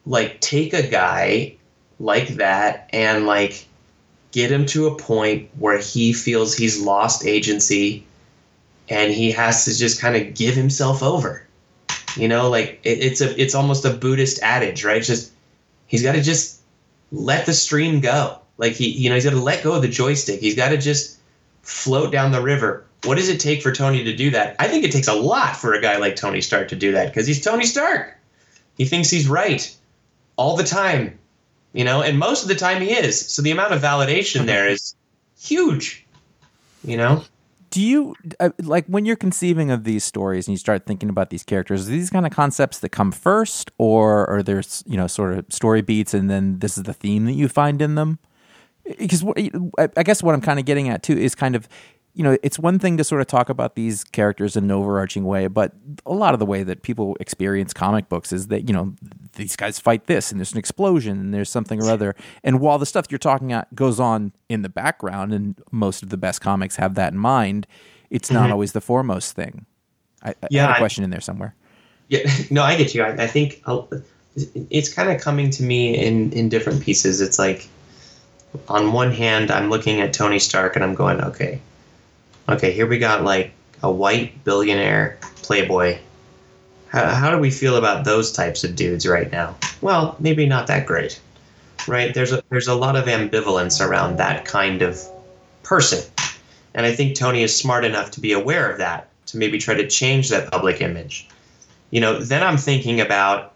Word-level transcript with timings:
like, 0.05 0.39
take 0.41 0.74
a 0.74 0.88
guy 0.88 1.55
like 1.99 2.36
that 2.36 2.89
and, 2.93 3.26
like, 3.26 3.66
get 4.32 4.51
him 4.51 4.66
to 4.68 4.88
a 4.88 4.97
point 4.97 5.49
where 5.57 5.80
he 5.80 6.13
feels 6.13 6.55
he's 6.55 6.82
lost 6.82 7.26
agency 7.26 8.05
and 8.90 9.14
he 9.14 9.32
has 9.32 9.66
to 9.66 9.78
just 9.78 10.00
kind 10.00 10.16
of 10.16 10.34
give 10.34 10.56
himself 10.56 11.02
over. 11.04 11.46
You 12.16 12.28
know, 12.28 12.50
like, 12.50 12.80
it, 12.84 13.00
it's 13.04 13.22
a, 13.22 13.40
it's 13.42 13.56
almost 13.56 13.86
a 13.86 13.90
Buddhist 13.92 14.42
adage, 14.42 14.86
right? 14.86 14.98
It's 14.98 15.08
just, 15.08 15.32
he's 15.88 16.04
got 16.04 16.14
to 16.14 16.22
just 16.22 16.62
let 17.12 17.46
the 17.46 17.54
stream 17.54 18.00
go. 18.00 18.40
Like, 18.58 18.74
he, 18.74 18.90
you 18.90 19.10
know, 19.10 19.16
he's 19.16 19.26
got 19.26 19.32
to 19.32 19.40
let 19.42 19.64
go 19.64 19.74
of 19.74 19.82
the 19.82 19.88
joystick. 19.88 20.40
He's 20.40 20.56
got 20.56 20.70
to 20.70 20.78
just 20.78 21.20
float 21.62 22.12
down 22.12 22.32
the 22.32 22.42
river. 22.42 22.86
What 23.04 23.16
does 23.16 23.30
it 23.30 23.40
take 23.40 23.62
for 23.62 23.72
Tony 23.72 24.04
to 24.04 24.16
do 24.16 24.32
that? 24.32 24.56
I 24.60 24.68
think 24.68 24.84
it 24.84 24.92
takes 24.92 25.08
a 25.08 25.14
lot 25.14 25.56
for 25.56 25.74
a 25.74 25.82
guy 25.82 25.98
like 25.98 26.16
Tony 26.16 26.42
Stark 26.42 26.70
to 26.70 26.76
do 26.76 26.94
that 26.94 27.08
because 27.08 27.28
he's 27.28 27.44
Tony 27.44 27.66
Stark. 27.66 28.18
He 28.78 28.86
thinks 28.86 29.10
he's 29.10 29.28
right 29.28 29.76
all 30.38 30.56
the 30.56 30.64
time, 30.64 31.18
you 31.74 31.84
know, 31.84 32.02
and 32.02 32.18
most 32.18 32.44
of 32.44 32.48
the 32.48 32.56
time 32.56 32.82
he 32.82 32.92
is. 32.94 33.30
So 33.30 33.42
the 33.42 33.52
amount 33.52 33.74
of 33.74 33.82
validation 33.82 34.46
there 34.46 34.68
is 34.68 34.96
huge, 35.40 36.06
you 36.84 36.98
know. 36.98 37.24
Do 37.76 37.82
you 37.82 38.15
uh, 38.39 38.51
like 38.61 38.86
when 38.86 39.03
you're 39.03 39.17
conceiving 39.17 39.69
of 39.69 39.84
these 39.84 40.05
stories 40.05 40.47
and 40.47 40.53
you 40.53 40.57
start 40.57 40.86
thinking 40.86 41.09
about 41.09 41.30
these 41.30 41.43
characters? 41.43 41.89
Are 41.89 41.91
these 41.91 42.09
kind 42.09 42.26
of 42.26 42.32
concepts 42.32 42.80
that 42.80 42.93
come 42.93 43.11
first, 43.11 43.69
or 43.78 44.30
are 44.30 44.41
there 44.41 44.63
you 44.86 44.95
know 44.95 45.07
sort 45.07 45.38
of 45.38 45.43
story 45.49 45.82
beats 45.82 46.13
and 46.13 46.30
then 46.30 46.59
this 46.59 46.78
is 46.78 46.84
the 46.84 46.93
theme 46.93 47.26
that 47.26 47.34
you 47.34 47.49
find 47.49 47.82
in 47.82 47.95
them? 47.95 48.19
Because 48.97 49.26
I 49.78 49.89
I 49.97 50.03
guess 50.03 50.23
what 50.23 50.34
I'm 50.34 50.39
kind 50.39 50.57
of 50.57 50.63
getting 50.63 50.88
at 50.88 51.03
too 51.03 51.17
is 51.17 51.36
kind 51.36 51.53
of 51.53 51.67
you 52.16 52.24
know 52.24 52.38
it's 52.41 52.57
one 52.57 52.80
thing 52.80 52.97
to 52.97 53.03
sort 53.03 53.22
of 53.22 53.28
talk 53.28 53.49
about 53.49 53.76
these 53.76 54.03
characters 54.03 54.55
in 54.55 54.63
an 54.63 54.72
overarching 54.72 55.26
way, 55.26 55.47
but 55.47 55.74
a 56.05 56.13
lot 56.13 56.34
of 56.34 56.39
the 56.39 56.45
way 56.45 56.63
that 56.63 56.82
people 56.82 57.16
experience 57.20 57.74
comic 57.74 58.09
books 58.09 58.34
is 58.34 58.47
that 58.47 58.68
you 58.68 58.74
know 58.74 58.93
these 59.34 59.55
guys 59.55 59.78
fight 59.80 60.05
this 60.07 60.32
and 60.32 60.39
there's 60.39 60.53
an 60.53 60.57
explosion 60.57 61.20
and 61.20 61.34
there's 61.34 61.49
something 61.49 61.82
or 61.82 61.89
other, 61.89 62.16
and 62.43 62.59
while 62.59 62.80
the 62.80 62.86
stuff 62.86 63.05
you're 63.09 63.20
talking 63.20 63.51
about 63.51 63.74
goes 63.76 63.99
on 63.99 64.32
in 64.49 64.61
the 64.61 64.70
background, 64.70 65.34
and 65.34 65.61
most 65.72 66.01
of 66.01 66.09
the 66.09 66.18
best 66.18 66.41
comics 66.41 66.78
have 66.78 66.95
that 66.95 67.13
in 67.13 67.20
mind, 67.20 67.68
it's 68.09 68.32
not 68.32 68.43
mm-hmm. 68.43 68.53
always 68.53 68.72
the 68.72 68.82
foremost 68.82 69.36
thing. 69.36 69.66
I, 70.24 70.30
I 70.30 70.47
Yeah, 70.49 70.61
had 70.63 70.72
a 70.72 70.76
I- 70.76 70.80
question 70.80 71.03
in 71.03 71.09
there 71.09 71.22
somewhere. 71.22 71.53
Yeah, 72.07 72.30
no, 72.51 72.63
I 72.63 72.76
get 72.78 72.93
you. 72.93 73.03
I, 73.03 73.24
I 73.24 73.28
think 73.28 73.61
I'll, 73.66 73.89
it's 74.70 74.93
kind 74.93 75.09
of 75.09 75.20
coming 75.22 75.49
to 75.51 75.63
me 75.63 75.97
in 75.97 76.32
in 76.34 76.49
different 76.49 76.84
pieces. 76.84 77.20
It's 77.20 77.39
like 77.39 77.68
on 78.70 78.93
one 78.93 79.11
hand, 79.11 79.51
I'm 79.51 79.70
looking 79.70 80.01
at 80.01 80.13
Tony 80.13 80.39
Stark 80.39 80.76
and 80.76 80.84
I'm 80.84 80.95
going, 80.95 81.22
okay, 81.22 81.59
okay, 82.50 82.72
here 82.72 82.88
we 82.88 82.98
got 83.00 83.24
like 83.24 83.52
a 83.84 83.91
white 83.91 84.43
billionaire 84.43 85.18
playboy. 85.38 85.98
How, 86.89 87.08
how 87.08 87.32
do 87.32 87.38
we 87.38 87.52
feel 87.52 87.78
about 87.78 88.06
those 88.06 88.32
types 88.32 88.64
of 88.64 88.76
dudes 88.76 89.06
right 89.06 89.32
now? 89.32 89.56
Well, 89.82 90.16
maybe 90.20 90.46
not 90.46 90.68
that 90.68 90.86
great, 90.86 91.20
right? 91.88 92.14
There's 92.14 92.32
a, 92.32 92.43
there's 92.50 92.68
a 92.68 92.76
lot 92.76 92.96
of 92.96 93.06
ambivalence 93.06 93.86
around 93.86 94.18
that 94.18 94.46
kind 94.46 94.82
of 94.82 95.02
person. 95.64 96.10
And 96.74 96.86
I 96.86 96.93
think 96.93 97.16
Tony 97.16 97.43
is 97.43 97.56
smart 97.56 97.86
enough 97.86 98.12
to 98.12 98.22
be 98.22 98.34
aware 98.34 98.70
of 98.72 98.78
that, 98.78 99.10
to 99.28 99.38
maybe 99.38 99.58
try 99.58 99.74
to 99.76 99.88
change 99.88 100.30
that 100.30 100.52
public 100.52 100.82
image. 100.82 101.28
You 101.89 102.02
know, 102.02 102.20
then 102.20 102.43
I'm 102.43 102.58
thinking 102.58 103.02
about 103.02 103.54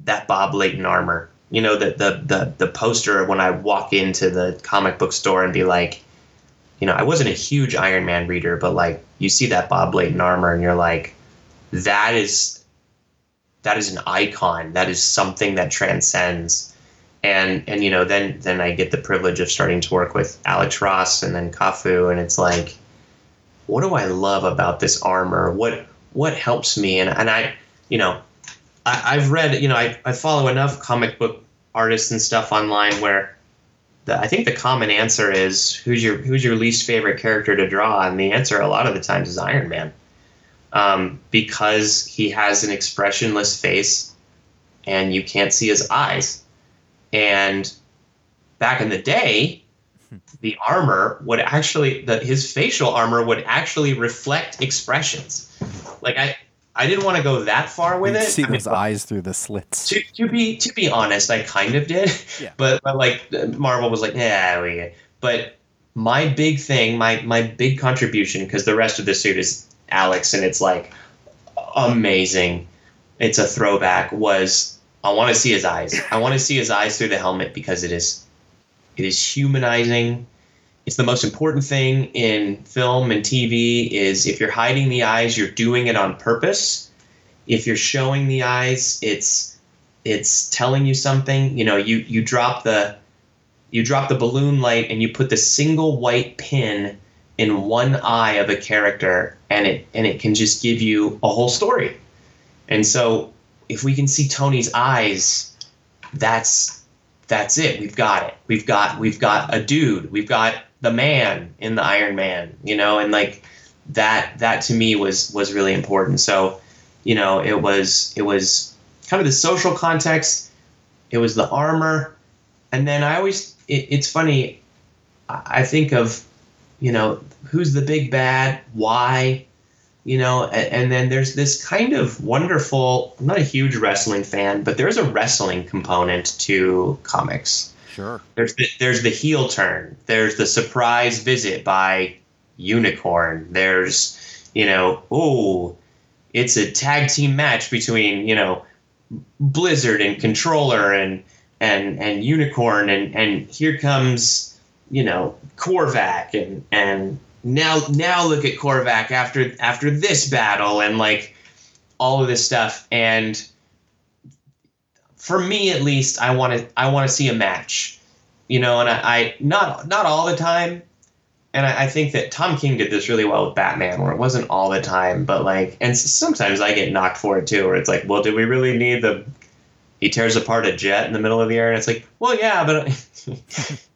that 0.00 0.28
Bob 0.28 0.54
Layton 0.54 0.86
armor. 0.86 1.30
You 1.50 1.62
know, 1.62 1.76
the 1.76 1.90
the 1.90 2.22
the, 2.24 2.52
the 2.58 2.66
poster 2.66 3.24
when 3.24 3.40
I 3.40 3.50
walk 3.50 3.92
into 3.92 4.30
the 4.30 4.58
comic 4.62 4.98
book 4.98 5.12
store 5.12 5.44
and 5.44 5.52
be 5.52 5.64
like, 5.64 6.02
you 6.84 6.90
know, 6.90 6.96
I 6.96 7.02
wasn't 7.02 7.30
a 7.30 7.32
huge 7.32 7.74
Iron 7.74 8.04
Man 8.04 8.28
reader, 8.28 8.58
but 8.58 8.74
like 8.74 9.02
you 9.18 9.30
see 9.30 9.46
that 9.46 9.70
Bob 9.70 9.94
Layton 9.94 10.20
armor 10.20 10.52
and 10.52 10.62
you're 10.62 10.74
like, 10.74 11.14
that 11.72 12.14
is 12.14 12.62
that 13.62 13.78
is 13.78 13.90
an 13.90 14.02
icon. 14.06 14.74
That 14.74 14.90
is 14.90 15.02
something 15.02 15.54
that 15.54 15.70
transcends. 15.70 16.76
And 17.22 17.64
and 17.66 17.82
you 17.82 17.90
know, 17.90 18.04
then 18.04 18.38
then 18.40 18.60
I 18.60 18.72
get 18.72 18.90
the 18.90 18.98
privilege 18.98 19.40
of 19.40 19.50
starting 19.50 19.80
to 19.80 19.94
work 19.94 20.12
with 20.12 20.38
Alex 20.44 20.82
Ross 20.82 21.22
and 21.22 21.34
then 21.34 21.50
Cafu, 21.50 22.10
and 22.10 22.20
it's 22.20 22.36
like, 22.36 22.76
what 23.66 23.80
do 23.80 23.94
I 23.94 24.04
love 24.04 24.44
about 24.44 24.80
this 24.80 25.00
armor? 25.00 25.52
What 25.52 25.86
what 26.12 26.36
helps 26.36 26.76
me? 26.76 27.00
And 27.00 27.08
and 27.08 27.30
I, 27.30 27.54
you 27.88 27.96
know, 27.96 28.20
I, 28.84 29.14
have 29.14 29.30
read, 29.30 29.54
you 29.62 29.68
know, 29.68 29.76
I, 29.76 29.98
I 30.04 30.12
follow 30.12 30.48
enough 30.48 30.80
comic 30.80 31.18
book 31.18 31.42
artists 31.74 32.10
and 32.10 32.20
stuff 32.20 32.52
online 32.52 32.92
where 33.00 33.33
the, 34.04 34.18
I 34.18 34.26
think 34.26 34.44
the 34.44 34.52
common 34.52 34.90
answer 34.90 35.30
is 35.30 35.74
who's 35.74 36.02
your 36.02 36.16
who's 36.16 36.44
your 36.44 36.56
least 36.56 36.86
favorite 36.86 37.20
character 37.20 37.56
to 37.56 37.68
draw, 37.68 38.06
and 38.06 38.18
the 38.18 38.32
answer 38.32 38.60
a 38.60 38.68
lot 38.68 38.86
of 38.86 38.94
the 38.94 39.00
times 39.00 39.28
is 39.28 39.38
Iron 39.38 39.68
Man, 39.68 39.92
um, 40.72 41.20
because 41.30 42.06
he 42.06 42.30
has 42.30 42.64
an 42.64 42.70
expressionless 42.70 43.60
face, 43.60 44.14
and 44.86 45.14
you 45.14 45.22
can't 45.24 45.52
see 45.52 45.68
his 45.68 45.88
eyes, 45.90 46.42
and 47.12 47.72
back 48.58 48.80
in 48.80 48.90
the 48.90 49.00
day, 49.00 49.62
the 50.40 50.56
armor 50.66 51.20
would 51.24 51.40
actually 51.40 52.02
the 52.02 52.18
his 52.18 52.52
facial 52.52 52.90
armor 52.90 53.24
would 53.24 53.42
actually 53.46 53.94
reflect 53.94 54.60
expressions. 54.60 55.50
Like 56.02 56.18
I 56.18 56.36
I 56.76 56.86
didn't 56.86 57.04
want 57.04 57.16
to 57.16 57.22
go 57.22 57.44
that 57.44 57.70
far 57.70 58.00
with 58.00 58.14
you 58.14 58.20
it. 58.20 58.24
See 58.24 58.44
I 58.44 58.48
those 58.48 58.66
mean, 58.66 58.74
eyes 58.74 59.04
through 59.04 59.22
the 59.22 59.34
slits. 59.34 59.88
to, 59.88 60.02
to 60.14 60.28
be 60.28 60.56
to 60.56 60.72
be 60.72 60.90
honest, 60.90 61.30
I 61.30 61.42
kind 61.42 61.74
of 61.74 61.86
did. 61.86 62.10
Yeah. 62.40 62.52
But, 62.56 62.82
but 62.82 62.96
like 62.96 63.30
Marvel 63.56 63.90
was 63.90 64.00
like, 64.00 64.14
yeah, 64.14 64.60
we. 64.60 64.92
But 65.20 65.56
my 65.94 66.28
big 66.28 66.58
thing, 66.58 66.98
my 66.98 67.22
my 67.22 67.42
big 67.42 67.78
contribution, 67.78 68.44
because 68.44 68.64
the 68.64 68.74
rest 68.74 68.98
of 68.98 69.06
the 69.06 69.14
suit 69.14 69.36
is 69.38 69.66
Alex, 69.88 70.34
and 70.34 70.44
it's 70.44 70.60
like 70.60 70.92
amazing. 71.76 72.66
It's 73.20 73.38
a 73.38 73.46
throwback. 73.46 74.10
Was 74.12 74.78
I 75.04 75.12
want 75.12 75.32
to 75.32 75.38
see 75.38 75.52
his 75.52 75.64
eyes? 75.64 76.00
I 76.10 76.18
want 76.18 76.32
to 76.32 76.38
see 76.38 76.56
his 76.56 76.70
eyes 76.70 76.98
through 76.98 77.08
the 77.08 77.18
helmet 77.18 77.54
because 77.54 77.84
it 77.84 77.92
is, 77.92 78.24
it 78.96 79.04
is 79.04 79.24
humanizing. 79.24 80.26
It's 80.86 80.96
the 80.96 81.04
most 81.04 81.24
important 81.24 81.64
thing 81.64 82.06
in 82.06 82.62
film 82.64 83.10
and 83.10 83.22
TV. 83.22 83.90
Is 83.90 84.26
if 84.26 84.38
you're 84.40 84.50
hiding 84.50 84.88
the 84.88 85.02
eyes, 85.02 85.36
you're 85.36 85.48
doing 85.48 85.86
it 85.86 85.96
on 85.96 86.16
purpose. 86.16 86.90
If 87.46 87.66
you're 87.66 87.76
showing 87.76 88.28
the 88.28 88.42
eyes, 88.42 88.98
it's 89.02 89.58
it's 90.04 90.48
telling 90.50 90.86
you 90.86 90.94
something. 90.94 91.56
You 91.56 91.64
know, 91.64 91.76
you 91.76 91.98
you 91.98 92.22
drop 92.22 92.64
the 92.64 92.96
you 93.70 93.84
drop 93.84 94.08
the 94.08 94.14
balloon 94.14 94.60
light 94.60 94.90
and 94.90 95.02
you 95.02 95.08
put 95.08 95.30
the 95.30 95.36
single 95.36 95.98
white 95.98 96.36
pin 96.38 96.98
in 97.38 97.62
one 97.62 97.96
eye 97.96 98.34
of 98.34 98.48
a 98.48 98.56
character 98.56 99.36
and 99.50 99.66
it 99.66 99.86
and 99.94 100.06
it 100.06 100.20
can 100.20 100.34
just 100.34 100.62
give 100.62 100.80
you 100.80 101.18
a 101.22 101.28
whole 101.28 101.48
story. 101.48 101.96
And 102.68 102.86
so 102.86 103.32
if 103.68 103.82
we 103.82 103.94
can 103.94 104.06
see 104.06 104.28
Tony's 104.28 104.72
eyes, 104.74 105.56
that's 106.12 106.82
that's 107.26 107.58
it. 107.58 107.80
We've 107.80 107.96
got 107.96 108.28
it. 108.28 108.34
We've 108.46 108.66
got 108.66 108.98
we've 108.98 109.18
got 109.18 109.54
a 109.54 109.62
dude. 109.62 110.12
We've 110.12 110.28
got 110.28 110.62
the 110.84 110.92
man 110.92 111.52
in 111.58 111.74
the 111.74 111.82
Iron 111.82 112.14
Man, 112.14 112.56
you 112.62 112.76
know, 112.76 112.98
and 112.98 113.10
like 113.10 113.42
that 113.90 114.38
that 114.38 114.62
to 114.62 114.74
me 114.74 114.94
was 114.94 115.32
was 115.32 115.52
really 115.52 115.74
important. 115.74 116.20
So, 116.20 116.60
you 117.02 117.14
know, 117.14 117.40
it 117.42 117.60
was 117.60 118.14
it 118.16 118.22
was 118.22 118.74
kind 119.08 119.20
of 119.20 119.26
the 119.26 119.32
social 119.32 119.74
context, 119.74 120.50
it 121.10 121.18
was 121.18 121.34
the 121.34 121.48
armor, 121.48 122.14
and 122.70 122.86
then 122.86 123.02
I 123.02 123.16
always 123.16 123.56
it, 123.66 123.88
it's 123.90 124.10
funny. 124.10 124.60
I 125.28 125.64
think 125.64 125.92
of, 125.92 126.22
you 126.80 126.92
know, 126.92 127.20
who's 127.44 127.72
the 127.72 127.80
big 127.80 128.10
bad, 128.10 128.60
why, 128.74 129.46
you 130.04 130.18
know, 130.18 130.44
and, 130.44 130.72
and 130.72 130.92
then 130.92 131.08
there's 131.08 131.34
this 131.34 131.64
kind 131.64 131.94
of 131.94 132.22
wonderful. 132.22 133.16
I'm 133.18 133.26
not 133.26 133.38
a 133.38 133.42
huge 133.42 133.76
wrestling 133.76 134.22
fan, 134.22 134.62
but 134.62 134.76
there's 134.76 134.98
a 134.98 135.04
wrestling 135.04 135.64
component 135.64 136.38
to 136.40 136.98
comics. 137.02 137.73
Sure. 137.94 138.20
There's 138.34 138.56
the, 138.56 138.66
there's 138.80 139.02
the 139.02 139.10
heel 139.10 139.46
turn. 139.46 139.96
There's 140.06 140.36
the 140.36 140.46
surprise 140.46 141.22
visit 141.22 141.62
by 141.62 142.16
Unicorn. 142.56 143.46
There's 143.52 144.20
you 144.52 144.66
know, 144.66 145.02
oh, 145.10 145.76
it's 146.32 146.56
a 146.56 146.70
tag 146.70 147.08
team 147.08 147.36
match 147.36 147.70
between 147.70 148.26
you 148.26 148.34
know 148.34 148.64
Blizzard 149.38 150.00
and 150.00 150.20
Controller 150.20 150.92
and 150.92 151.22
and 151.60 152.00
and 152.00 152.24
Unicorn 152.24 152.88
and 152.88 153.14
and 153.14 153.46
here 153.46 153.78
comes 153.78 154.58
you 154.90 155.04
know 155.04 155.36
Korvac 155.56 156.34
and 156.34 156.64
and 156.72 157.20
now 157.44 157.80
now 157.90 158.26
look 158.26 158.44
at 158.44 158.56
Korvac 158.56 159.12
after 159.12 159.54
after 159.60 159.90
this 159.90 160.28
battle 160.28 160.82
and 160.82 160.98
like 160.98 161.36
all 161.98 162.20
of 162.20 162.26
this 162.26 162.44
stuff 162.44 162.88
and 162.90 163.48
for 165.24 165.38
me 165.38 165.70
at 165.70 165.80
least 165.80 166.20
I 166.20 166.34
want 166.36 166.52
to 166.52 166.68
I 166.76 166.90
want 166.92 167.08
to 167.08 167.14
see 167.14 167.28
a 167.28 167.34
match 167.34 167.98
you 168.46 168.60
know 168.60 168.80
and 168.80 168.90
I, 168.90 169.00
I 169.02 169.34
not 169.40 169.88
not 169.88 170.04
all 170.04 170.26
the 170.26 170.36
time. 170.36 170.82
And 171.54 171.64
I, 171.64 171.84
I 171.84 171.86
think 171.86 172.12
that 172.12 172.32
Tom 172.32 172.56
King 172.56 172.78
did 172.78 172.90
this 172.90 173.08
really 173.08 173.24
well 173.24 173.46
with 173.46 173.54
Batman 173.54 174.02
where 174.02 174.10
it 174.10 174.18
wasn't 174.18 174.50
all 174.50 174.68
the 174.68 174.82
time 174.82 175.24
but 175.24 175.44
like 175.44 175.78
and 175.80 175.96
sometimes 175.96 176.60
I 176.60 176.74
get 176.74 176.92
knocked 176.92 177.16
for 177.16 177.38
it 177.38 177.46
too 177.46 177.66
where 177.66 177.76
it's 177.76 177.88
like 177.88 178.04
well 178.06 178.22
do 178.22 178.34
we 178.36 178.44
really 178.44 178.76
need 178.76 179.00
the 179.00 179.24
he 179.98 180.10
tears 180.10 180.36
apart 180.36 180.66
a 180.66 180.76
jet 180.76 181.06
in 181.06 181.14
the 181.14 181.20
middle 181.20 181.40
of 181.40 181.48
the 181.48 181.56
air 181.56 181.70
and 181.70 181.78
it's 181.78 181.86
like 181.86 182.06
well 182.18 182.36
yeah 182.36 182.66
but 182.66 182.88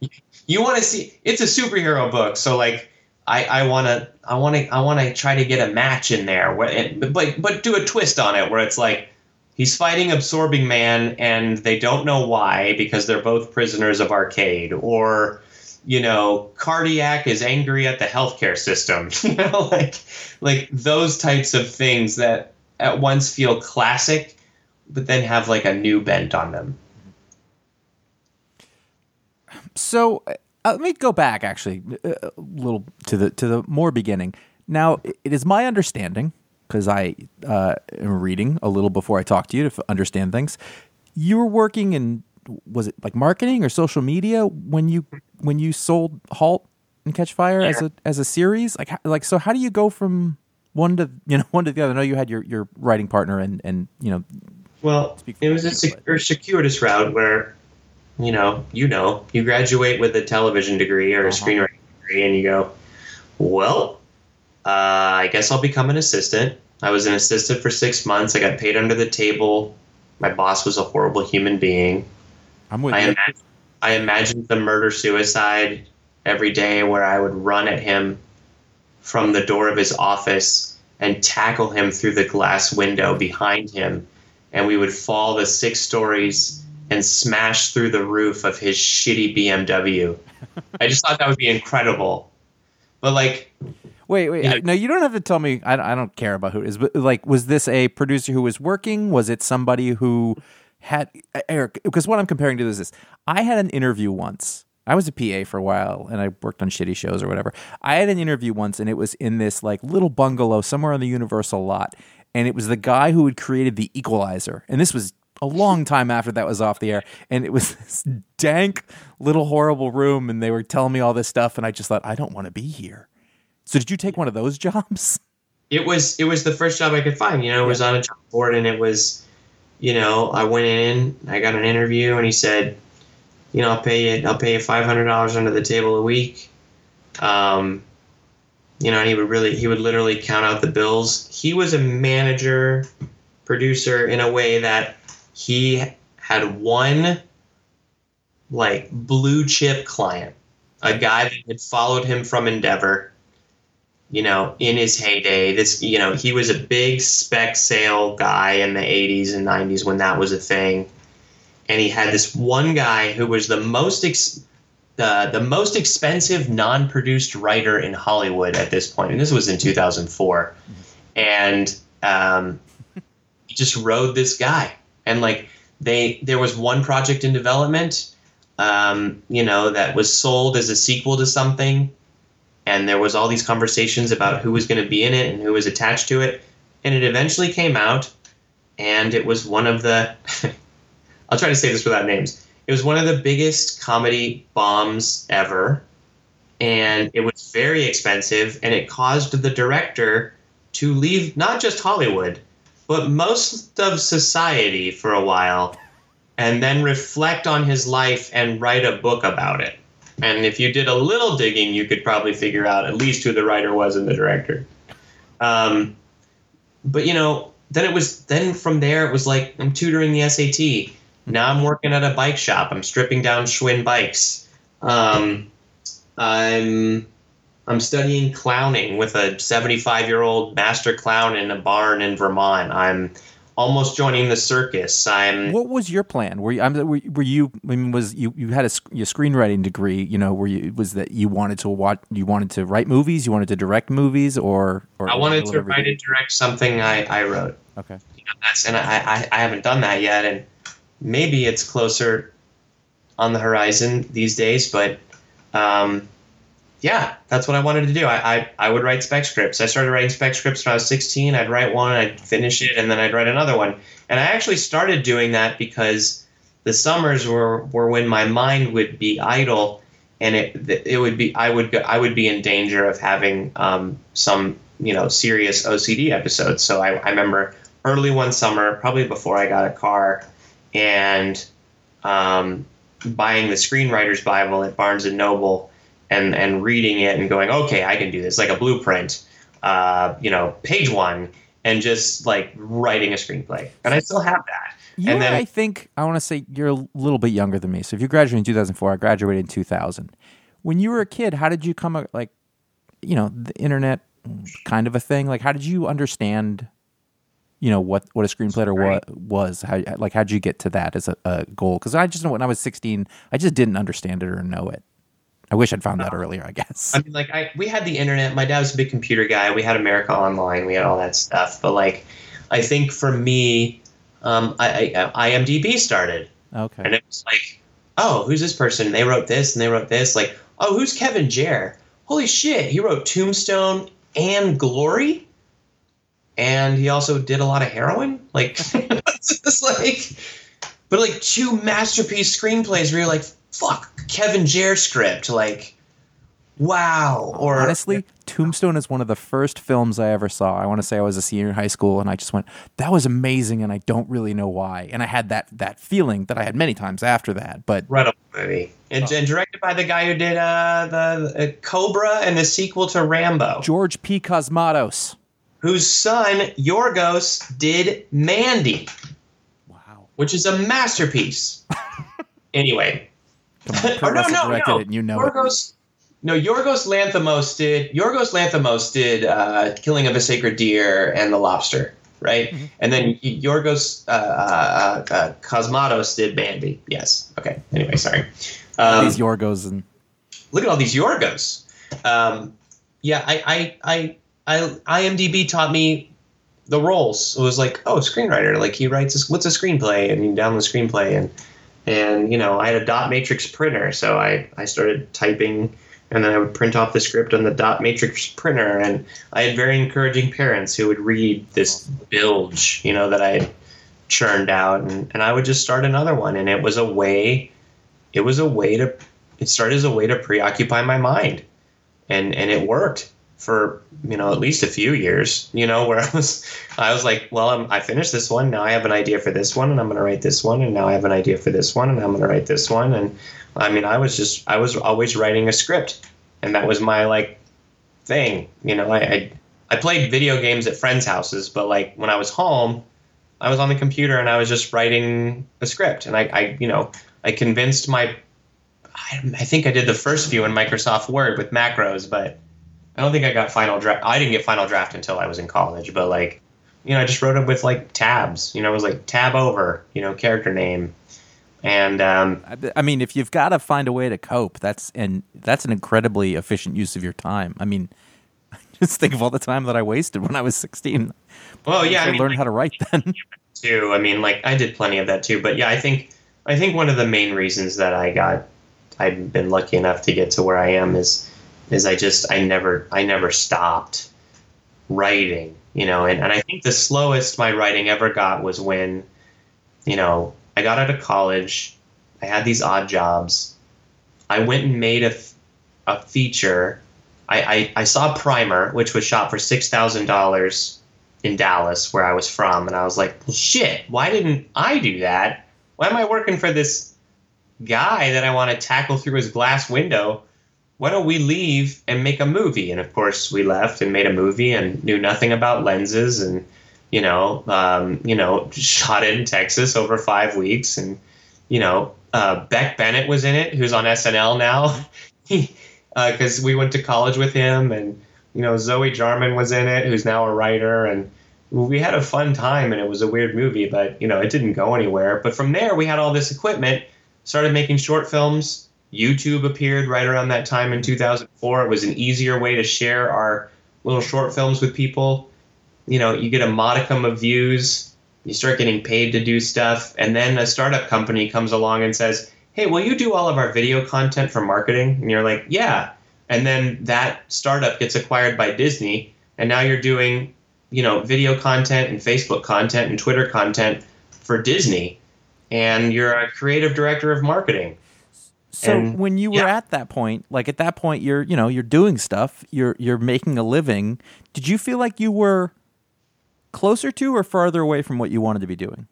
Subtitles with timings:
[0.46, 2.88] you want to see it's a superhero book so like
[3.26, 6.10] I, I want to I want to I want to try to get a match
[6.10, 9.10] in there where it, but but do a twist on it where it's like
[9.58, 14.72] he's fighting absorbing man and they don't know why because they're both prisoners of arcade.
[14.72, 15.42] Or
[15.84, 19.10] you know cardiac is angry at the healthcare system.
[19.22, 19.96] You know like
[20.40, 24.36] like those types of things that at once feel classic
[24.88, 26.78] but then have like a new bent on them.
[29.74, 30.34] So uh,
[30.64, 34.34] let me go back actually uh, a little to the to the more beginning.
[34.66, 36.32] Now it is my understanding
[36.68, 37.14] because I
[37.46, 40.58] uh, am reading a little before I talk to you to f- understand things.
[41.14, 42.22] You were working in
[42.64, 45.04] was it like marketing or social media when you
[45.40, 46.66] when you sold Halt
[47.04, 48.78] and Catch Fire as a as a series?
[48.78, 50.38] Like like so how do you go from
[50.74, 51.92] one to you know one to the other?
[51.92, 54.24] I know you had your your writing partner and and you know
[54.82, 57.54] Well, it was a sec- circuitous route where,
[58.18, 61.46] you know, you know, you graduate with a television degree or a Uh-huh.
[61.46, 62.70] screenwriting degree, and you go,
[63.38, 63.97] well,
[64.64, 64.70] uh,
[65.24, 66.58] I guess I'll become an assistant.
[66.82, 68.36] I was an assistant for six months.
[68.36, 69.76] I got paid under the table.
[70.20, 72.04] My boss was a horrible human being.
[72.70, 73.04] I'm with I you.
[73.08, 73.42] imagine,
[73.82, 75.86] I imagined the murder suicide
[76.26, 78.18] every day where I would run at him
[79.00, 84.06] from the door of his office and tackle him through the glass window behind him.
[84.52, 89.36] And we would fall the six stories and smash through the roof of his shitty
[89.36, 90.18] BMW.
[90.80, 92.30] I just thought that would be incredible.
[93.00, 93.52] But like,
[94.08, 94.44] Wait, wait.
[94.44, 94.58] Yeah.
[94.64, 95.60] No, you don't have to tell me.
[95.64, 96.78] I, I don't care about who it is.
[96.78, 99.10] But like, was this a producer who was working?
[99.10, 100.34] Was it somebody who
[100.80, 101.10] had
[101.48, 101.80] Eric?
[101.84, 102.90] Because what I'm comparing to is this:
[103.26, 104.64] I had an interview once.
[104.86, 107.52] I was a PA for a while, and I worked on shitty shows or whatever.
[107.82, 111.00] I had an interview once, and it was in this like little bungalow somewhere on
[111.00, 111.94] the Universal lot,
[112.34, 115.84] and it was the guy who had created the Equalizer, and this was a long
[115.84, 118.04] time after that was off the air, and it was this
[118.38, 118.84] dank
[119.20, 122.00] little horrible room, and they were telling me all this stuff, and I just thought
[122.06, 123.08] I don't want to be here.
[123.68, 125.20] So did you take one of those jobs?
[125.70, 127.44] it was it was the first job I could find.
[127.44, 129.26] You know, it was on a job board, and it was,
[129.80, 132.76] you know, I went in, I got an interview, and he said,
[133.52, 136.02] you know, I'll pay you, I'll pay you five hundred dollars under the table a
[136.02, 136.48] week.
[137.20, 137.82] Um,
[138.80, 141.28] you know, and he would really, he would literally count out the bills.
[141.30, 142.86] He was a manager,
[143.44, 144.96] producer in a way that
[145.34, 145.84] he
[146.16, 147.20] had one
[148.50, 150.34] like blue chip client,
[150.80, 153.12] a guy that had followed him from Endeavor
[154.10, 155.54] you know, in his heyday.
[155.54, 159.84] This, you know, he was a big spec sale guy in the 80s and 90s
[159.84, 160.88] when that was a thing.
[161.68, 164.40] And he had this one guy who was the most ex-
[164.96, 170.54] the most expensive non-produced writer in Hollywood at this point, and this was in 2004.
[171.14, 172.58] And um,
[173.46, 174.72] he just rode this guy,
[175.06, 175.48] and like
[175.80, 178.12] they there was one project in development,
[178.58, 181.92] um, you know, that was sold as a sequel to something
[182.68, 185.42] and there was all these conversations about who was going to be in it and
[185.42, 186.42] who was attached to it.
[186.84, 188.12] And it eventually came out
[188.78, 190.14] and it was one of the
[191.30, 192.46] i'll try to say this without names.
[192.66, 195.82] It was one of the biggest comedy bombs ever.
[196.60, 200.34] And it was very expensive and it caused the director
[200.72, 202.38] to leave not just hollywood
[202.86, 205.74] but most of society for a while
[206.36, 209.78] and then reflect on his life and write a book about it
[210.22, 213.32] and if you did a little digging, you could probably figure out at least who
[213.32, 214.66] the writer was and the director.
[215.40, 215.96] Um,
[216.84, 220.28] but you know, then it was then from there it was like I'm tutoring the
[220.28, 220.94] SAT.
[221.26, 222.72] Now I'm working at a bike shop.
[222.72, 224.48] I'm stripping down Schwinn bikes.
[224.82, 225.50] Um,
[226.16, 227.06] I'm
[227.66, 232.72] I'm studying clowning with a 75 year old master clown in a barn in Vermont.
[232.72, 233.12] I'm
[233.58, 235.06] almost joining the circus.
[235.06, 236.40] I'm What was your plan?
[236.40, 237.50] Were you, I'm, were, were you?
[237.68, 240.02] I mean, was you you had a your screenwriting degree?
[240.02, 241.98] You know, were you was that you wanted to watch?
[242.10, 243.26] You wanted to write movies?
[243.26, 247.04] You wanted to direct movies, or or I wanted to write and direct something I,
[247.04, 247.58] I wrote.
[247.76, 247.98] Okay.
[248.16, 250.44] you know, that's and I, I, I haven't done that yet and
[251.00, 252.32] maybe it's closer
[253.16, 254.98] on the horizon these days but
[255.54, 256.08] um,
[256.80, 258.06] yeah that's what i wanted to do.
[258.06, 259.60] I, I, I would write spec scripts.
[259.60, 262.76] I started writing spec scripts when i was 16 i'd write one i'd finish it
[262.76, 263.74] and then i'd write another one.
[264.08, 266.26] And i actually started doing that because
[266.64, 269.82] the summers were, were when my mind would be idle
[270.20, 273.52] and it it would be I would go, I would be in danger of having
[273.56, 276.62] um, some you know serious OCD episodes.
[276.62, 277.54] So I, I remember
[277.84, 280.24] early one summer, probably before I got a car,
[280.74, 281.44] and
[282.02, 282.66] um,
[283.04, 285.67] buying the Screenwriter's Bible at Barnes and Noble,
[286.10, 289.24] and and reading it and going, okay, I can do this, like a blueprint,
[289.62, 291.30] uh, you know, page one,
[291.64, 293.70] and just like writing a screenplay.
[293.84, 294.74] And I still have that.
[294.96, 297.70] You and then I think I want to say you're a little bit younger than
[297.70, 297.82] me.
[297.82, 300.10] So if you graduated in 2004, I graduated in 2000.
[300.62, 302.30] When you were a kid, how did you come like,
[303.00, 304.00] you know, the internet
[304.64, 305.28] kind of a thing?
[305.28, 306.66] Like, how did you understand,
[307.60, 309.62] you know, what what a screenplay or what was?
[309.62, 311.78] How like how did you get to that as a, a goal?
[311.78, 314.68] Because I just know when I was 16, I just didn't understand it or know
[314.68, 314.82] it.
[315.50, 316.44] I wish I'd found that earlier.
[316.44, 316.92] I guess.
[316.94, 318.34] I mean, like, I we had the internet.
[318.34, 319.54] My dad was a big computer guy.
[319.54, 320.66] We had America Online.
[320.66, 321.62] We had all that stuff.
[321.62, 322.04] But like,
[322.50, 323.80] I think for me,
[324.22, 326.82] um, I, I IMDb started, Okay.
[326.84, 327.60] and it was like,
[327.96, 328.92] oh, who's this person?
[328.92, 330.14] They wrote this, and they wrote this.
[330.16, 331.76] Like, oh, who's Kevin Jarre?
[332.06, 335.26] Holy shit, he wrote Tombstone and Glory,
[336.36, 338.26] and he also did a lot of heroin.
[338.32, 340.18] Like, it's like,
[340.88, 345.74] but like two masterpiece screenplays where you're like, fuck, Kevin Jarre script, like.
[346.58, 347.34] Wow.
[347.38, 350.56] Or Honestly, Tombstone is one of the first films I ever saw.
[350.58, 352.46] I want to say I was a senior in high school, and I just went,
[352.78, 354.88] "That was amazing," and I don't really know why.
[354.92, 357.64] And I had that that feeling that I had many times after that.
[357.64, 362.16] But incredible movie, and, and directed by the guy who did uh, the uh, Cobra
[362.22, 364.18] and the sequel to Rambo, George P.
[364.18, 365.14] Cosmatos.
[365.60, 368.88] whose son Yorgos did Mandy,
[369.68, 370.08] Wow.
[370.16, 371.64] which is a masterpiece.
[372.52, 373.08] anyway,
[373.98, 374.78] Kurt Oh, no, Russell no, directed no.
[374.78, 375.32] it, and you know it.
[375.32, 375.72] Yorgos.
[376.22, 377.92] No, Yorgos Lanthimos did.
[377.92, 382.50] Yorgos Lanthimos did uh, "Killing of a Sacred Deer" and "The Lobster." right?
[382.50, 382.64] Mm-hmm.
[382.80, 386.80] And then Yorgos uh, uh, uh, Cosmatos did Mandy.
[386.88, 387.32] Yes.
[387.38, 387.60] Okay.
[387.72, 388.26] Anyway, sorry.
[388.78, 389.82] Um, These Yorgos and
[390.52, 391.64] look at all these Yorgos.
[392.04, 392.56] Um,
[393.02, 394.16] yeah, I, I,
[394.46, 396.10] I, I, IMDb taught me
[396.66, 397.36] the roles.
[397.36, 398.58] It was like, oh, screenwriter.
[398.58, 400.10] Like he writes, a, what's a screenplay?
[400.12, 401.30] And you download the screenplay, and
[401.88, 405.74] and you know, I had a dot matrix printer, so I I started typing,
[406.10, 409.42] and then I would print off the script on the dot matrix printer, and I
[409.42, 413.50] had very encouraging parents who would read this bilge, you know, that I had
[414.08, 417.50] churned out, and and I would just start another one, and it was a way,
[418.12, 418.94] it was a way to,
[419.38, 421.42] it started as a way to preoccupy my mind,
[422.10, 426.00] and and it worked for you know at least a few years you know where
[426.06, 426.44] i was
[426.76, 428.50] i was like well I'm, i finished this one.
[428.50, 430.60] Now i have an idea for this one and i'm going to write this one
[430.60, 432.68] and now i have an idea for this one and i'm going to write this
[432.68, 432.92] one.
[432.92, 433.16] And
[433.56, 436.04] i mean i was just i was always writing a script
[436.42, 437.38] and that was my like
[438.04, 438.90] thing you know.
[438.90, 439.32] I i,
[439.70, 442.82] I played video games at friends houses but like when i was home
[443.40, 446.06] i was on the computer and i was just writing a script.
[446.06, 446.90] And i, I you know
[447.22, 448.16] i convinced my
[448.96, 452.40] I, I think i did the first few in microsoft word with macros but
[452.98, 454.04] I don't think I got final draft.
[454.04, 456.40] I didn't get final draft until I was in college, but like,
[456.84, 458.52] you know, I just wrote it with like tabs.
[458.56, 460.92] You know, it was like tab over, you know, character name,
[461.62, 462.42] and um,
[462.74, 465.70] I- mean, if you've got to find a way to cope, that's and that's an
[465.70, 467.54] incredibly efficient use of your time.
[467.60, 467.88] I mean,
[468.80, 471.12] just think of all the time that I wasted when I was 16.
[471.66, 473.14] well, yeah, I I mean, learned how to write then.
[473.54, 473.92] too.
[473.92, 475.40] I mean, like I did plenty of that too.
[475.40, 476.10] But yeah, I think
[476.46, 478.46] I think one of the main reasons that I got
[478.98, 481.30] I've been lucky enough to get to where I am is
[481.70, 484.08] is I just I never I never stopped
[484.88, 485.54] writing.
[485.74, 489.04] You know, and, and I think the slowest my writing ever got was when,
[489.84, 491.76] you know, I got out of college,
[492.20, 493.54] I had these odd jobs.
[494.28, 495.14] I went and made a,
[495.86, 496.80] a feature.
[497.28, 500.80] I, I, I saw Primer, which was shot for six thousand dollars
[501.22, 504.78] in Dallas, where I was from, and I was like, well, shit, why didn't I
[504.78, 505.46] do that?
[505.76, 506.94] Why am I working for this
[507.64, 510.22] guy that I want to tackle through his glass window?
[510.78, 512.70] Why don't we leave and make a movie?
[512.70, 516.44] And of course, we left and made a movie and knew nothing about lenses and
[516.90, 520.98] you know, um, you know, shot it in Texas over five weeks, and
[521.48, 524.84] you know, uh, Beck Bennett was in it, who's on SNL now,
[525.94, 528.00] because uh, we went to college with him, and
[528.34, 531.10] you know, Zoe Jarman was in it, who's now a writer, and
[531.50, 534.30] we had a fun time, and it was a weird movie, but you know, it
[534.30, 535.20] didn't go anywhere.
[535.22, 536.84] But from there, we had all this equipment,
[537.24, 538.67] started making short films.
[538.92, 541.64] YouTube appeared right around that time in 2004.
[541.64, 543.50] It was an easier way to share our
[543.84, 545.30] little short films with people.
[545.86, 547.94] You know you get a modicum of views.
[548.24, 549.94] You start getting paid to do stuff.
[549.98, 553.38] And then a startup company comes along and says hey will you do all of
[553.38, 554.98] our video content for marketing?
[555.00, 555.92] And you're like yeah.
[556.30, 559.14] And then that startup gets acquired by disney.
[559.36, 560.34] And now you're doing
[560.70, 564.98] you know video content and facebook content and twitter content for disney.
[565.50, 567.76] And you're a creative director of marketing
[568.58, 569.56] So And- when you were yeah.
[569.56, 572.98] at that point, like at that point, you're you know you're doing stuff, you're you're
[572.98, 574.00] making a living.
[574.32, 575.52] Did you feel like you were
[576.50, 578.88] closer to or farther away from what you wanted to be doing?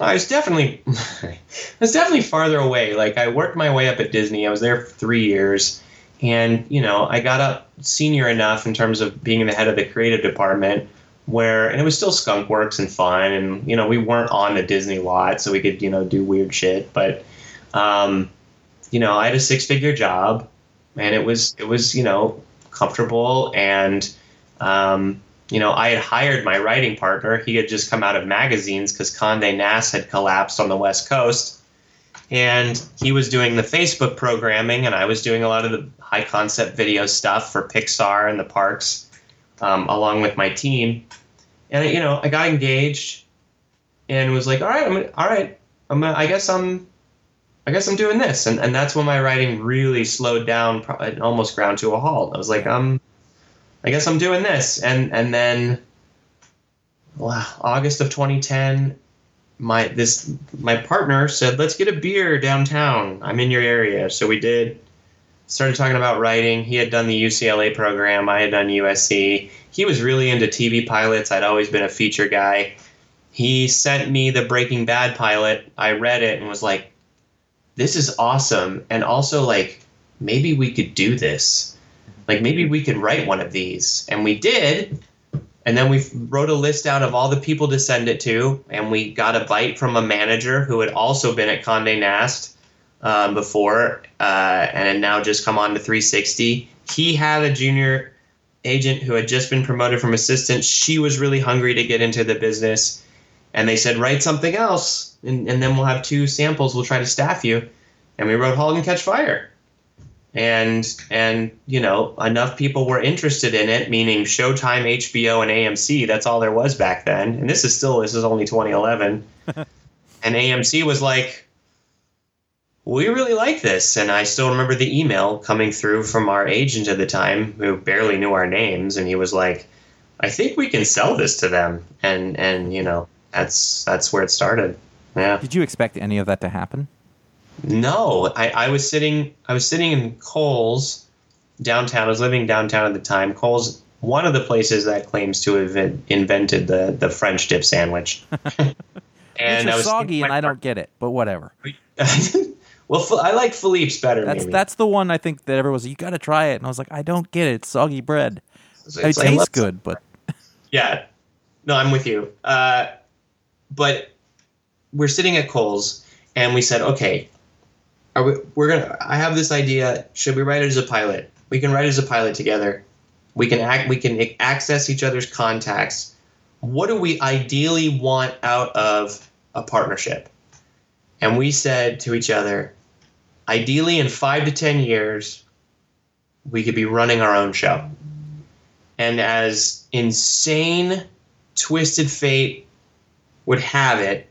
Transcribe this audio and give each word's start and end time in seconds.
I 0.00 0.14
was 0.14 0.26
definitely, 0.26 0.82
I 1.22 1.38
was 1.78 1.92
definitely 1.92 2.22
farther 2.22 2.58
away. 2.58 2.94
Like 2.94 3.18
I 3.18 3.28
worked 3.28 3.54
my 3.54 3.72
way 3.72 3.88
up 3.88 4.00
at 4.00 4.12
Disney. 4.12 4.46
I 4.46 4.50
was 4.50 4.60
there 4.60 4.80
for 4.80 4.90
three 4.90 5.24
years, 5.24 5.82
and 6.22 6.64
you 6.70 6.80
know 6.80 7.06
I 7.10 7.20
got 7.20 7.42
up 7.42 7.68
senior 7.82 8.28
enough 8.28 8.66
in 8.66 8.72
terms 8.72 9.02
of 9.02 9.22
being 9.22 9.44
the 9.46 9.52
head 9.52 9.68
of 9.68 9.76
the 9.76 9.84
creative 9.84 10.22
department, 10.22 10.88
where 11.26 11.68
and 11.68 11.78
it 11.78 11.84
was 11.84 11.96
still 11.96 12.12
skunk 12.12 12.48
works 12.48 12.78
and 12.78 12.90
fun, 12.90 13.30
and 13.32 13.68
you 13.68 13.76
know 13.76 13.86
we 13.86 13.98
weren't 13.98 14.30
on 14.30 14.54
the 14.54 14.62
Disney 14.62 14.98
lot, 15.00 15.42
so 15.42 15.52
we 15.52 15.60
could 15.60 15.82
you 15.82 15.90
know 15.90 16.02
do 16.02 16.24
weird 16.24 16.54
shit. 16.54 16.92
But, 16.94 17.24
um, 17.74 18.30
you 18.90 19.00
know 19.00 19.16
I 19.16 19.26
had 19.26 19.34
a 19.34 19.40
six 19.40 19.66
figure 19.66 19.94
job, 19.94 20.48
and 20.96 21.14
it 21.14 21.24
was 21.24 21.54
it 21.58 21.68
was 21.68 21.94
you 21.94 22.04
know 22.04 22.42
comfortable 22.70 23.52
and. 23.54 24.12
Um, 24.60 25.20
you 25.50 25.60
know, 25.60 25.72
I 25.72 25.90
had 25.90 25.98
hired 25.98 26.44
my 26.44 26.58
writing 26.58 26.96
partner. 26.96 27.38
He 27.38 27.54
had 27.54 27.68
just 27.68 27.88
come 27.88 28.02
out 28.02 28.16
of 28.16 28.26
magazines 28.26 28.92
because 28.92 29.16
Condé 29.16 29.56
Nast 29.56 29.92
had 29.92 30.10
collapsed 30.10 30.58
on 30.58 30.68
the 30.68 30.76
West 30.76 31.08
Coast. 31.08 31.60
And 32.30 32.82
he 33.00 33.12
was 33.12 33.28
doing 33.28 33.54
the 33.54 33.62
Facebook 33.62 34.16
programming, 34.16 34.84
and 34.84 34.94
I 34.94 35.04
was 35.04 35.22
doing 35.22 35.44
a 35.44 35.48
lot 35.48 35.64
of 35.64 35.70
the 35.70 35.88
high 36.00 36.24
concept 36.24 36.76
video 36.76 37.06
stuff 37.06 37.52
for 37.52 37.68
Pixar 37.68 38.28
and 38.28 38.40
the 38.40 38.44
parks, 38.44 39.08
um, 39.60 39.88
along 39.88 40.22
with 40.22 40.36
my 40.36 40.48
team. 40.48 41.06
And 41.70 41.88
you 41.88 42.00
know, 42.00 42.18
I 42.20 42.28
got 42.28 42.48
engaged, 42.48 43.24
and 44.08 44.32
was 44.32 44.48
like, 44.48 44.60
"All 44.60 44.68
right, 44.68 44.86
I'm 44.86 44.96
all 45.16 45.26
right, 45.28 45.56
I'm 45.88 46.02
I 46.02 46.26
guess 46.26 46.48
I'm, 46.48 46.88
I 47.66 47.72
guess 47.72 47.88
I'm 47.88 47.96
doing 47.96 48.18
this." 48.18 48.46
And 48.46 48.60
and 48.60 48.74
that's 48.74 48.94
when 48.94 49.06
my 49.06 49.20
writing 49.20 49.60
really 49.60 50.04
slowed 50.04 50.46
down, 50.46 50.84
and 51.00 51.20
almost 51.20 51.56
ground 51.56 51.78
to 51.78 51.94
a 51.94 52.00
halt. 52.00 52.34
I 52.34 52.38
was 52.38 52.48
like, 52.48 52.66
"I'm." 52.66 53.00
I 53.84 53.90
guess 53.90 54.06
I'm 54.06 54.18
doing 54.18 54.42
this. 54.42 54.82
And 54.82 55.12
and 55.12 55.32
then 55.32 55.78
wow, 57.16 57.46
August 57.60 58.00
of 58.00 58.10
2010, 58.10 58.98
my 59.58 59.88
this 59.88 60.30
my 60.58 60.76
partner 60.76 61.28
said, 61.28 61.58
"Let's 61.58 61.76
get 61.76 61.88
a 61.88 61.92
beer 61.92 62.38
downtown. 62.38 63.20
I'm 63.22 63.40
in 63.40 63.50
your 63.50 63.62
area." 63.62 64.10
So 64.10 64.26
we 64.26 64.40
did. 64.40 64.80
Started 65.48 65.76
talking 65.76 65.96
about 65.96 66.18
writing. 66.18 66.64
He 66.64 66.74
had 66.74 66.90
done 66.90 67.06
the 67.06 67.24
UCLA 67.24 67.72
program. 67.74 68.28
I 68.28 68.40
had 68.40 68.50
done 68.50 68.68
USC. 68.68 69.50
He 69.70 69.84
was 69.84 70.02
really 70.02 70.30
into 70.30 70.48
TV 70.48 70.84
pilots. 70.86 71.30
I'd 71.30 71.44
always 71.44 71.68
been 71.68 71.84
a 71.84 71.88
feature 71.88 72.26
guy. 72.26 72.74
He 73.30 73.68
sent 73.68 74.10
me 74.10 74.30
the 74.30 74.44
Breaking 74.44 74.86
Bad 74.86 75.14
pilot. 75.16 75.70
I 75.78 75.92
read 75.92 76.22
it 76.22 76.40
and 76.40 76.48
was 76.48 76.62
like, 76.62 76.90
"This 77.76 77.96
is 77.96 78.14
awesome." 78.18 78.84
And 78.90 79.04
also 79.04 79.44
like, 79.44 79.80
maybe 80.20 80.54
we 80.54 80.72
could 80.72 80.94
do 80.94 81.16
this 81.16 81.76
like 82.28 82.42
maybe 82.42 82.66
we 82.66 82.82
could 82.82 82.96
write 82.96 83.26
one 83.26 83.40
of 83.40 83.52
these 83.52 84.06
and 84.08 84.24
we 84.24 84.38
did 84.38 84.98
and 85.64 85.76
then 85.76 85.90
we 85.90 86.04
wrote 86.28 86.48
a 86.48 86.54
list 86.54 86.86
out 86.86 87.02
of 87.02 87.14
all 87.14 87.28
the 87.28 87.36
people 87.36 87.68
to 87.68 87.78
send 87.78 88.08
it 88.08 88.20
to 88.20 88.64
and 88.70 88.90
we 88.90 89.12
got 89.12 89.40
a 89.40 89.44
bite 89.44 89.78
from 89.78 89.96
a 89.96 90.02
manager 90.02 90.64
who 90.64 90.80
had 90.80 90.92
also 90.92 91.34
been 91.34 91.48
at 91.48 91.62
conde 91.62 92.00
nast 92.00 92.56
um, 93.02 93.34
before 93.34 94.02
uh, 94.20 94.66
and 94.72 94.88
had 94.88 95.00
now 95.00 95.22
just 95.22 95.44
come 95.44 95.58
on 95.58 95.74
to 95.74 95.78
360 95.78 96.68
he 96.90 97.14
had 97.14 97.42
a 97.42 97.52
junior 97.52 98.12
agent 98.64 99.02
who 99.02 99.12
had 99.12 99.28
just 99.28 99.48
been 99.48 99.62
promoted 99.62 100.00
from 100.00 100.12
assistant. 100.12 100.64
She 100.64 100.98
was 100.98 101.20
really 101.20 101.38
hungry 101.38 101.74
to 101.74 101.86
get 101.86 102.00
into 102.00 102.24
the 102.24 102.34
business. 102.34 103.02
And 103.56 103.66
they 103.66 103.76
said, 103.76 103.96
write 103.96 104.22
something 104.22 104.54
else, 104.54 105.16
and, 105.24 105.48
and 105.48 105.62
then 105.62 105.76
we'll 105.76 105.86
have 105.86 106.02
two 106.02 106.26
samples. 106.26 106.74
We'll 106.74 106.84
try 106.84 106.98
to 106.98 107.06
staff 107.06 107.42
you. 107.42 107.66
And 108.18 108.28
we 108.28 108.34
wrote 108.34 108.54
Halt 108.54 108.76
and 108.76 108.84
Catch 108.84 109.02
Fire. 109.02 109.50
And 110.34 110.86
and 111.10 111.50
you 111.64 111.80
know 111.80 112.14
enough 112.16 112.58
people 112.58 112.86
were 112.86 113.00
interested 113.00 113.54
in 113.54 113.70
it, 113.70 113.88
meaning 113.88 114.24
Showtime, 114.24 114.84
HBO, 114.98 115.40
and 115.40 115.50
AMC. 115.50 116.06
That's 116.06 116.26
all 116.26 116.40
there 116.40 116.52
was 116.52 116.74
back 116.74 117.06
then. 117.06 117.30
And 117.36 117.48
this 117.48 117.64
is 117.64 117.74
still 117.74 118.00
this 118.00 118.14
is 118.14 118.24
only 118.24 118.44
2011. 118.44 119.24
and 119.56 119.66
AMC 120.22 120.82
was 120.82 121.00
like, 121.00 121.48
we 122.84 123.08
really 123.08 123.32
like 123.32 123.62
this. 123.62 123.96
And 123.96 124.10
I 124.10 124.24
still 124.24 124.50
remember 124.50 124.74
the 124.74 125.00
email 125.00 125.38
coming 125.38 125.72
through 125.72 126.02
from 126.02 126.28
our 126.28 126.46
agent 126.46 126.88
at 126.88 126.98
the 126.98 127.06
time, 127.06 127.54
who 127.54 127.78
barely 127.78 128.18
knew 128.18 128.34
our 128.34 128.46
names, 128.46 128.98
and 128.98 129.08
he 129.08 129.14
was 129.14 129.32
like, 129.32 129.66
I 130.20 130.28
think 130.28 130.58
we 130.58 130.68
can 130.68 130.84
sell 130.84 131.16
this 131.16 131.38
to 131.38 131.48
them. 131.48 131.82
And 132.02 132.38
and 132.38 132.74
you 132.74 132.82
know 132.82 133.08
that's 133.36 133.84
that's 133.84 134.12
where 134.12 134.22
it 134.22 134.30
started. 134.30 134.78
Yeah. 135.14 135.38
Did 135.38 135.54
you 135.54 135.62
expect 135.62 135.96
any 135.96 136.18
of 136.18 136.26
that 136.26 136.40
to 136.40 136.48
happen? 136.48 136.88
No, 137.62 138.32
I, 138.36 138.48
I 138.50 138.68
was 138.68 138.88
sitting 138.88 139.34
I 139.46 139.54
was 139.54 139.66
sitting 139.66 139.92
in 139.92 140.16
Cole's 140.16 141.06
downtown. 141.62 142.06
I 142.06 142.08
was 142.08 142.20
living 142.20 142.46
downtown 142.46 142.86
at 142.86 142.94
the 142.94 143.00
time. 143.00 143.34
Cole's, 143.34 143.82
one 144.00 144.26
of 144.26 144.34
the 144.34 144.40
places 144.40 144.84
that 144.84 145.06
claims 145.06 145.40
to 145.42 145.54
have 145.54 145.76
in- 145.76 146.02
invented 146.08 146.66
the 146.66 146.96
the 146.98 147.10
French 147.10 147.48
dip 147.48 147.64
sandwich. 147.64 148.24
and 149.38 149.70
I 149.70 149.76
was 149.76 149.84
soggy, 149.84 150.22
and 150.22 150.32
I 150.32 150.40
don't 150.40 150.60
get 150.60 150.78
it, 150.78 150.90
but 150.98 151.10
whatever. 151.10 151.52
well, 152.88 153.20
I 153.20 153.32
like 153.32 153.54
Philippe's 153.54 154.00
better. 154.00 154.24
That's 154.24 154.40
maybe. 154.40 154.52
that's 154.52 154.74
the 154.74 154.86
one 154.86 155.10
I 155.10 155.18
think 155.18 155.44
that 155.46 155.56
everyone 155.56 155.74
was. 155.74 155.86
You 155.86 155.96
got 155.96 156.10
to 156.10 156.18
try 156.18 156.46
it, 156.46 156.56
and 156.56 156.64
I 156.64 156.68
was 156.68 156.78
like, 156.78 156.88
I 156.90 157.02
don't 157.02 157.30
get 157.30 157.48
it. 157.48 157.54
It's 157.54 157.68
soggy 157.68 158.00
bread. 158.00 158.42
It's 158.84 158.96
it 158.98 159.16
like, 159.16 159.16
tastes 159.16 159.48
good, 159.48 159.82
but 159.82 160.02
Yeah. 160.70 161.06
No, 161.64 161.74
I'm 161.74 161.90
with 161.90 162.06
you. 162.06 162.32
Uh, 162.44 162.86
but 163.70 164.10
we're 164.92 165.08
sitting 165.08 165.36
at 165.36 165.48
Cole's 165.48 166.04
and 166.34 166.54
we 166.54 166.62
said, 166.62 166.80
okay, 166.82 167.28
are 168.16 168.22
we, 168.22 168.34
we're 168.54 168.68
gonna. 168.68 168.96
I 169.00 169.16
have 169.16 169.36
this 169.36 169.52
idea. 169.52 170.06
Should 170.14 170.36
we 170.36 170.42
write 170.42 170.62
it 170.62 170.66
as 170.68 170.78
a 170.78 170.82
pilot? 170.82 171.30
We 171.50 171.60
can 171.60 171.70
write 171.70 171.84
it 171.84 171.88
as 171.88 171.98
a 171.98 172.02
pilot 172.02 172.34
together. 172.34 172.82
We 173.34 173.46
can 173.46 173.60
act. 173.60 173.90
We 173.90 173.98
can 173.98 174.18
access 174.40 174.88
each 174.88 175.02
other's 175.02 175.26
contacts. 175.26 176.14
What 176.60 176.86
do 176.86 176.98
we 176.98 177.20
ideally 177.20 177.98
want 178.00 178.34
out 178.42 178.74
of 178.74 179.30
a 179.54 179.62
partnership? 179.62 180.30
And 181.20 181.36
we 181.36 181.50
said 181.50 182.00
to 182.00 182.14
each 182.14 182.30
other, 182.30 182.72
ideally, 183.48 183.98
in 183.98 184.08
five 184.08 184.46
to 184.46 184.50
ten 184.50 184.80
years, 184.80 185.44
we 186.50 186.62
could 186.64 186.74
be 186.74 186.86
running 186.86 187.20
our 187.20 187.36
own 187.36 187.52
show. 187.52 187.86
And 188.96 189.20
as 189.20 189.86
insane, 189.92 191.04
twisted 191.54 192.10
fate 192.10 192.65
would 193.46 193.60
have 193.60 194.00
it, 194.00 194.28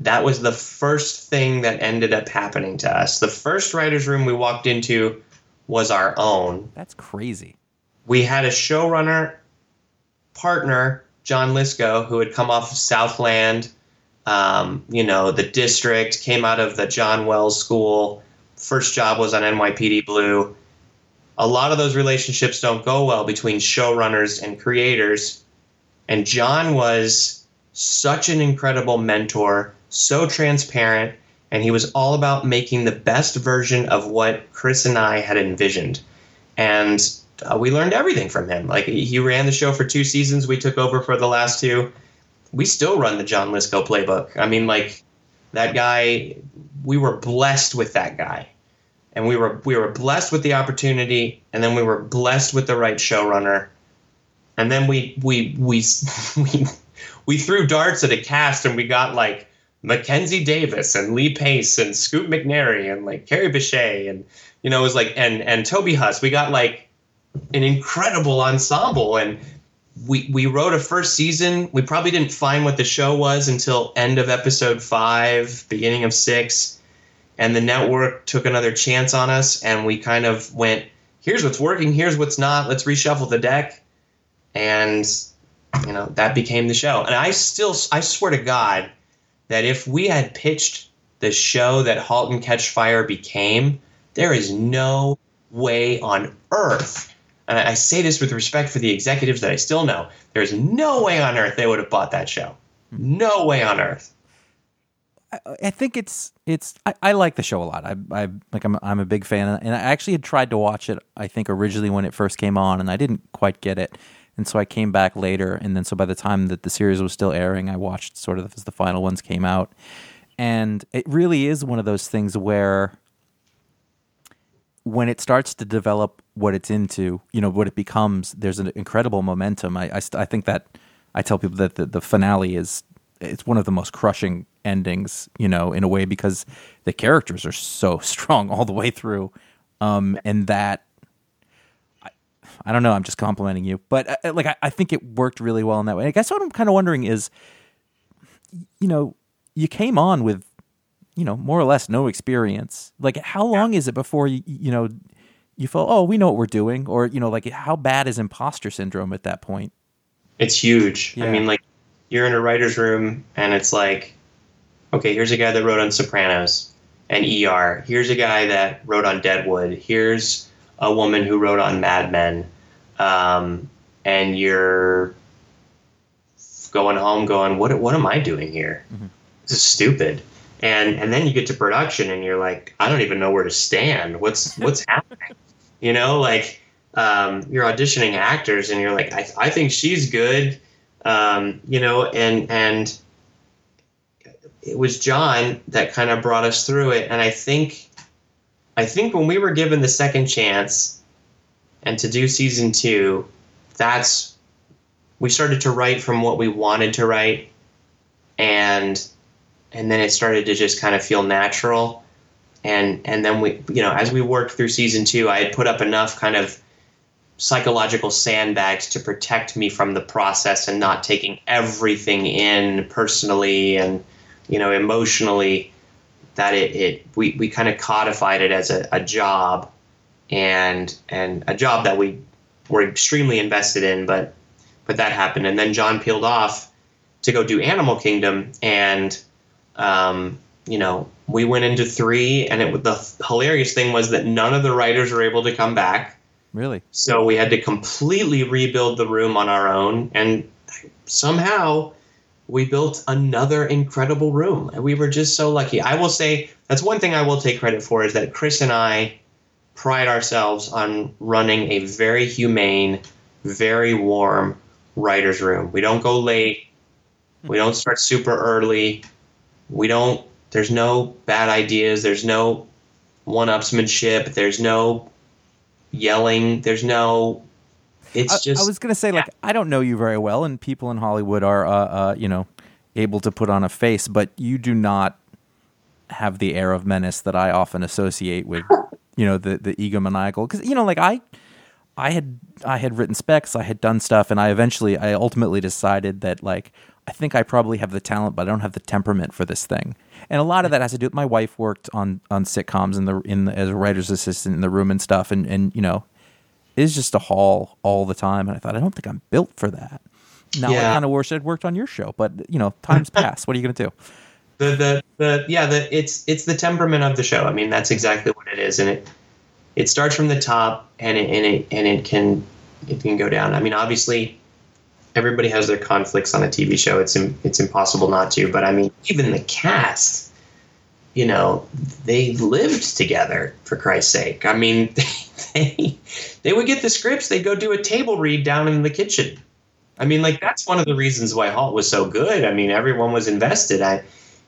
that 0.00 0.24
was 0.24 0.40
the 0.40 0.52
first 0.52 1.28
thing 1.28 1.60
that 1.60 1.82
ended 1.82 2.12
up 2.12 2.28
happening 2.28 2.76
to 2.78 2.90
us. 2.90 3.20
The 3.20 3.28
first 3.28 3.74
writer's 3.74 4.08
room 4.08 4.24
we 4.24 4.32
walked 4.32 4.66
into 4.66 5.22
was 5.68 5.90
our 5.90 6.14
own. 6.16 6.70
that's 6.74 6.94
crazy. 6.94 7.56
We 8.06 8.22
had 8.22 8.44
a 8.44 8.50
showrunner 8.50 9.36
partner, 10.34 11.04
John 11.22 11.50
Lisco, 11.54 12.04
who 12.06 12.18
had 12.18 12.32
come 12.32 12.50
off 12.50 12.72
of 12.72 12.78
Southland, 12.78 13.70
um, 14.26 14.84
you 14.88 15.04
know, 15.04 15.30
the 15.30 15.44
district, 15.44 16.22
came 16.22 16.44
out 16.44 16.58
of 16.58 16.76
the 16.76 16.86
John 16.86 17.26
Wells 17.26 17.58
School. 17.58 18.22
First 18.56 18.94
job 18.94 19.18
was 19.18 19.34
on 19.34 19.42
NYPD 19.42 20.04
Blue. 20.04 20.54
A 21.38 21.46
lot 21.46 21.72
of 21.72 21.78
those 21.78 21.96
relationships 21.96 22.60
don't 22.60 22.84
go 22.84 23.04
well 23.04 23.24
between 23.24 23.58
showrunners 23.58 24.42
and 24.42 24.60
creators. 24.60 25.44
And 26.08 26.26
John 26.26 26.74
was 26.74 27.41
such 27.72 28.28
an 28.28 28.40
incredible 28.40 28.98
mentor, 28.98 29.74
so 29.88 30.26
transparent, 30.28 31.14
and 31.50 31.62
he 31.62 31.70
was 31.70 31.90
all 31.92 32.14
about 32.14 32.46
making 32.46 32.84
the 32.84 32.92
best 32.92 33.36
version 33.36 33.88
of 33.88 34.06
what 34.06 34.50
Chris 34.52 34.86
and 34.86 34.98
I 34.98 35.18
had 35.18 35.36
envisioned. 35.36 36.00
And 36.56 37.00
uh, 37.42 37.58
we 37.58 37.70
learned 37.70 37.92
everything 37.92 38.28
from 38.28 38.48
him. 38.48 38.66
Like 38.66 38.84
he 38.84 39.18
ran 39.18 39.46
the 39.46 39.52
show 39.52 39.72
for 39.72 39.84
two 39.84 40.04
seasons, 40.04 40.46
we 40.46 40.58
took 40.58 40.78
over 40.78 41.02
for 41.02 41.16
the 41.16 41.28
last 41.28 41.60
two. 41.60 41.92
We 42.52 42.64
still 42.66 42.98
run 42.98 43.18
the 43.18 43.24
John 43.24 43.50
Lisco 43.50 43.86
playbook. 43.86 44.36
I 44.36 44.46
mean, 44.46 44.66
like 44.66 45.02
that 45.52 45.74
guy, 45.74 46.36
we 46.84 46.96
were 46.98 47.16
blessed 47.16 47.74
with 47.74 47.94
that 47.94 48.18
guy. 48.18 48.48
And 49.14 49.26
we 49.26 49.36
were 49.36 49.60
we 49.66 49.76
were 49.76 49.90
blessed 49.90 50.32
with 50.32 50.42
the 50.42 50.54
opportunity, 50.54 51.42
and 51.52 51.62
then 51.62 51.74
we 51.74 51.82
were 51.82 52.00
blessed 52.00 52.54
with 52.54 52.66
the 52.66 52.76
right 52.76 52.96
showrunner, 52.96 53.68
and 54.56 54.72
then 54.72 54.86
we 54.86 55.18
we 55.20 55.54
we 55.58 55.84
we 56.38 56.66
we 57.26 57.38
threw 57.38 57.66
darts 57.66 58.04
at 58.04 58.12
a 58.12 58.16
cast, 58.16 58.64
and 58.64 58.76
we 58.76 58.86
got 58.86 59.14
like 59.14 59.46
Mackenzie 59.82 60.44
Davis 60.44 60.94
and 60.94 61.14
Lee 61.14 61.34
Pace 61.34 61.78
and 61.78 61.96
Scoot 61.96 62.30
McNairy 62.30 62.92
and 62.92 63.04
like 63.04 63.26
Kerry 63.26 63.50
Bishé 63.50 64.08
and 64.08 64.24
you 64.62 64.70
know 64.70 64.80
it 64.80 64.82
was 64.82 64.94
like 64.94 65.12
and 65.16 65.42
and 65.42 65.66
Toby 65.66 65.94
Huss. 65.94 66.22
We 66.22 66.30
got 66.30 66.52
like 66.52 66.88
an 67.52 67.62
incredible 67.62 68.40
ensemble, 68.40 69.16
and 69.16 69.38
we 70.06 70.30
we 70.32 70.46
wrote 70.46 70.72
a 70.72 70.78
first 70.78 71.14
season. 71.14 71.68
We 71.72 71.82
probably 71.82 72.10
didn't 72.10 72.32
find 72.32 72.64
what 72.64 72.76
the 72.76 72.84
show 72.84 73.14
was 73.16 73.48
until 73.48 73.92
end 73.96 74.18
of 74.18 74.28
episode 74.28 74.82
five, 74.82 75.64
beginning 75.68 76.04
of 76.04 76.14
six, 76.14 76.78
and 77.38 77.56
the 77.56 77.60
network 77.60 78.26
took 78.26 78.46
another 78.46 78.72
chance 78.72 79.14
on 79.14 79.30
us, 79.30 79.62
and 79.62 79.84
we 79.84 79.98
kind 79.98 80.26
of 80.26 80.54
went, 80.54 80.84
"Here's 81.20 81.42
what's 81.42 81.58
working. 81.58 81.92
Here's 81.92 82.16
what's 82.16 82.38
not. 82.38 82.68
Let's 82.68 82.84
reshuffle 82.84 83.28
the 83.28 83.38
deck," 83.38 83.82
and 84.54 85.04
you 85.86 85.92
know 85.92 86.06
that 86.14 86.34
became 86.34 86.68
the 86.68 86.74
show. 86.74 87.02
And 87.02 87.14
I 87.14 87.30
still, 87.30 87.74
I 87.90 88.00
swear 88.00 88.30
to 88.30 88.38
God, 88.38 88.90
that 89.48 89.64
if 89.64 89.86
we 89.86 90.06
had 90.06 90.34
pitched 90.34 90.90
the 91.20 91.32
show 91.32 91.82
that 91.82 91.98
*Halt 91.98 92.32
and 92.32 92.42
Catch 92.42 92.70
Fire* 92.70 93.04
became, 93.04 93.80
there 94.14 94.32
is 94.32 94.52
no 94.52 95.18
way 95.50 96.00
on 96.00 96.34
earth 96.50 97.12
and 97.48 97.58
I 97.58 97.74
say 97.74 98.02
this 98.02 98.20
with 98.20 98.32
respect 98.32 98.70
for 98.70 98.78
the 98.78 98.90
executives 98.90 99.40
that 99.40 99.50
I 99.50 99.56
still 99.56 99.84
know, 99.84 100.08
there's 100.32 100.52
no 100.52 101.02
way 101.02 101.20
on 101.20 101.36
earth 101.36 101.56
they 101.56 101.66
would 101.66 101.78
have 101.78 101.90
bought 101.90 102.10
that 102.12 102.28
show. 102.28 102.56
No 102.92 103.44
way 103.44 103.62
on 103.62 103.80
earth. 103.80 104.14
I, 105.32 105.38
I 105.64 105.70
think 105.70 105.96
it's 105.96 106.32
it's 106.46 106.74
I, 106.86 106.94
I 107.02 107.12
like 107.12 107.36
the 107.36 107.42
show 107.42 107.62
a 107.62 107.64
lot. 107.64 107.84
I 107.84 107.96
I 108.10 108.28
like 108.52 108.64
I'm 108.64 108.78
I'm 108.82 109.00
a 109.00 109.04
big 109.04 109.24
fan, 109.24 109.58
and 109.62 109.74
I 109.74 109.78
actually 109.78 110.12
had 110.12 110.22
tried 110.22 110.50
to 110.50 110.58
watch 110.58 110.88
it. 110.88 110.98
I 111.16 111.26
think 111.26 111.48
originally 111.50 111.90
when 111.90 112.04
it 112.04 112.14
first 112.14 112.38
came 112.38 112.56
on, 112.56 112.80
and 112.80 112.90
I 112.90 112.96
didn't 112.96 113.20
quite 113.32 113.60
get 113.60 113.78
it, 113.78 113.96
and 114.36 114.46
so 114.46 114.58
I 114.58 114.64
came 114.64 114.92
back 114.92 115.14
later, 115.14 115.54
and 115.54 115.76
then 115.76 115.84
so 115.84 115.94
by 115.96 116.04
the 116.04 116.14
time 116.14 116.48
that 116.48 116.62
the 116.62 116.70
series 116.70 117.02
was 117.02 117.12
still 117.12 117.32
airing, 117.32 117.68
I 117.68 117.76
watched 117.76 118.16
sort 118.16 118.38
of 118.38 118.52
as 118.56 118.64
the 118.64 118.72
final 118.72 119.02
ones 119.02 119.20
came 119.20 119.44
out, 119.44 119.72
and 120.38 120.84
it 120.92 121.04
really 121.06 121.46
is 121.46 121.64
one 121.64 121.78
of 121.78 121.84
those 121.84 122.08
things 122.08 122.36
where 122.36 122.98
when 124.84 125.08
it 125.08 125.20
starts 125.20 125.54
to 125.54 125.64
develop 125.64 126.22
what 126.34 126.54
it's 126.54 126.70
into, 126.70 127.20
you 127.32 127.40
know, 127.40 127.50
what 127.50 127.68
it 127.68 127.74
becomes, 127.74 128.32
there's 128.32 128.58
an 128.58 128.72
incredible 128.74 129.22
momentum. 129.22 129.76
I, 129.76 129.90
I, 129.94 129.98
st- 130.00 130.20
I 130.20 130.24
think 130.24 130.44
that 130.46 130.66
I 131.14 131.22
tell 131.22 131.38
people 131.38 131.56
that 131.58 131.76
the, 131.76 131.86
the 131.86 132.00
finale 132.00 132.56
is 132.56 132.82
it's 133.20 133.46
one 133.46 133.56
of 133.56 133.64
the 133.64 133.70
most 133.70 133.92
crushing 133.92 134.46
endings, 134.64 135.28
you 135.38 135.48
know, 135.48 135.72
in 135.72 135.84
a 135.84 135.88
way 135.88 136.04
because 136.04 136.44
the 136.84 136.92
characters 136.92 137.46
are 137.46 137.52
so 137.52 137.98
strong 138.02 138.50
all 138.50 138.64
the 138.64 138.72
way 138.72 138.90
through, 138.90 139.30
um, 139.80 140.18
and 140.24 140.46
that 140.46 140.84
I 142.64 142.72
don't 142.72 142.82
know. 142.82 142.92
I'm 142.92 143.02
just 143.02 143.18
complimenting 143.18 143.64
you, 143.64 143.80
but 143.88 144.24
uh, 144.24 144.32
like 144.32 144.46
I, 144.46 144.56
I 144.62 144.70
think 144.70 144.92
it 144.92 145.02
worked 145.02 145.40
really 145.40 145.64
well 145.64 145.80
in 145.80 145.86
that 145.86 145.96
way. 145.96 146.06
I 146.06 146.10
guess 146.10 146.30
what 146.30 146.42
I'm 146.42 146.50
kind 146.50 146.68
of 146.68 146.74
wondering 146.74 147.04
is, 147.04 147.30
you 148.80 148.88
know, 148.88 149.16
you 149.54 149.68
came 149.68 149.98
on 149.98 150.24
with 150.24 150.44
you 151.16 151.24
know, 151.24 151.36
more 151.36 151.60
or 151.60 151.64
less 151.64 151.88
no 151.88 152.06
experience. 152.06 152.92
Like, 152.98 153.16
how 153.18 153.44
long 153.44 153.74
is 153.74 153.88
it 153.88 153.94
before 153.94 154.26
you, 154.26 154.42
you 154.46 154.70
know, 154.70 154.88
you 155.56 155.68
feel, 155.68 155.86
oh, 155.88 156.04
we 156.04 156.16
know 156.16 156.28
what 156.28 156.36
we're 156.36 156.46
doing, 156.46 156.86
or 156.88 157.06
you 157.06 157.20
know, 157.20 157.28
like, 157.28 157.48
how 157.50 157.76
bad 157.76 158.08
is 158.08 158.18
imposter 158.18 158.70
syndrome 158.70 159.12
at 159.12 159.22
that 159.24 159.42
point? 159.42 159.72
It's 160.38 160.62
huge. 160.62 161.14
Yeah. 161.16 161.26
I 161.26 161.30
mean, 161.30 161.46
like, 161.46 161.62
you're 162.08 162.26
in 162.26 162.32
a 162.32 162.40
writer's 162.40 162.76
room 162.78 163.24
and 163.36 163.54
it's 163.54 163.72
like, 163.72 164.14
okay, 164.92 165.14
here's 165.14 165.30
a 165.30 165.36
guy 165.36 165.52
that 165.52 165.62
wrote 165.62 165.80
on 165.80 165.90
Sopranos 165.90 166.72
and 167.08 167.24
ER. 167.24 167.84
Here's 167.86 168.10
a 168.10 168.16
guy 168.16 168.46
that 168.46 168.80
wrote 168.84 169.04
on 169.04 169.20
Deadwood. 169.20 169.78
Here's 169.78 170.48
a 170.78 170.92
woman 170.92 171.22
who 171.22 171.38
wrote 171.38 171.58
on 171.58 171.80
Mad 171.80 172.10
Men. 172.10 172.46
Um, 173.02 173.68
and 174.04 174.38
you're 174.38 175.14
going 176.70 176.96
home 176.96 177.26
going, 177.26 177.58
what, 177.58 177.76
what 177.78 177.94
am 177.94 178.06
I 178.06 178.18
doing 178.18 178.52
here? 178.52 178.84
Mhm. 178.94 179.08
This 179.42 179.52
is 179.52 179.62
stupid. 179.62 180.22
And, 180.60 180.96
and 180.96 181.12
then 181.12 181.26
you 181.26 181.32
get 181.32 181.48
to 181.48 181.54
production 181.54 182.10
and 182.10 182.22
you're 182.22 182.38
like, 182.38 182.74
I 182.78 182.88
don't 182.88 183.00
even 183.00 183.18
know 183.18 183.32
where 183.32 183.42
to 183.42 183.50
stand. 183.50 184.20
What's, 184.20 184.56
what's 184.64 184.84
happening? 184.86 185.36
You 185.80 185.92
know, 185.92 186.20
like, 186.20 186.60
um, 186.94 187.44
you're 187.50 187.64
auditioning 187.64 188.12
actors 188.12 188.70
and 188.70 188.80
you're 188.80 188.92
like, 188.92 189.12
I, 189.12 189.26
I 189.36 189.50
think 189.50 189.72
she's 189.72 190.10
good. 190.10 190.60
Um, 191.04 191.60
you 191.66 191.80
know, 191.80 192.04
and, 192.06 192.48
and 192.50 192.96
it 194.62 194.78
was 194.78 195.00
John 195.00 195.60
that 195.68 195.92
kind 195.92 196.10
of 196.10 196.22
brought 196.22 196.44
us 196.44 196.66
through 196.66 196.92
it. 196.92 197.10
And 197.10 197.20
I 197.20 197.30
think, 197.30 197.90
I 198.76 198.86
think 198.86 199.12
when 199.12 199.26
we 199.26 199.38
were 199.38 199.50
given 199.50 199.80
the 199.80 199.88
second 199.88 200.26
chance 200.26 201.01
and 201.82 201.98
to 201.98 202.08
do 202.08 202.28
season 202.28 202.72
two, 202.72 203.26
that's 203.76 204.36
we 205.18 205.28
started 205.28 205.60
to 205.62 205.70
write 205.70 206.02
from 206.02 206.22
what 206.22 206.38
we 206.38 206.48
wanted 206.48 206.94
to 206.94 207.06
write. 207.06 207.48
And 208.38 209.04
and 209.72 209.90
then 209.90 210.00
it 210.00 210.10
started 210.10 210.46
to 210.46 210.54
just 210.54 210.80
kind 210.80 210.94
of 210.94 211.02
feel 211.02 211.22
natural. 211.22 212.04
And 212.64 213.00
and 213.04 213.24
then 213.24 213.40
we 213.40 213.62
you 213.68 213.82
know 213.82 213.92
as 213.92 214.12
we 214.12 214.20
worked 214.20 214.52
through 214.52 214.68
season 214.68 215.04
two 215.04 215.28
i 215.28 215.42
had 215.42 215.52
put 215.52 215.66
up 215.66 215.80
enough 215.80 216.20
kind 216.20 216.36
of 216.36 216.62
psychological 217.36 218.08
sandbags 218.08 218.88
to 218.90 219.00
protect 219.00 219.56
me 219.56 219.68
from 219.68 219.94
the 219.94 220.00
process 220.00 220.68
and 220.68 220.78
not 220.78 221.02
taking 221.02 221.40
everything 221.48 222.24
in 222.24 222.86
personally 222.88 223.76
and 223.76 224.04
you 224.48 224.60
know 224.60 224.70
emotionally 224.70 225.72
that 226.36 226.54
it, 226.54 226.76
it 226.76 227.06
we, 227.16 227.34
we 227.36 227.48
kind 227.48 227.68
of 227.68 227.78
codified 227.78 228.42
it 228.42 228.52
as 228.52 228.70
a, 228.70 228.86
a 228.92 229.00
job 229.00 229.68
and 230.30 230.96
and 231.08 231.44
a 231.46 231.54
job 231.54 231.84
that 231.84 231.98
we 231.98 232.18
were 232.68 232.82
extremely 232.82 233.38
invested 233.38 233.82
in 233.82 234.06
but 234.06 234.34
but 234.86 234.96
that 234.96 235.12
happened 235.12 235.46
and 235.46 235.58
then 235.58 235.72
john 235.72 236.00
peeled 236.00 236.24
off 236.24 236.70
to 237.22 237.32
go 237.32 237.44
do 237.44 237.60
animal 237.60 237.96
kingdom 237.96 238.50
and 238.62 239.22
um, 239.76 240.38
you 240.66 240.78
know 240.78 241.08
we 241.26 241.44
went 241.44 241.64
into 241.64 241.84
three 241.84 242.46
and 242.46 242.60
it 242.60 242.84
the 242.84 243.14
hilarious 243.26 243.72
thing 243.72 243.92
was 243.92 244.10
that 244.10 244.26
none 244.26 244.54
of 244.54 244.62
the 244.62 244.72
writers 244.72 245.10
were 245.12 245.22
able 245.22 245.42
to 245.42 245.54
come 245.54 245.74
back 245.74 246.18
Really? 246.52 246.82
so 246.90 247.24
we 247.24 247.36
had 247.36 247.50
to 247.50 247.60
completely 247.60 248.42
rebuild 248.42 248.98
the 248.98 249.06
room 249.06 249.36
on 249.38 249.48
our 249.48 249.72
own, 249.72 250.10
and 250.12 250.46
somehow 251.06 251.92
we 252.46 252.66
built 252.66 253.02
another 253.08 253.64
incredible 253.64 254.32
room. 254.32 254.70
And 254.74 254.84
we 254.84 254.94
were 254.94 255.08
just 255.08 255.34
so 255.34 255.50
lucky. 255.50 255.80
I 255.80 255.94
will 255.94 256.10
say 256.10 256.50
that's 256.68 256.82
one 256.82 257.00
thing 257.00 257.14
I 257.14 257.22
will 257.22 257.40
take 257.40 257.58
credit 257.58 257.82
for 257.82 258.04
is 258.04 258.12
that 258.12 258.34
Chris 258.34 258.60
and 258.60 258.70
I 258.70 259.18
pride 259.74 260.08
ourselves 260.08 260.70
on 260.70 261.14
running 261.20 261.70
a 261.72 261.86
very 261.86 262.26
humane, 262.26 263.00
very 263.44 263.94
warm 263.94 264.58
writer's 264.96 265.40
room. 265.40 265.72
We 265.72 265.80
don't 265.80 266.02
go 266.02 266.20
late. 266.20 266.66
We 267.44 267.56
don't 267.56 267.74
start 267.74 267.98
super 267.98 268.36
early. 268.36 269.04
We 269.68 269.88
don't, 269.88 270.24
there's 270.50 270.70
no 270.70 271.16
bad 271.26 271.48
ideas. 271.48 272.02
There's 272.02 272.24
no 272.24 272.66
one 273.24 273.48
upsmanship. 273.48 274.34
There's 274.34 274.60
no 274.60 275.10
yelling. 275.90 276.62
There's 276.62 276.84
no. 276.84 277.42
It's 278.14 278.32
I, 278.32 278.38
just. 278.38 278.62
I 278.62 278.66
was 278.66 278.78
gonna 278.78 278.94
say 278.94 279.12
like 279.12 279.30
I 279.42 279.52
don't 279.52 279.68
know 279.68 279.80
you 279.80 279.96
very 279.96 280.18
well, 280.18 280.44
and 280.44 280.60
people 280.60 280.90
in 280.90 280.98
Hollywood 280.98 281.42
are 281.42 281.66
uh, 281.66 281.72
uh, 281.72 282.14
you 282.18 282.28
know 282.28 282.46
able 282.96 283.20
to 283.20 283.30
put 283.30 283.48
on 283.48 283.64
a 283.64 283.68
face, 283.68 284.08
but 284.08 284.30
you 284.36 284.58
do 284.58 284.74
not 284.74 285.18
have 286.10 286.38
the 286.38 286.54
air 286.54 286.72
of 286.72 286.84
menace 286.84 287.20
that 287.22 287.34
I 287.34 287.50
often 287.50 287.82
associate 287.82 288.46
with 288.46 288.64
you 289.16 289.26
know 289.26 289.38
the 289.38 289.58
the 289.58 289.74
egomaniacal 289.76 290.48
because 290.48 290.66
you 290.66 290.74
know 290.74 290.84
like 290.84 290.98
I. 290.98 291.20
I 291.94 292.12
had 292.12 292.40
I 292.64 292.78
had 292.78 292.96
written 292.96 293.14
specs, 293.14 293.54
I 293.54 293.64
had 293.64 293.78
done 293.78 294.00
stuff, 294.00 294.30
and 294.30 294.40
I 294.40 294.48
eventually 294.48 294.96
I 294.96 295.12
ultimately 295.12 295.60
decided 295.60 296.22
that 296.22 296.42
like 296.42 296.72
I 297.06 297.12
think 297.12 297.34
I 297.34 297.42
probably 297.42 297.78
have 297.78 297.90
the 297.90 298.00
talent, 298.00 298.36
but 298.36 298.42
I 298.48 298.50
don't 298.50 298.60
have 298.60 298.72
the 298.72 298.80
temperament 298.80 299.34
for 299.34 299.44
this 299.44 299.66
thing. 299.66 299.96
And 300.30 300.40
a 300.40 300.44
lot 300.44 300.64
of 300.64 300.70
that 300.70 300.80
has 300.80 300.92
to 300.92 300.98
do 300.98 301.06
with 301.06 301.14
my 301.14 301.24
wife 301.24 301.58
worked 301.58 301.90
on 301.92 302.20
on 302.30 302.44
sitcoms 302.44 302.96
in 302.96 303.06
the 303.06 303.20
in 303.20 303.46
the, 303.46 303.58
as 303.58 303.68
a 303.68 303.74
writer's 303.74 304.10
assistant 304.10 304.54
in 304.54 304.60
the 304.60 304.70
room 304.70 304.90
and 304.90 305.02
stuff, 305.02 305.30
and 305.30 305.46
and 305.46 305.74
you 305.74 305.82
know, 305.82 306.04
is 306.76 306.94
just 306.94 307.14
a 307.14 307.18
haul 307.18 307.76
all 307.82 308.06
the 308.06 308.14
time. 308.14 308.48
And 308.48 308.56
I 308.56 308.60
thought 308.60 308.76
I 308.76 308.80
don't 308.80 308.94
think 308.94 309.06
I'm 309.06 309.20
built 309.30 309.50
for 309.56 309.70
that. 309.70 310.00
Now 310.58 310.70
I 310.70 310.94
kind 310.94 311.04
of 311.04 311.10
wish 311.10 311.32
I'd 311.32 311.44
worked 311.44 311.64
on 311.64 311.74
your 311.74 311.86
show, 311.86 312.14
but 312.16 312.32
you 312.48 312.58
know, 312.58 312.72
times 312.82 313.10
pass. 313.20 313.46
What 313.46 313.56
are 313.56 313.58
you 313.58 313.62
gonna 313.62 313.74
do? 313.74 313.92
The 314.62 314.76
the 314.76 315.02
the 315.18 315.44
yeah 315.48 315.66
the 315.66 315.96
it's 315.96 316.24
it's 316.26 316.44
the 316.44 316.54
temperament 316.54 317.02
of 317.02 317.16
the 317.16 317.22
show. 317.22 317.44
I 317.44 317.52
mean 317.52 317.70
that's 317.70 317.90
exactly 317.90 318.32
what 318.32 318.46
it 318.48 318.58
is, 318.58 318.78
and 318.78 318.88
it 318.88 319.08
it 319.76 319.88
starts 319.88 320.14
from 320.14 320.28
the 320.28 320.40
top 320.40 320.90
and 320.98 321.16
it 321.18 321.30
and 321.30 321.46
it 321.46 321.66
and 321.70 321.86
it 321.86 322.04
can 322.04 322.44
it 322.88 323.00
can 323.00 323.16
go 323.16 323.28
down. 323.28 323.54
I 323.54 323.60
mean 323.60 323.72
obviously 323.72 324.38
everybody 325.14 325.48
has 325.48 325.66
their 325.66 325.78
conflicts 325.78 326.34
on 326.34 326.42
a 326.42 326.48
TV 326.48 326.78
show. 326.78 327.00
It's 327.00 327.16
it's 327.16 327.60
impossible 327.60 328.08
not 328.08 328.30
to. 328.32 328.50
But 328.50 328.64
I 328.64 328.72
mean 328.72 328.90
even 329.06 329.32
the 329.32 329.40
cast, 329.40 330.32
you 331.14 331.26
know, 331.26 331.66
they 332.04 332.34
lived 332.34 332.96
together 332.96 333.54
for 333.64 333.76
Christ's 333.76 334.12
sake. 334.12 334.46
I 334.46 334.54
mean 334.54 334.94
they 335.54 335.98
they 336.42 336.52
would 336.52 336.66
get 336.66 336.82
the 336.82 336.90
scripts. 336.90 337.28
They'd 337.28 337.44
go 337.44 337.54
do 337.54 337.72
a 337.72 337.82
table 337.82 338.18
read 338.18 338.44
down 338.44 338.68
in 338.68 338.82
the 338.82 338.90
kitchen. 338.90 339.38
I 339.98 340.04
mean, 340.04 340.22
like 340.22 340.40
that's 340.40 340.66
one 340.66 340.80
of 340.80 340.86
the 340.86 340.94
reasons 340.94 341.34
why 341.34 341.50
Halt 341.50 341.74
was 341.74 341.88
so 341.88 342.08
good. 342.08 342.44
I 342.44 342.52
mean, 342.52 342.70
everyone 342.70 343.12
was 343.12 343.28
invested. 343.28 343.82
I, 343.82 344.02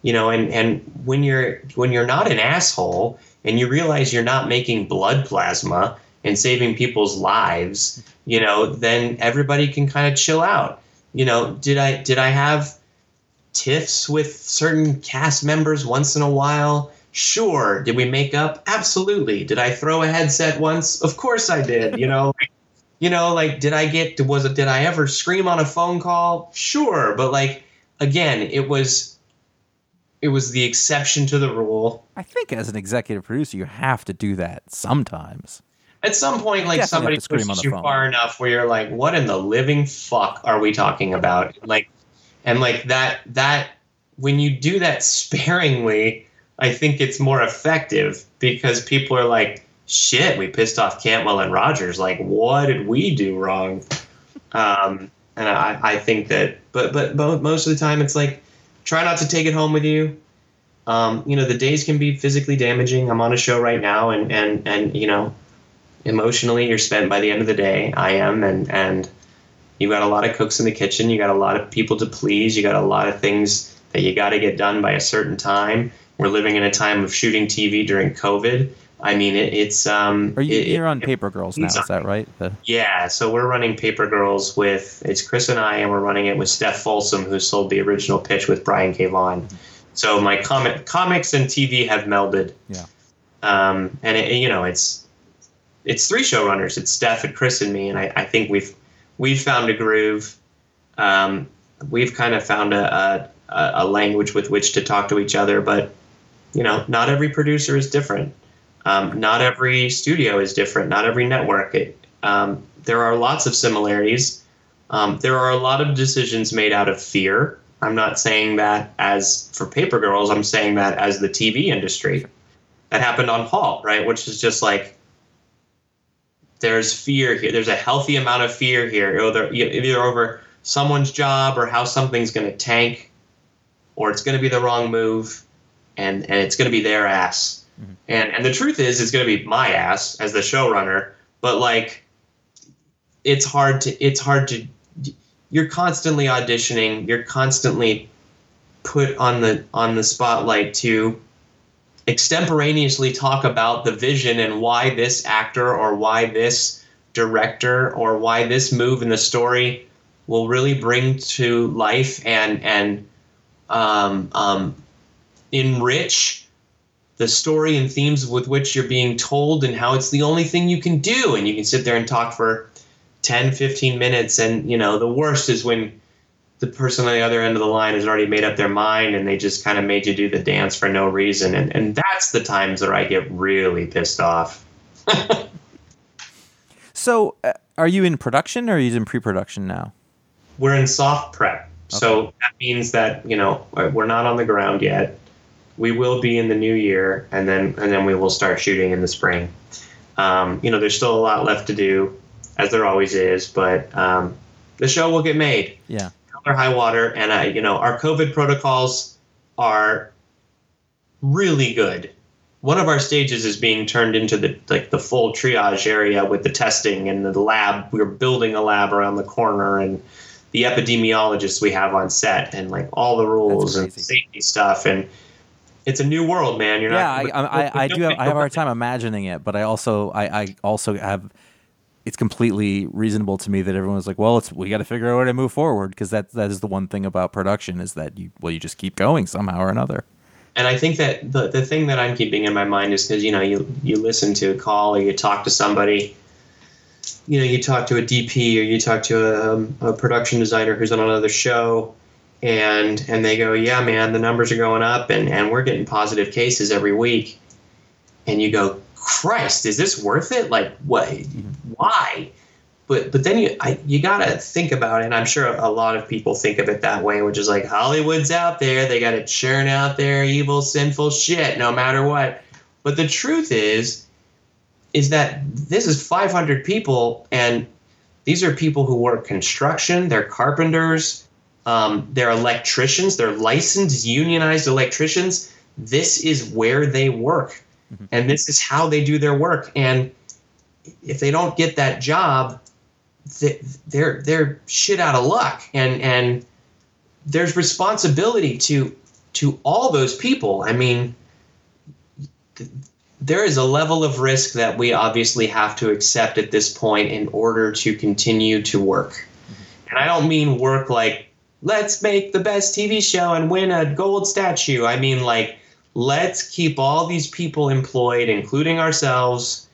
you 0.05 0.13
know, 0.13 0.29
and 0.29 0.51
and 0.53 0.83
when 1.07 1.25
you're 1.25 1.63
when 1.77 1.91
you're 1.91 2.07
not 2.07 2.31
an 2.31 2.39
asshole 2.39 3.19
and 3.43 3.59
you 3.59 3.69
realize 3.69 4.13
you're 4.13 4.23
not 4.23 4.49
making 4.49 4.87
blood 4.87 5.25
plasma 5.25 5.97
and 6.23 6.39
saving 6.39 6.77
people's 6.77 7.17
lives, 7.17 8.03
you 8.27 8.39
know, 8.39 8.67
then 8.67 9.17
everybody 9.19 9.67
can 9.67 9.89
kind 9.89 10.13
of 10.13 10.19
chill 10.19 10.43
out. 10.43 10.83
You 11.15 11.25
know, 11.25 11.55
did 11.55 11.79
I 11.79 12.03
did 12.03 12.19
I 12.19 12.29
have 12.29 12.79
tiffs 13.55 14.07
with 14.07 14.37
certain 14.37 15.01
cast 15.01 15.43
members 15.43 15.87
once 15.87 16.17
in 16.17 16.21
a 16.21 16.31
while? 16.31 16.93
Sure. 17.13 17.83
Did 17.83 17.97
we 17.97 18.05
make 18.05 18.35
up? 18.35 18.63
Absolutely. 18.67 19.43
Did 19.45 19.59
I 19.59 19.71
throw 19.71 20.03
a 20.03 20.07
headset 20.07 20.61
once? 20.61 21.01
Of 21.01 21.17
course 21.17 21.49
I 21.49 21.63
did. 21.63 21.99
You 21.99 22.09
know, 22.09 22.35
you 22.99 23.09
know, 23.09 23.33
like 23.33 23.59
did 23.59 23.73
I 23.73 23.87
get 23.87 24.21
was 24.21 24.45
it 24.45 24.55
did 24.55 24.69
I 24.69 24.85
ever 24.85 25.07
scream 25.07 25.49
on 25.49 25.61
a 25.61 25.65
phone 25.65 25.99
call? 25.99 26.53
Sure, 26.55 27.15
but 27.17 27.33
like 27.33 27.63
again, 28.01 28.43
it 28.43 28.69
was 28.69 29.14
it 30.25 30.29
was 30.29 30.53
the 30.53 30.65
exception 30.65 31.27
to 31.27 31.39
the 31.39 31.53
rule. 31.53 32.09
I 32.17 32.23
think 32.23 32.51
as 32.51 32.71
an 32.71 32.77
executive 32.77 33.25
producer, 33.25 33.59
you 33.59 33.67
have 33.67 34.07
to 34.07 34.15
do 34.15 34.37
that 34.37 34.63
sometimes. 34.69 35.61
At 36.03 36.17
some 36.17 36.41
point, 36.41 36.67
like 36.67 36.83
somebody 36.85 37.17
to 37.17 37.21
scream 37.21 37.43
on 37.43 37.47
pushes 37.49 37.61
the 37.61 37.69
you 37.69 37.71
phone. 37.73 37.83
far 37.83 38.07
enough 38.07 38.41
where 38.41 38.49
you're 38.49 38.67
like, 38.67 38.89
"What 38.89 39.15
in 39.15 39.27
the 39.27 39.37
living 39.37 39.85
fuck 39.85 40.41
are 40.45 40.59
we 40.61 40.73
talking 40.73 41.13
about?" 41.13 41.59
Like, 41.67 41.91
and 42.43 42.59
like 42.59 42.85
that 42.85 43.21
that 43.35 43.73
when 44.17 44.39
you 44.39 44.59
do 44.59 44.79
that 44.79 45.03
sparingly, 45.03 46.27
I 46.59 46.73
think 46.73 47.03
it's 47.03 47.21
more 47.21 47.43
effective 47.43 48.25
because 48.39 48.83
people 48.83 49.19
are 49.19 49.27
like, 49.27 49.67
"Shit, 49.85 50.39
we 50.39 50.49
pissed 50.49 50.79
off 50.79 51.03
Cantwell 51.03 51.41
and 51.41 51.53
Rogers. 51.53 51.99
Like, 51.99 52.19
what 52.19 52.65
did 52.67 52.89
we 52.89 53.15
do 53.15 53.37
wrong?" 53.37 53.85
Um, 54.53 55.11
and 55.37 55.49
I, 55.51 55.79
I 55.83 55.99
think 55.99 56.29
that, 56.29 56.61
but 56.73 56.95
but 56.95 57.15
but 57.15 57.43
most 57.43 57.67
of 57.67 57.75
the 57.75 57.79
time, 57.79 58.01
it's 58.01 58.17
like, 58.17 58.43
try 58.85 59.05
not 59.05 59.19
to 59.19 59.29
take 59.29 59.47
it 59.47 59.55
home 59.55 59.73
with 59.73 59.85
you. 59.85 60.21
Um, 60.87 61.25
you 61.27 61.37
know, 61.37 61.47
the 61.47 61.57
days 61.57 61.85
can 61.85 61.99
be 61.99 62.17
physically 62.17 62.57
damaging. 62.57 63.11
I'm 63.11 63.21
on 63.21 63.33
a 63.33 63.37
show 63.37 63.61
right 63.61 63.81
now, 63.81 64.11
and 64.11 64.31
and 64.31 64.69
and 64.69 64.95
you 64.95 65.07
know, 65.07 65.35
emotionally 66.05 66.69
you're 66.69 66.79
spent 66.79 67.09
by 67.09 67.21
the 67.21 67.31
end 67.31 67.41
of 67.41 67.47
the 67.47 67.55
day. 67.55 67.93
I 67.97 68.13
am 68.13 68.45
and 68.45 68.71
and 68.71 69.09
you 69.79 69.89
got 69.89 70.03
a 70.03 70.07
lot 70.07 70.29
of 70.29 70.37
cooks 70.37 70.61
in 70.61 70.67
the 70.67 70.73
kitchen. 70.73 71.11
You 71.11 71.19
got 71.19 71.31
a 71.31 71.39
lot 71.39 71.59
of 71.59 71.71
people 71.71 71.97
to 71.97 72.07
please. 72.07 72.57
You 72.57 72.63
got 72.63 72.77
a 72.77 72.87
lot 72.87 73.09
of 73.09 73.21
things 73.21 73.75
that 73.93 74.03
you 74.03 74.15
got 74.15 74.31
to 74.31 74.39
get 74.39 74.57
done 74.57 74.83
by 74.83 74.93
a 74.93 75.01
certain 75.01 75.37
time. 75.37 75.91
We're 76.19 76.29
living 76.29 76.57
in 76.57 76.63
a 76.63 76.71
time 76.71 77.03
of 77.03 77.13
shooting 77.13 77.47
tv 77.47 77.87
during 77.87 78.15
covid 78.15 78.73
i 79.05 79.15
mean 79.15 79.37
it, 79.37 79.53
it's 79.55 79.87
um 79.87 80.35
Are 80.37 80.43
you 80.43 80.59
it- 80.61 80.67
you're 80.69 80.87
on 80.87 81.01
it- 81.03 81.07
Paper 81.07 81.31
Girls 81.31 81.57
now? 81.57 81.67
Is 81.67 81.75
that 81.89 82.05
right? 82.05 82.27
The, 82.39 82.51
yeah 82.65 83.07
so 83.09 83.31
we're 83.33 83.47
running 83.47 83.77
paper 83.77 84.07
girls 84.09 84.57
with 84.57 85.03
it's 85.05 85.23
chris 85.23 85.49
and 85.49 85.59
i 85.61 85.77
and 85.77 85.91
we're 85.91 86.01
running 86.01 86.27
it 86.27 86.37
with 86.37 86.49
steph 86.49 86.83
folsom 86.83 87.23
who 87.25 87.39
sold 87.39 87.71
the 87.71 87.81
original 87.81 88.19
pitch 88.19 88.49
with 88.49 88.65
brian 88.65 88.93
k 88.95 89.07
vaughan 89.07 89.47
so 89.93 90.21
my 90.21 90.37
comic 90.43 90.87
comics 90.87 91.33
and 91.35 91.47
tv 91.47 91.87
have 91.89 92.03
melded 92.05 92.53
Yeah. 92.69 92.87
um, 93.43 93.97
and 94.03 94.17
it, 94.17 94.33
you 94.33 94.49
know 94.49 94.65
it's 94.65 95.03
it's 95.87 96.09
three 96.09 96.23
showrunners. 96.23 96.79
It's 96.79 96.91
Steph 96.91 97.25
and 97.25 97.37
Chris 97.37 97.61
and 97.61 97.71
me, 97.71 97.91
and 97.91 97.99
I, 97.99 98.11
I 98.17 98.25
think 98.25 98.49
we've 98.49 98.75
we've 99.19 99.39
found 99.43 99.69
a 99.69 99.75
groove. 99.75 100.35
Um, 100.97 101.47
we've 101.91 102.15
kind 102.15 102.35
of 102.35 102.43
found 102.43 102.73
a, 102.73 103.31
a 103.51 103.85
a 103.85 103.85
language 103.87 104.33
with 104.33 104.49
which 104.51 104.73
to 104.73 104.83
talk 104.83 105.09
to 105.09 105.19
each 105.19 105.35
other, 105.35 105.61
but 105.61 105.93
you 106.55 106.63
know, 106.63 106.87
not 106.89 107.11
every 107.11 107.29
producer 107.29 107.77
is 107.77 107.91
different. 107.91 108.33
Um, 108.85 109.19
not 109.19 109.41
every 109.41 109.91
studio 109.91 110.39
is 110.39 110.53
different. 110.53 110.89
Not 110.89 111.05
every 111.05 111.27
network. 111.27 111.75
It, 111.75 111.99
um, 112.23 112.63
there 112.85 113.03
are 113.03 113.17
lots 113.17 113.47
of 113.47 113.55
similarities. 113.55 114.45
Um, 114.91 115.19
there 115.19 115.39
are 115.39 115.51
a 115.51 115.57
lot 115.57 115.81
of 115.81 115.95
decisions 115.95 116.53
made 116.53 116.73
out 116.73 116.89
of 116.89 117.01
fear. 117.01 117.59
I'm 117.81 117.95
not 117.95 118.19
saying 118.19 118.57
that 118.57 118.93
as 118.99 119.51
for 119.53 119.67
Paper 119.67 120.01
Girls. 120.01 120.31
I'm 120.31 120.45
saying 120.45 120.77
that 120.77 120.99
as 120.99 121.21
the 121.21 121.29
TV 121.29 121.67
industry. 121.67 122.27
That 122.91 123.01
happened 123.01 123.31
on 123.31 123.47
Halt, 123.47 123.85
right? 123.85 124.07
Which 124.07 124.29
is 124.29 124.41
just 124.41 124.63
like 124.63 124.97
there's 126.61 126.99
fear 126.99 127.35
here. 127.35 127.53
There's 127.53 127.69
a 127.69 127.77
healthy 127.77 128.17
amount 128.17 128.43
of 128.43 128.55
fear 128.55 128.89
here, 128.89 129.19
either 129.21 129.53
either 129.53 130.03
over 130.03 130.41
someone's 130.63 131.11
job 131.11 131.59
or 131.59 131.67
how 131.67 131.85
something's 131.85 132.31
going 132.31 132.51
to 132.51 132.57
tank, 132.57 133.11
or 133.97 134.11
it's 134.11 134.23
going 134.23 134.37
to 134.37 134.43
be 134.43 134.49
the 134.49 134.61
wrong 134.61 134.91
move, 134.91 135.43
and 135.97 136.23
and 136.23 136.41
it's 136.41 136.57
going 136.57 136.67
to 136.67 136.77
be 136.77 136.83
their 136.83 137.07
ass. 137.07 137.64
And 138.09 138.33
and 138.33 138.45
the 138.45 138.53
truth 138.53 138.79
is, 138.79 139.01
it's 139.01 139.11
going 139.11 139.27
to 139.27 139.39
be 139.39 139.45
my 139.45 139.73
ass 139.73 140.21
as 140.21 140.33
the 140.33 140.41
showrunner. 140.41 141.13
But 141.41 141.59
like, 141.59 142.05
it's 143.25 143.45
hard 143.45 143.81
to 143.83 144.05
it's 144.05 144.21
hard 144.21 144.49
to. 144.49 144.67
You're 145.51 145.69
constantly 145.69 146.27
auditioning. 146.27 147.07
You're 147.09 147.23
constantly 147.23 148.09
put 148.83 149.17
on 149.17 149.41
the 149.41 149.65
on 149.75 149.95
the 149.95 150.05
spotlight 150.05 150.75
to 150.75 151.21
extemporaneously 152.07 153.13
talk 153.13 153.45
about 153.45 153.85
the 153.85 153.93
vision 153.93 154.39
and 154.39 154.61
why 154.61 154.95
this 154.95 155.25
actor 155.25 155.75
or 155.75 155.95
why 155.95 156.27
this 156.27 156.85
director 157.15 157.95
or 157.95 158.19
why 158.19 158.47
this 158.47 158.73
move 158.73 159.03
in 159.03 159.09
the 159.09 159.17
story 159.17 159.89
will 160.27 160.49
really 160.49 160.75
bring 160.75 161.17
to 161.19 161.69
life 161.69 162.25
and 162.27 162.63
and 162.63 163.09
um, 163.71 164.29
um, 164.33 164.75
enrich 165.53 166.44
the 167.17 167.29
story 167.29 167.77
and 167.77 167.91
themes 167.91 168.27
with 168.27 168.49
which 168.49 168.75
you're 168.75 168.89
being 168.89 169.17
told 169.17 169.65
and 169.65 169.75
how 169.75 169.95
it's 169.95 170.11
the 170.11 170.23
only 170.23 170.45
thing 170.45 170.69
you 170.69 170.81
can 170.81 170.99
do 170.99 171.35
and 171.37 171.47
you 171.47 171.55
can 171.55 171.65
sit 171.65 171.85
there 171.85 171.97
and 171.97 172.09
talk 172.09 172.33
for 172.33 172.69
10 173.23 173.53
15 173.53 173.99
minutes 173.99 174.39
and 174.39 174.71
you 174.71 174.77
know 174.77 174.99
the 174.99 175.09
worst 175.09 175.49
is 175.49 175.65
when 175.65 176.01
the 176.59 176.67
person 176.67 177.07
on 177.07 177.13
the 177.13 177.21
other 177.21 177.41
end 177.41 177.57
of 177.57 177.61
the 177.61 177.67
line 177.67 177.95
has 177.95 178.07
already 178.07 178.27
made 178.27 178.45
up 178.45 178.57
their 178.57 178.69
mind 178.69 179.15
and 179.15 179.27
they 179.27 179.37
just 179.37 179.65
kind 179.65 179.79
of 179.79 179.85
made 179.85 180.07
you 180.07 180.15
do 180.15 180.29
the 180.29 180.39
dance 180.39 180.77
for 180.77 180.89
no 180.89 181.09
reason 181.09 181.55
and 181.55 181.75
and 181.75 181.95
that's 181.95 182.33
the 182.33 182.43
times 182.43 182.81
that 182.81 182.93
I 182.93 183.05
get 183.05 183.31
really 183.31 183.87
pissed 183.87 184.21
off 184.21 184.65
So, 186.97 187.35
uh, 187.45 187.53
are 187.77 187.89
you 187.89 188.05
in 188.05 188.17
production 188.17 188.71
or 188.71 188.77
are 188.77 188.79
you 188.79 188.97
in 188.97 189.05
pre-production 189.05 189.67
now? 189.67 189.93
we're 190.59 190.75
in 190.75 190.87
soft 190.87 191.35
prep. 191.35 191.69
So 191.89 192.33
that 192.41 192.53
means 192.61 192.93
that 192.93 193.29
you 193.29 193.37
know 193.37 193.67
we're 193.73 194.07
not 194.07 194.27
on 194.27 194.37
the 194.37 194.45
ground 194.45 194.83
yet. 194.83 195.19
We 195.77 195.91
will 195.91 196.21
be 196.21 196.39
in 196.39 196.49
the 196.49 196.55
new 196.55 196.75
year, 196.75 197.27
and 197.33 197.49
then 197.49 197.75
and 197.79 197.91
then 197.91 198.05
we 198.05 198.15
will 198.15 198.31
start 198.31 198.61
shooting 198.61 198.93
in 198.93 199.01
the 199.01 199.09
spring. 199.09 199.53
Um, 200.17 200.61
you 200.63 200.71
know, 200.71 200.79
there's 200.79 200.97
still 200.97 201.15
a 201.15 201.21
lot 201.21 201.45
left 201.45 201.67
to 201.67 201.75
do, 201.75 202.17
as 202.57 202.71
there 202.71 202.87
always 202.87 203.15
is, 203.15 203.49
but 203.49 203.95
um, 203.97 204.37
the 204.77 204.89
show 204.89 205.11
will 205.11 205.23
get 205.23 205.37
made. 205.37 205.79
Yeah. 205.89 206.11
Color 206.31 206.57
high 206.57 206.75
water, 206.75 207.13
and 207.15 207.33
I, 207.33 207.47
you 207.47 207.61
know, 207.61 207.77
our 207.77 207.99
COVID 207.99 208.33
protocols 208.33 209.17
are 209.59 210.13
really 211.23 211.75
good. 211.75 212.11
One 212.61 212.79
of 212.79 212.89
our 212.89 212.99
stages 212.99 213.45
is 213.45 213.57
being 213.57 213.87
turned 213.87 214.17
into 214.17 214.37
the 214.37 214.59
like 214.69 214.91
the 214.91 214.99
full 214.99 215.33
triage 215.33 215.87
area 215.87 216.25
with 216.25 216.45
the 216.45 216.51
testing 216.51 217.09
and 217.09 217.25
the 217.25 217.39
lab. 217.39 217.93
We're 217.93 218.05
building 218.05 218.55
a 218.55 218.63
lab 218.63 218.93
around 218.93 219.17
the 219.17 219.25
corner, 219.25 219.79
and 219.79 220.03
the 220.53 220.63
epidemiologists 220.63 221.61
we 221.61 221.73
have 221.73 221.95
on 221.95 222.11
set, 222.11 222.55
and 222.55 222.71
like 222.71 222.89
all 222.93 223.17
the 223.17 223.27
rules 223.27 223.77
and 223.77 223.93
safety 223.93 224.41
stuff, 224.41 224.87
and 224.87 225.09
it's 225.87 226.01
a 226.01 226.05
new 226.05 226.27
world, 226.27 226.59
man. 226.59 226.81
You're 226.81 226.93
yeah, 226.93 227.23
not. 227.33 227.35
I, 227.35 227.63
I, 227.63 227.85
I 227.85 227.89
do. 227.89 228.03
Have, 228.03 228.19
I 228.19 228.25
have 228.25 228.33
a 228.33 228.37
hard 228.37 228.53
time 228.53 228.69
imagining 228.69 229.25
it, 229.25 229.45
but 229.45 229.55
I 229.57 229.63
also, 229.63 230.11
I, 230.11 230.43
I 230.43 230.57
also 230.63 230.95
have. 230.97 231.31
It's 232.05 232.19
completely 232.19 232.87
reasonable 232.89 233.39
to 233.39 233.51
me 233.51 233.63
that 233.63 233.75
everyone's 233.75 234.07
like, 234.07 234.19
well, 234.19 234.37
it's 234.37 234.53
we 234.53 234.69
got 234.69 234.79
to 234.79 234.85
figure 234.85 235.11
out 235.11 235.17
where 235.17 235.25
to 235.25 235.33
move 235.33 235.53
forward 235.53 235.89
because 235.89 236.11
that 236.11 236.33
that 236.33 236.51
is 236.51 236.61
the 236.61 236.67
one 236.67 236.87
thing 236.87 237.07
about 237.07 237.33
production 237.33 237.81
is 237.81 237.95
that 237.95 238.19
you 238.19 238.31
well 238.41 238.53
you 238.53 238.61
just 238.61 238.77
keep 238.77 238.97
going 238.97 239.27
somehow 239.27 239.59
or 239.59 239.71
another. 239.71 240.05
and 240.57 240.67
I 240.67 240.77
think 240.77 240.97
that 240.99 241.33
the 241.33 241.49
the 241.49 241.65
thing 241.65 241.87
that 241.87 241.99
I'm 241.99 242.17
keeping 242.17 242.45
in 242.45 242.53
my 242.53 242.65
mind 242.65 242.93
is 242.93 243.07
because 243.07 243.25
you 243.25 243.33
know 243.33 243.41
you 243.41 243.67
you 243.83 243.97
listen 243.97 244.35
to 244.35 244.51
a 244.51 244.55
call 244.55 244.97
or 244.97 245.01
you 245.01 245.13
talk 245.13 245.45
to 245.45 245.51
somebody, 245.51 246.15
you 247.27 247.39
know 247.39 247.45
you 247.45 247.63
talk 247.63 247.87
to 247.89 247.97
a 247.97 248.03
DP 248.03 248.59
or 248.59 248.63
you 248.63 248.79
talk 248.79 249.03
to 249.05 249.25
a, 249.25 249.55
um, 249.55 249.75
a 249.81 249.93
production 249.93 250.39
designer 250.39 250.75
who's 250.75 250.93
on 250.93 251.01
another 251.01 251.29
show, 251.29 251.95
and 252.45 253.03
and 253.09 253.25
they 253.25 253.39
go, 253.39 253.55
yeah, 253.55 253.83
man, 253.83 254.13
the 254.13 254.19
numbers 254.19 254.53
are 254.53 254.57
going 254.57 254.83
up 254.83 255.09
and 255.09 255.29
and 255.31 255.51
we're 255.51 255.63
getting 255.63 255.87
positive 255.87 256.33
cases 256.33 256.71
every 256.71 256.93
week, 256.93 257.41
and 258.27 258.41
you 258.41 258.53
go, 258.53 258.81
Christ, 258.95 259.65
is 259.65 259.79
this 259.79 260.01
worth 260.01 260.31
it? 260.31 260.51
Like 260.51 260.77
what? 260.81 261.09
Mm-hmm. 261.09 261.73
Why? 261.77 262.31
But 262.87 263.11
but 263.13 263.25
then 263.25 263.39
you 263.39 263.57
I, 263.61 263.81
you 263.87 264.01
gotta 264.01 264.37
think 264.37 264.73
about 264.73 265.01
it. 265.01 265.07
And 265.07 265.15
I'm 265.15 265.25
sure 265.25 265.57
a 265.57 265.71
lot 265.71 265.97
of 265.97 266.07
people 266.07 266.35
think 266.35 266.59
of 266.59 266.69
it 266.69 266.83
that 266.83 267.03
way, 267.03 267.23
which 267.23 267.39
is 267.39 267.49
like 267.49 267.65
Hollywood's 267.65 268.31
out 268.31 268.61
there. 268.61 268.87
They 268.87 269.01
got 269.01 269.13
to 269.13 269.25
churn 269.25 269.67
out 269.67 269.97
their 269.97 270.23
evil, 270.23 270.61
sinful 270.61 271.11
shit, 271.11 271.59
no 271.59 271.73
matter 271.73 272.07
what. 272.07 272.43
But 272.83 272.99
the 272.99 273.09
truth 273.09 273.51
is, 273.53 274.05
is 274.93 275.09
that 275.09 275.41
this 275.51 275.87
is 275.87 276.07
500 276.07 276.63
people, 276.63 277.27
and 277.33 277.67
these 278.25 278.45
are 278.45 278.55
people 278.55 278.85
who 278.85 278.97
work 278.97 279.27
construction. 279.27 280.11
They're 280.11 280.25
carpenters. 280.25 281.27
Um, 281.67 282.09
they're 282.13 282.31
electricians. 282.31 283.17
They're 283.17 283.33
licensed, 283.33 284.05
unionized 284.05 284.67
electricians. 284.67 285.53
This 285.79 286.23
is 286.23 286.51
where 286.51 286.87
they 286.87 287.09
work, 287.09 287.63
and 288.13 288.29
this 288.29 288.49
is 288.49 288.61
how 288.61 288.89
they 288.89 289.03
do 289.03 289.19
their 289.19 289.35
work. 289.35 289.73
And 289.75 290.13
if 291.03 291.21
they 291.21 291.31
don't 291.31 291.57
get 291.57 291.77
that 291.77 292.01
job, 292.01 292.61
they're 293.89 294.23
they're 294.23 294.61
shit 294.67 295.01
out 295.01 295.15
of 295.15 295.25
luck. 295.25 295.63
And 295.73 296.01
and 296.03 296.47
there's 297.27 297.57
responsibility 297.57 298.59
to 298.59 298.95
to 299.35 299.59
all 299.65 299.91
those 299.91 300.15
people. 300.17 300.63
I 300.63 300.73
mean, 300.73 301.15
th- 302.55 302.71
there 303.21 303.45
is 303.45 303.57
a 303.57 303.65
level 303.65 304.05
of 304.05 304.21
risk 304.21 304.53
that 304.53 304.77
we 304.77 304.93
obviously 304.93 305.47
have 305.47 305.77
to 305.77 305.91
accept 305.91 306.39
at 306.39 306.51
this 306.51 306.77
point 306.77 307.11
in 307.11 307.29
order 307.29 307.73
to 307.73 307.97
continue 307.97 308.63
to 308.63 308.81
work. 308.81 309.27
And 309.89 309.99
I 309.99 310.07
don't 310.07 310.29
mean 310.29 310.59
work 310.59 310.91
like 310.91 311.24
let's 311.65 312.03
make 312.03 312.33
the 312.33 312.39
best 312.39 312.77
TV 312.77 313.03
show 313.03 313.33
and 313.33 313.51
win 313.51 313.73
a 313.73 313.93
gold 313.93 314.29
statue. 314.29 314.85
I 314.85 315.01
mean 315.01 315.25
like 315.25 315.57
let's 315.95 316.49
keep 316.49 316.79
all 316.79 317.07
these 317.07 317.27
people 317.27 317.69
employed, 317.69 318.29
including 318.29 318.79
ourselves, 318.79 319.69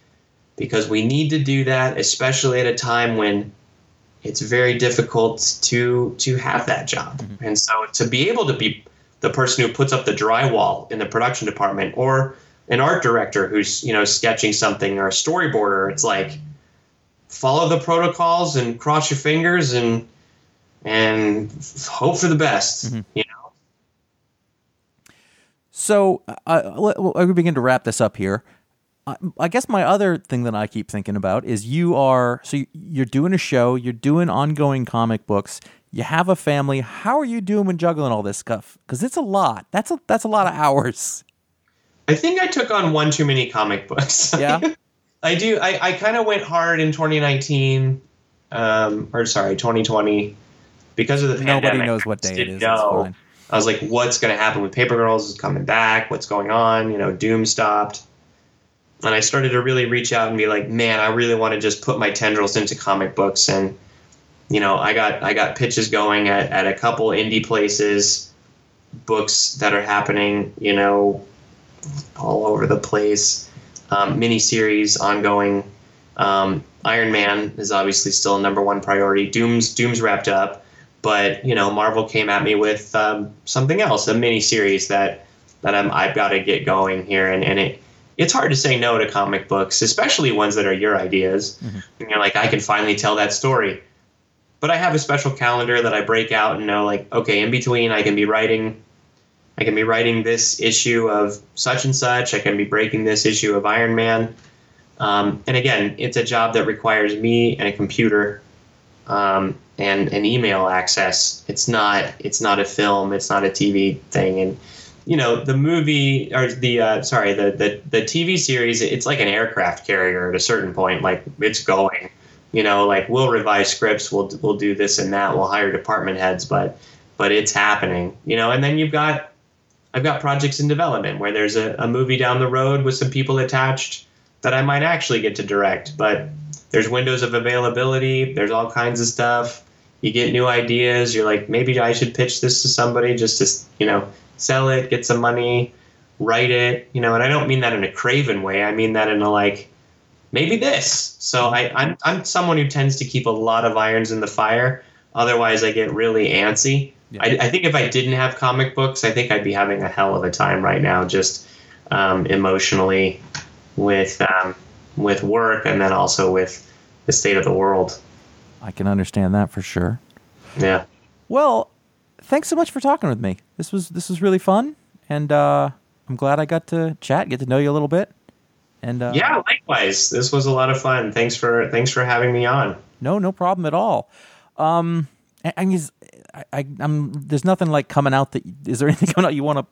because 0.56 0.88
we 0.88 1.04
need 1.04 1.30
to 1.30 1.38
do 1.38 1.64
that, 1.64 1.98
especially 1.98 2.60
at 2.60 2.66
a 2.66 2.74
time 2.74 3.16
when 3.16 3.52
it's 4.22 4.40
very 4.40 4.78
difficult 4.78 5.58
to 5.62 6.14
to 6.18 6.36
have 6.36 6.66
that 6.66 6.86
job. 6.86 7.18
Mm-hmm. 7.18 7.44
And 7.44 7.58
so 7.58 7.86
to 7.92 8.06
be 8.06 8.30
able 8.30 8.46
to 8.46 8.56
be 8.56 8.84
the 9.20 9.30
person 9.30 9.66
who 9.66 9.72
puts 9.72 9.92
up 9.92 10.06
the 10.06 10.12
drywall 10.14 10.90
in 10.90 10.98
the 10.98 11.06
production 11.06 11.46
department 11.46 11.94
or 11.96 12.36
an 12.68 12.80
art 12.80 13.02
director 13.02 13.48
who's, 13.48 13.82
you 13.82 13.92
know, 13.92 14.04
sketching 14.04 14.52
something 14.52 14.98
or 14.98 15.08
a 15.08 15.10
storyboarder, 15.10 15.90
it's 15.90 16.04
like 16.04 16.38
follow 17.28 17.68
the 17.68 17.80
protocols 17.80 18.56
and 18.56 18.78
cross 18.78 19.10
your 19.10 19.18
fingers 19.18 19.72
and 19.72 20.06
and 20.84 21.50
hope 21.88 22.18
for 22.18 22.28
the 22.28 22.34
best, 22.36 22.92
you 23.14 23.22
know. 23.28 23.52
So 25.70 26.22
uh, 26.46 26.72
let- 26.76 27.00
well, 27.00 27.12
I 27.16 27.24
begin 27.26 27.54
to 27.54 27.60
wrap 27.60 27.84
this 27.84 28.00
up 28.00 28.16
here. 28.16 28.42
I, 29.06 29.16
I 29.38 29.48
guess 29.48 29.68
my 29.68 29.82
other 29.84 30.18
thing 30.18 30.42
that 30.44 30.54
I 30.54 30.66
keep 30.66 30.90
thinking 30.90 31.16
about 31.16 31.44
is 31.44 31.66
you 31.66 31.94
are 31.96 32.40
so 32.44 32.58
you- 32.58 32.66
you're 32.72 33.04
doing 33.06 33.32
a 33.32 33.38
show, 33.38 33.74
you're 33.74 33.92
doing 33.92 34.28
ongoing 34.28 34.84
comic 34.84 35.26
books, 35.26 35.60
you 35.90 36.02
have 36.02 36.28
a 36.28 36.36
family. 36.36 36.80
How 36.80 37.18
are 37.18 37.24
you 37.24 37.40
doing 37.40 37.66
when 37.66 37.78
juggling 37.78 38.12
all 38.12 38.22
this 38.22 38.38
stuff? 38.38 38.78
Because 38.86 39.02
it's 39.02 39.16
a 39.16 39.20
lot. 39.22 39.66
That's 39.70 39.90
a 39.90 39.98
that's 40.06 40.24
a 40.24 40.28
lot 40.28 40.46
of 40.46 40.54
hours. 40.54 41.24
I 42.08 42.14
think 42.14 42.40
I 42.40 42.46
took 42.48 42.70
on 42.70 42.92
one 42.92 43.10
too 43.10 43.24
many 43.24 43.48
comic 43.48 43.88
books. 43.88 44.34
Yeah. 44.38 44.60
I 45.22 45.34
do. 45.34 45.58
I, 45.60 45.78
I 45.88 45.92
kind 45.92 46.16
of 46.16 46.24
went 46.24 46.42
hard 46.42 46.80
in 46.80 46.92
2019, 46.92 48.00
um, 48.52 49.10
or 49.12 49.26
sorry, 49.26 49.54
2020, 49.54 50.34
because 50.96 51.22
of 51.22 51.28
the 51.30 51.44
Nobody 51.44 51.68
pandemic. 51.68 51.86
knows 51.86 52.06
what 52.06 52.20
day 52.20 52.34
it 52.34 52.48
is. 52.48 52.62
Know. 52.62 53.12
I 53.50 53.56
was 53.56 53.66
like, 53.66 53.80
what's 53.80 54.18
going 54.18 54.34
to 54.34 54.40
happen 54.40 54.62
with 54.62 54.72
Paper 54.72 54.96
Girls? 54.96 55.30
Is 55.30 55.38
coming 55.38 55.64
back? 55.64 56.10
What's 56.10 56.26
going 56.26 56.50
on? 56.50 56.92
You 56.92 56.98
know, 56.98 57.12
Doom 57.12 57.44
stopped. 57.46 58.02
And 59.02 59.14
I 59.14 59.20
started 59.20 59.50
to 59.50 59.62
really 59.62 59.86
reach 59.86 60.12
out 60.12 60.28
and 60.28 60.36
be 60.36 60.46
like, 60.46 60.68
man, 60.68 61.00
I 61.00 61.08
really 61.08 61.34
want 61.34 61.54
to 61.54 61.60
just 61.60 61.82
put 61.82 61.98
my 61.98 62.10
tendrils 62.10 62.56
into 62.56 62.74
comic 62.76 63.14
books. 63.14 63.48
And, 63.48 63.76
you 64.50 64.60
know, 64.60 64.76
I 64.76 64.92
got 64.92 65.22
I 65.22 65.32
got 65.32 65.56
pitches 65.56 65.88
going 65.88 66.28
at, 66.28 66.50
at 66.50 66.66
a 66.66 66.74
couple 66.74 67.08
indie 67.08 67.44
places, 67.44 68.30
books 69.06 69.54
that 69.54 69.72
are 69.72 69.82
happening, 69.82 70.52
you 70.60 70.74
know, 70.74 71.24
all 72.18 72.46
over 72.46 72.66
the 72.66 72.78
place. 72.78 73.50
Um, 73.90 74.20
miniseries 74.20 75.00
ongoing. 75.00 75.64
Um, 76.16 76.62
Iron 76.84 77.10
Man 77.10 77.52
is 77.56 77.72
obviously 77.72 78.12
still 78.12 78.36
a 78.36 78.40
number 78.40 78.62
one 78.62 78.80
priority. 78.80 79.28
Doom's 79.28 79.74
Doom's 79.74 80.00
wrapped 80.00 80.28
up, 80.28 80.64
but 81.02 81.44
you 81.44 81.54
know 81.54 81.70
Marvel 81.70 82.08
came 82.08 82.28
at 82.28 82.42
me 82.42 82.54
with 82.54 82.94
um, 82.94 83.32
something 83.44 83.80
else, 83.80 84.08
a 84.08 84.14
miniseries 84.14 84.88
that 84.88 85.26
that 85.62 85.74
I'm, 85.74 85.90
I've 85.90 86.14
got 86.14 86.28
to 86.28 86.40
get 86.40 86.64
going 86.64 87.04
here, 87.04 87.30
and, 87.30 87.44
and 87.44 87.58
it 87.58 87.82
it's 88.16 88.32
hard 88.32 88.50
to 88.50 88.56
say 88.56 88.78
no 88.78 88.98
to 88.98 89.08
comic 89.10 89.48
books, 89.48 89.80
especially 89.80 90.30
ones 90.30 90.54
that 90.54 90.66
are 90.66 90.74
your 90.74 90.98
ideas. 90.98 91.58
And 92.00 92.10
you're 92.10 92.18
like, 92.18 92.36
I 92.36 92.48
can 92.48 92.60
finally 92.60 92.94
tell 92.94 93.16
that 93.16 93.32
story. 93.32 93.82
But 94.60 94.70
I 94.70 94.76
have 94.76 94.94
a 94.94 94.98
special 94.98 95.30
calendar 95.30 95.80
that 95.80 95.94
I 95.94 96.02
break 96.02 96.30
out 96.30 96.56
and 96.56 96.66
know, 96.66 96.84
like, 96.84 97.10
okay, 97.14 97.40
in 97.40 97.50
between, 97.50 97.92
I 97.92 98.02
can 98.02 98.14
be 98.14 98.26
writing 98.26 98.82
I 99.60 99.64
can 99.64 99.74
be 99.74 99.82
writing 99.82 100.22
this 100.22 100.58
issue 100.60 101.08
of 101.10 101.38
such 101.54 101.84
and 101.84 101.94
such. 101.94 102.32
I 102.32 102.40
can 102.40 102.56
be 102.56 102.64
breaking 102.64 103.04
this 103.04 103.26
issue 103.26 103.54
of 103.54 103.66
Iron 103.66 103.94
Man. 103.94 104.34
Um, 104.98 105.42
and 105.46 105.56
again, 105.56 105.94
it's 105.98 106.16
a 106.16 106.24
job 106.24 106.54
that 106.54 106.64
requires 106.64 107.14
me 107.16 107.56
and 107.58 107.68
a 107.68 107.72
computer 107.72 108.40
um, 109.10 109.58
and 109.76 110.12
an 110.12 110.24
email 110.24 110.68
access. 110.68 111.44
It's 111.48 111.68
not. 111.68 112.12
It's 112.20 112.40
not 112.40 112.58
a 112.60 112.64
film. 112.64 113.12
It's 113.12 113.28
not 113.28 113.44
a 113.44 113.50
TV 113.50 114.00
thing. 114.10 114.40
And 114.40 114.58
you 115.04 115.16
know, 115.16 115.44
the 115.44 115.56
movie 115.56 116.32
or 116.34 116.50
the 116.52 116.80
uh, 116.80 117.02
sorry, 117.02 117.34
the, 117.34 117.50
the 117.50 117.80
the 117.90 118.02
TV 118.02 118.38
series. 118.38 118.80
It's 118.80 119.06
like 119.06 119.20
an 119.20 119.28
aircraft 119.28 119.86
carrier 119.86 120.30
at 120.30 120.36
a 120.36 120.40
certain 120.40 120.72
point. 120.72 121.02
Like 121.02 121.24
it's 121.40 121.62
going. 121.62 122.10
You 122.52 122.64
know, 122.64 122.86
like 122.86 123.08
we'll 123.08 123.30
revise 123.30 123.70
scripts. 123.70 124.10
We'll 124.10 124.30
we'll 124.42 124.56
do 124.56 124.74
this 124.74 124.98
and 124.98 125.12
that. 125.12 125.36
We'll 125.36 125.48
hire 125.48 125.72
department 125.72 126.18
heads, 126.18 126.44
but 126.44 126.78
but 127.16 127.32
it's 127.32 127.52
happening. 127.52 128.16
You 128.24 128.36
know, 128.36 128.50
and 128.50 128.62
then 128.62 128.78
you've 128.78 128.92
got 128.92 129.32
I've 129.92 130.04
got 130.04 130.20
projects 130.20 130.60
in 130.60 130.68
development 130.68 131.18
where 131.18 131.32
there's 131.32 131.56
a, 131.56 131.74
a 131.78 131.88
movie 131.88 132.16
down 132.16 132.38
the 132.38 132.48
road 132.48 132.84
with 132.84 132.94
some 132.94 133.10
people 133.10 133.38
attached 133.38 134.06
that 134.42 134.54
I 134.54 134.62
might 134.62 134.82
actually 134.82 135.20
get 135.20 135.36
to 135.36 135.42
direct. 135.42 135.96
But 135.96 136.28
there's 136.70 136.88
windows 136.88 137.22
of 137.22 137.34
availability. 137.34 138.32
There's 138.32 138.50
all 138.50 138.70
kinds 138.70 139.00
of 139.00 139.06
stuff. 139.06 139.64
You 140.00 140.12
get 140.12 140.32
new 140.32 140.46
ideas. 140.46 141.14
You're 141.14 141.26
like, 141.26 141.48
maybe 141.48 141.78
I 141.78 141.92
should 141.92 142.14
pitch 142.14 142.40
this 142.40 142.62
to 142.62 142.68
somebody 142.68 143.14
just 143.14 143.38
to, 143.38 143.74
you 143.78 143.86
know, 143.86 144.08
sell 144.36 144.70
it, 144.70 144.88
get 144.88 145.04
some 145.04 145.20
money, 145.20 145.74
write 146.18 146.50
it, 146.50 146.88
you 146.92 147.00
know. 147.00 147.14
And 147.14 147.22
I 147.22 147.28
don't 147.28 147.48
mean 147.48 147.60
that 147.60 147.72
in 147.72 147.84
a 147.84 147.92
craven 147.92 148.42
way. 148.42 148.62
I 148.62 148.72
mean 148.72 148.94
that 148.94 149.08
in 149.08 149.20
a 149.20 149.30
like, 149.30 149.68
maybe 150.32 150.56
this. 150.56 151.16
So 151.18 151.48
I, 151.48 151.70
I'm 151.74 151.98
I'm 152.04 152.24
someone 152.24 152.56
who 152.56 152.66
tends 152.66 152.96
to 152.96 153.04
keep 153.04 153.26
a 153.26 153.30
lot 153.30 153.64
of 153.64 153.76
irons 153.76 154.10
in 154.10 154.20
the 154.20 154.26
fire. 154.26 154.82
Otherwise, 155.14 155.64
I 155.64 155.72
get 155.72 155.92
really 155.92 156.28
antsy. 156.28 156.92
Yeah. 157.10 157.22
I, 157.24 157.26
I 157.42 157.50
think 157.50 157.64
if 157.64 157.74
I 157.74 157.88
didn't 157.88 158.12
have 158.12 158.36
comic 158.36 158.74
books, 158.74 159.04
I 159.04 159.10
think 159.10 159.32
I'd 159.32 159.44
be 159.44 159.52
having 159.52 159.82
a 159.82 159.88
hell 159.88 160.14
of 160.16 160.22
a 160.22 160.30
time 160.30 160.62
right 160.62 160.80
now, 160.80 161.04
just 161.04 161.46
um, 161.90 162.26
emotionally, 162.26 163.20
with 163.76 164.20
um, 164.20 164.54
with 164.96 165.22
work, 165.22 165.66
and 165.66 165.80
then 165.80 165.92
also 165.92 166.32
with 166.32 166.66
the 167.06 167.12
state 167.12 167.36
of 167.36 167.44
the 167.44 167.52
world. 167.52 167.98
I 168.62 168.70
can 168.70 168.86
understand 168.86 169.34
that 169.34 169.50
for 169.50 169.62
sure. 169.62 170.00
Yeah. 170.58 170.84
Well, 171.28 171.70
thanks 172.22 172.48
so 172.48 172.56
much 172.56 172.70
for 172.70 172.80
talking 172.80 173.08
with 173.08 173.20
me. 173.20 173.38
This 173.56 173.72
was 173.72 173.88
this 173.88 174.08
was 174.08 174.20
really 174.20 174.38
fun, 174.38 174.76
and 175.08 175.30
uh, 175.32 175.70
I'm 176.08 176.16
glad 176.16 176.40
I 176.40 176.44
got 176.44 176.66
to 176.68 176.96
chat, 177.00 177.28
get 177.28 177.40
to 177.40 177.46
know 177.46 177.58
you 177.58 177.70
a 177.70 177.72
little 177.72 177.88
bit. 177.88 178.12
And 178.82 179.02
uh, 179.02 179.12
Yeah, 179.14 179.42
likewise. 179.46 180.10
This 180.10 180.32
was 180.32 180.46
a 180.46 180.50
lot 180.50 180.70
of 180.70 180.80
fun. 180.80 181.12
Thanks 181.12 181.36
for 181.36 181.68
thanks 181.70 181.90
for 181.90 182.04
having 182.04 182.32
me 182.32 182.46
on. 182.46 182.76
no, 183.00 183.18
no 183.18 183.32
problem 183.32 183.66
at 183.66 183.74
all. 183.74 184.10
Um, 184.56 185.08
I, 185.44 185.52
I, 185.56 185.64
mean, 185.64 185.80
I, 186.34 186.44
I, 186.52 186.66
I'm 186.80 187.12
there's 187.12 187.44
nothing 187.44 187.68
like 187.70 187.88
coming 187.88 188.14
out 188.14 188.32
that. 188.32 188.42
Is 188.66 188.78
there 188.78 188.88
anything 188.88 189.08
coming 189.14 189.26
out 189.26 189.34
you 189.34 189.44
want 189.44 189.58
to 189.58 189.66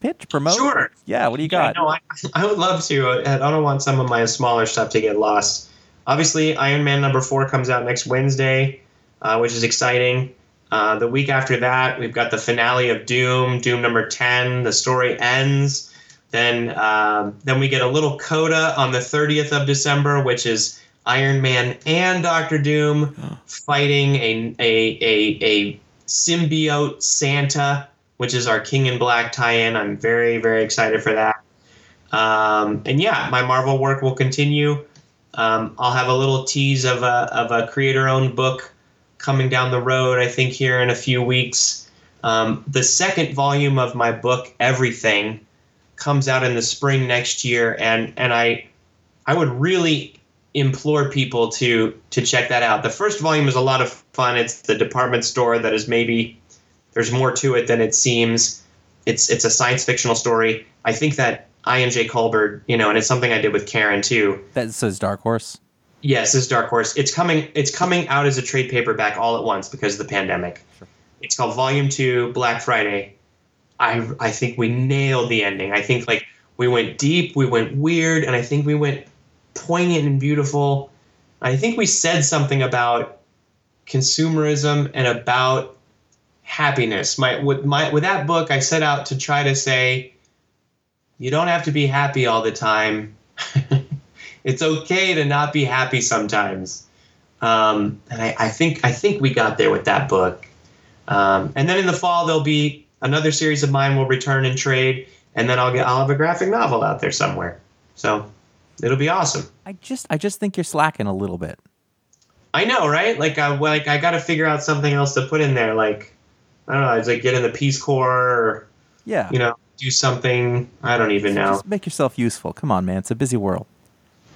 pitch, 0.00 0.28
promote? 0.28 0.54
Sure. 0.54 0.90
Yeah. 1.06 1.28
What 1.28 1.36
do 1.36 1.42
you 1.42 1.48
Yeah, 1.52 1.72
got? 1.72 1.76
no, 1.76 1.88
I, 1.88 1.98
I 2.34 2.46
would 2.46 2.58
love 2.58 2.82
to. 2.86 3.08
I 3.26 3.38
don't 3.38 3.62
want 3.62 3.82
some 3.82 4.00
of 4.00 4.08
my 4.08 4.24
smaller 4.24 4.66
stuff 4.66 4.90
to 4.90 5.00
get 5.00 5.18
lost. 5.18 5.68
Obviously, 6.06 6.56
Iron 6.56 6.82
Man 6.82 7.00
number 7.00 7.20
four 7.20 7.48
comes 7.48 7.70
out 7.70 7.84
next 7.84 8.06
Wednesday, 8.06 8.80
uh, 9.22 9.38
which 9.38 9.52
is 9.52 9.62
exciting. 9.62 10.34
Uh, 10.72 10.98
the 10.98 11.08
week 11.08 11.28
after 11.28 11.56
that, 11.58 11.98
we've 12.00 12.12
got 12.12 12.30
the 12.30 12.38
finale 12.38 12.90
of 12.90 13.04
Doom, 13.06 13.60
Doom 13.60 13.82
number 13.82 14.08
ten. 14.08 14.62
The 14.64 14.72
story 14.72 15.18
ends. 15.20 15.86
Then, 16.30 16.76
um, 16.78 17.36
then 17.42 17.58
we 17.58 17.68
get 17.68 17.82
a 17.82 17.88
little 17.88 18.16
coda 18.18 18.72
on 18.78 18.92
the 18.92 18.98
30th 19.00 19.50
of 19.50 19.66
December, 19.66 20.22
which 20.22 20.46
is 20.46 20.80
Iron 21.04 21.42
Man 21.42 21.76
and 21.86 22.22
Doctor 22.22 22.56
Doom 22.56 23.14
fighting 23.46 24.14
a 24.14 24.54
a 24.60 24.98
a, 25.02 25.38
a 25.42 25.80
symbiote 26.06 27.02
Santa, 27.02 27.88
which 28.20 28.34
is 28.34 28.46
our 28.46 28.60
King 28.60 28.84
in 28.84 28.98
Black 28.98 29.32
tie-in. 29.32 29.76
I'm 29.76 29.96
very 29.96 30.36
very 30.36 30.62
excited 30.62 31.02
for 31.02 31.14
that. 31.14 31.36
Um, 32.12 32.82
and 32.84 33.00
yeah, 33.00 33.28
my 33.30 33.40
Marvel 33.40 33.78
work 33.78 34.02
will 34.02 34.14
continue. 34.14 34.84
Um, 35.32 35.74
I'll 35.78 35.94
have 35.94 36.08
a 36.08 36.14
little 36.14 36.44
tease 36.44 36.84
of 36.84 37.02
a 37.02 37.30
of 37.32 37.50
a 37.50 37.66
creator-owned 37.68 38.36
book 38.36 38.70
coming 39.16 39.48
down 39.48 39.70
the 39.70 39.80
road. 39.80 40.18
I 40.18 40.28
think 40.28 40.52
here 40.52 40.82
in 40.82 40.90
a 40.90 40.94
few 40.94 41.22
weeks. 41.22 41.90
Um, 42.22 42.62
the 42.68 42.82
second 42.82 43.34
volume 43.34 43.78
of 43.78 43.94
my 43.94 44.12
book, 44.12 44.52
Everything, 44.60 45.40
comes 45.96 46.28
out 46.28 46.44
in 46.44 46.54
the 46.54 46.60
spring 46.60 47.08
next 47.08 47.42
year, 47.42 47.74
and 47.80 48.12
and 48.18 48.34
I 48.34 48.66
I 49.24 49.32
would 49.32 49.48
really 49.48 50.20
implore 50.52 51.08
people 51.08 51.48
to 51.52 51.98
to 52.10 52.20
check 52.20 52.50
that 52.50 52.62
out. 52.62 52.82
The 52.82 52.90
first 52.90 53.18
volume 53.18 53.48
is 53.48 53.54
a 53.54 53.62
lot 53.62 53.80
of 53.80 53.90
fun. 54.12 54.36
It's 54.36 54.60
the 54.60 54.74
department 54.74 55.24
store 55.24 55.58
that 55.58 55.72
is 55.72 55.88
maybe 55.88 56.39
there's 56.92 57.12
more 57.12 57.32
to 57.32 57.54
it 57.54 57.66
than 57.66 57.80
it 57.80 57.94
seems. 57.94 58.62
It's 59.06 59.30
it's 59.30 59.44
a 59.44 59.50
science 59.50 59.84
fictional 59.84 60.14
story. 60.14 60.66
I 60.84 60.92
think 60.92 61.16
that 61.16 61.48
I.N.J. 61.64 62.08
Culbard, 62.08 62.62
you 62.66 62.76
know, 62.76 62.88
and 62.88 62.96
it's 62.96 63.06
something 63.06 63.32
I 63.32 63.40
did 63.40 63.52
with 63.52 63.66
Karen 63.66 64.02
too. 64.02 64.42
That 64.54 64.72
says 64.72 64.98
Dark 64.98 65.20
Horse. 65.20 65.58
Yes, 66.02 66.32
this 66.32 66.42
is 66.42 66.48
Dark 66.48 66.68
Horse. 66.68 66.96
It's 66.96 67.12
coming. 67.12 67.48
It's 67.54 67.74
coming 67.74 68.08
out 68.08 68.26
as 68.26 68.38
a 68.38 68.42
trade 68.42 68.70
paperback 68.70 69.18
all 69.18 69.36
at 69.36 69.44
once 69.44 69.68
because 69.68 70.00
of 70.00 70.06
the 70.06 70.10
pandemic. 70.10 70.62
It's 71.20 71.36
called 71.36 71.54
Volume 71.54 71.88
Two, 71.88 72.32
Black 72.32 72.62
Friday. 72.62 73.16
I 73.78 74.08
I 74.18 74.30
think 74.30 74.58
we 74.58 74.68
nailed 74.68 75.28
the 75.28 75.44
ending. 75.44 75.72
I 75.72 75.82
think 75.82 76.08
like 76.08 76.26
we 76.56 76.68
went 76.68 76.98
deep, 76.98 77.36
we 77.36 77.46
went 77.46 77.76
weird, 77.76 78.24
and 78.24 78.34
I 78.34 78.42
think 78.42 78.66
we 78.66 78.74
went 78.74 79.06
poignant 79.54 80.06
and 80.06 80.20
beautiful. 80.20 80.90
I 81.42 81.56
think 81.56 81.76
we 81.76 81.86
said 81.86 82.24
something 82.24 82.62
about 82.62 83.20
consumerism 83.86 84.90
and 84.94 85.06
about 85.06 85.76
happiness. 86.50 87.16
My 87.16 87.38
with 87.38 87.64
my 87.64 87.90
with 87.90 88.02
that 88.02 88.26
book, 88.26 88.50
I 88.50 88.58
set 88.58 88.82
out 88.82 89.06
to 89.06 89.16
try 89.16 89.44
to 89.44 89.54
say, 89.54 90.12
you 91.18 91.30
don't 91.30 91.46
have 91.46 91.64
to 91.64 91.70
be 91.70 91.86
happy 91.86 92.26
all 92.26 92.42
the 92.42 92.50
time. 92.50 93.14
it's 94.44 94.60
okay 94.60 95.14
to 95.14 95.24
not 95.24 95.52
be 95.52 95.64
happy 95.64 96.00
sometimes. 96.00 96.86
Um, 97.40 98.00
and 98.10 98.20
I, 98.20 98.34
I 98.38 98.48
think 98.48 98.84
I 98.84 98.90
think 98.90 99.22
we 99.22 99.32
got 99.32 99.58
there 99.58 99.70
with 99.70 99.84
that 99.84 100.08
book. 100.08 100.46
Um, 101.06 101.52
and 101.54 101.68
then 101.68 101.78
in 101.78 101.86
the 101.86 101.92
fall 101.92 102.26
there'll 102.26 102.42
be 102.42 102.84
another 103.00 103.30
series 103.30 103.62
of 103.62 103.70
mine 103.70 103.96
will 103.96 104.06
return 104.06 104.44
and 104.44 104.58
trade, 104.58 105.06
and 105.36 105.48
then 105.48 105.58
I'll 105.58 105.72
get 105.72 105.86
I'll 105.86 106.00
have 106.00 106.10
a 106.10 106.16
graphic 106.16 106.48
novel 106.48 106.82
out 106.82 107.00
there 107.00 107.12
somewhere. 107.12 107.60
So 107.94 108.28
it'll 108.82 108.98
be 108.98 109.08
awesome. 109.08 109.46
I 109.64 109.74
just 109.74 110.04
I 110.10 110.18
just 110.18 110.40
think 110.40 110.56
you're 110.56 110.64
slacking 110.64 111.06
a 111.06 111.14
little 111.14 111.38
bit. 111.38 111.60
I 112.52 112.64
know, 112.64 112.88
right? 112.88 113.16
Like 113.16 113.38
I 113.38 113.56
like 113.56 113.86
I 113.86 113.98
got 113.98 114.10
to 114.10 114.20
figure 114.20 114.46
out 114.46 114.64
something 114.64 114.92
else 114.92 115.14
to 115.14 115.26
put 115.26 115.40
in 115.40 115.54
there. 115.54 115.74
Like 115.74 116.12
I 116.68 116.72
don't 116.74 116.82
know, 116.82 116.92
it's 116.94 117.08
like 117.08 117.22
get 117.22 117.34
in 117.34 117.42
the 117.42 117.48
Peace 117.50 117.80
Corps, 117.80 118.10
or 118.30 118.68
Yeah. 119.04 119.28
you 119.32 119.38
know, 119.38 119.56
do 119.76 119.90
something. 119.90 120.68
I 120.82 120.98
don't 120.98 121.10
even 121.12 121.34
know. 121.34 121.52
Just 121.52 121.66
make 121.66 121.86
yourself 121.86 122.18
useful. 122.18 122.52
Come 122.52 122.70
on, 122.70 122.84
man. 122.84 122.98
It's 122.98 123.10
a 123.10 123.14
busy 123.14 123.36
world. 123.36 123.66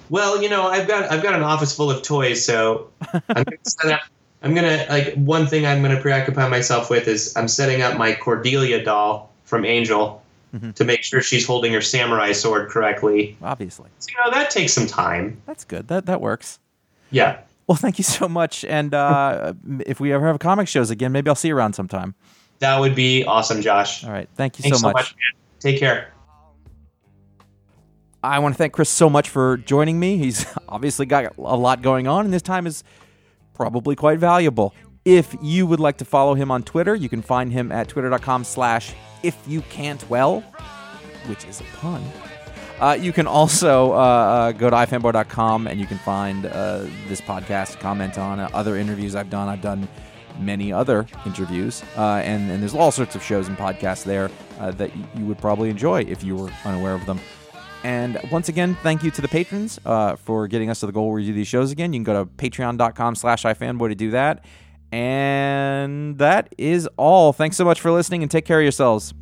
Well, 0.09 0.41
you 0.41 0.49
know, 0.49 0.67
I've 0.67 0.87
got 0.87 1.11
I've 1.11 1.23
got 1.23 1.33
an 1.33 1.43
office 1.43 1.75
full 1.75 1.89
of 1.89 2.01
toys, 2.03 2.43
so 2.45 2.89
I'm 3.13 3.21
gonna 3.43 3.45
set 3.63 3.91
up. 3.91 4.01
I'm 4.43 4.53
gonna 4.53 4.85
like 4.89 5.13
one 5.15 5.47
thing 5.47 5.65
I'm 5.65 5.81
gonna 5.81 5.99
preoccupy 5.99 6.47
myself 6.49 6.89
with 6.89 7.07
is 7.07 7.35
I'm 7.35 7.47
setting 7.47 7.81
up 7.81 7.97
my 7.97 8.13
Cordelia 8.13 8.83
doll 8.83 9.31
from 9.45 9.65
Angel 9.65 10.21
Mhm. 10.55 10.73
to 10.75 10.85
make 10.85 11.03
sure 11.03 11.21
she's 11.21 11.45
holding 11.45 11.73
her 11.73 11.81
samurai 11.81 12.31
sword 12.31 12.69
correctly. 12.69 13.35
Obviously. 13.43 13.89
So, 13.99 14.07
you 14.11 14.23
know, 14.25 14.37
that 14.37 14.51
takes 14.51 14.71
some 14.73 14.87
time. 14.87 15.41
That's 15.47 15.63
good. 15.65 15.87
That 15.89 16.05
that 16.05 16.21
works. 16.21 16.59
Yeah, 17.11 17.37
Well, 17.67 17.75
thank 17.75 17.97
you 17.97 18.03
so 18.03 18.27
much. 18.27 18.63
And 18.65 18.93
uh, 18.93 19.53
if 19.85 19.99
we 19.99 20.13
ever 20.13 20.27
have 20.27 20.39
comic 20.39 20.67
shows 20.67 20.89
again, 20.91 21.11
maybe 21.11 21.29
I'll 21.29 21.35
see 21.35 21.47
you 21.47 21.57
around 21.57 21.73
sometime. 21.73 22.15
that 22.59 22.79
would 22.79 22.95
be 22.95 23.23
awesome, 23.25 23.61
Josh. 23.61 24.03
All 24.03 24.11
right. 24.11 24.29
Thank 24.35 24.59
you 24.59 24.63
Thanks 24.63 24.79
so 24.79 24.87
much. 24.91 24.95
man. 24.95 25.41
Take 25.59 25.79
care. 25.79 26.11
I 28.23 28.39
want 28.39 28.55
to 28.55 28.57
thank 28.57 28.73
Chris 28.73 28.89
so 28.89 29.09
much 29.09 29.29
for 29.29 29.57
joining 29.57 29.99
me. 29.99 30.17
He's 30.17 30.45
obviously 30.69 31.05
got 31.05 31.37
a 31.37 31.55
lot 31.55 31.81
going 31.81 32.07
on, 32.07 32.25
and 32.25 32.33
this 32.33 32.41
time 32.41 32.65
is 32.67 32.83
probably 33.53 33.95
quite 33.95 34.19
valuable. 34.19 34.73
If 35.05 35.35
you 35.41 35.67
would 35.67 35.79
like 35.79 35.97
to 35.97 36.05
follow 36.05 36.33
him 36.33 36.49
on 36.49 36.63
Twitter, 36.63 36.95
you 36.95 37.09
can 37.09 37.21
find 37.21 37.51
him 37.51 37.71
at 37.71 37.87
twitter.com 37.87 38.43
slash 38.43 38.93
if 39.21 39.37
you 39.47 39.61
can't 39.61 40.07
well, 40.09 40.41
which 41.27 41.45
is 41.45 41.61
a 41.61 41.63
pun. 41.77 42.03
Uh, 42.79 42.97
you 42.99 43.13
can 43.13 43.25
also 43.25 43.93
uh, 43.93 43.95
uh, 43.95 44.51
go 44.51 44.69
to 44.69 44.75
ifanboy.com 44.75 45.67
and 45.67 45.79
you 45.79 45.87
can 45.87 45.97
find 45.99 46.45
uh, 46.45 46.79
this 47.07 47.21
podcast, 47.21 47.79
comment 47.79 48.17
on 48.17 48.39
uh, 48.39 48.49
other 48.53 48.75
interviews 48.75 49.15
I've 49.15 49.29
done. 49.29 49.47
I've 49.47 49.61
done 49.61 49.87
many 50.39 50.73
other 50.73 51.07
interviews, 51.25 51.81
uh, 51.95 52.21
and, 52.23 52.51
and 52.51 52.61
there's 52.61 52.73
all 52.73 52.91
sorts 52.91 53.15
of 53.15 53.23
shows 53.23 53.47
and 53.47 53.57
podcasts 53.57 54.03
there 54.03 54.29
that 54.59 54.91
you 55.15 55.25
would 55.25 55.37
probably 55.37 55.69
enjoy 55.69 56.01
if 56.01 56.23
you 56.23 56.35
were 56.35 56.49
unaware 56.65 56.93
of 56.93 57.05
them. 57.05 57.19
And 57.85 58.19
once 58.31 58.49
again, 58.49 58.75
thank 58.83 59.03
you 59.03 59.11
to 59.11 59.21
the 59.21 59.27
patrons 59.27 59.79
for 60.17 60.47
getting 60.49 60.69
us 60.69 60.81
to 60.81 60.87
the 60.87 60.91
goal 60.91 61.07
where 61.07 61.15
we 61.15 61.25
do 61.25 61.33
these 61.33 61.47
shows 61.47 61.71
again. 61.71 61.93
You 61.93 61.99
can 61.99 62.03
go 62.03 62.25
to 62.25 62.29
patreon.com 62.29 63.15
slash 63.15 63.43
ifanboy 63.43 63.89
to 63.89 63.95
do 63.95 64.11
that. 64.11 64.43
And 64.91 66.17
that 66.17 66.53
is 66.57 66.89
all. 66.97 67.31
Thanks 67.31 67.55
so 67.55 67.63
much 67.63 67.79
for 67.79 67.91
listening 67.91 68.21
and 68.21 68.29
take 68.31 68.45
care 68.45 68.59
of 68.59 68.63
yourselves. 68.63 69.13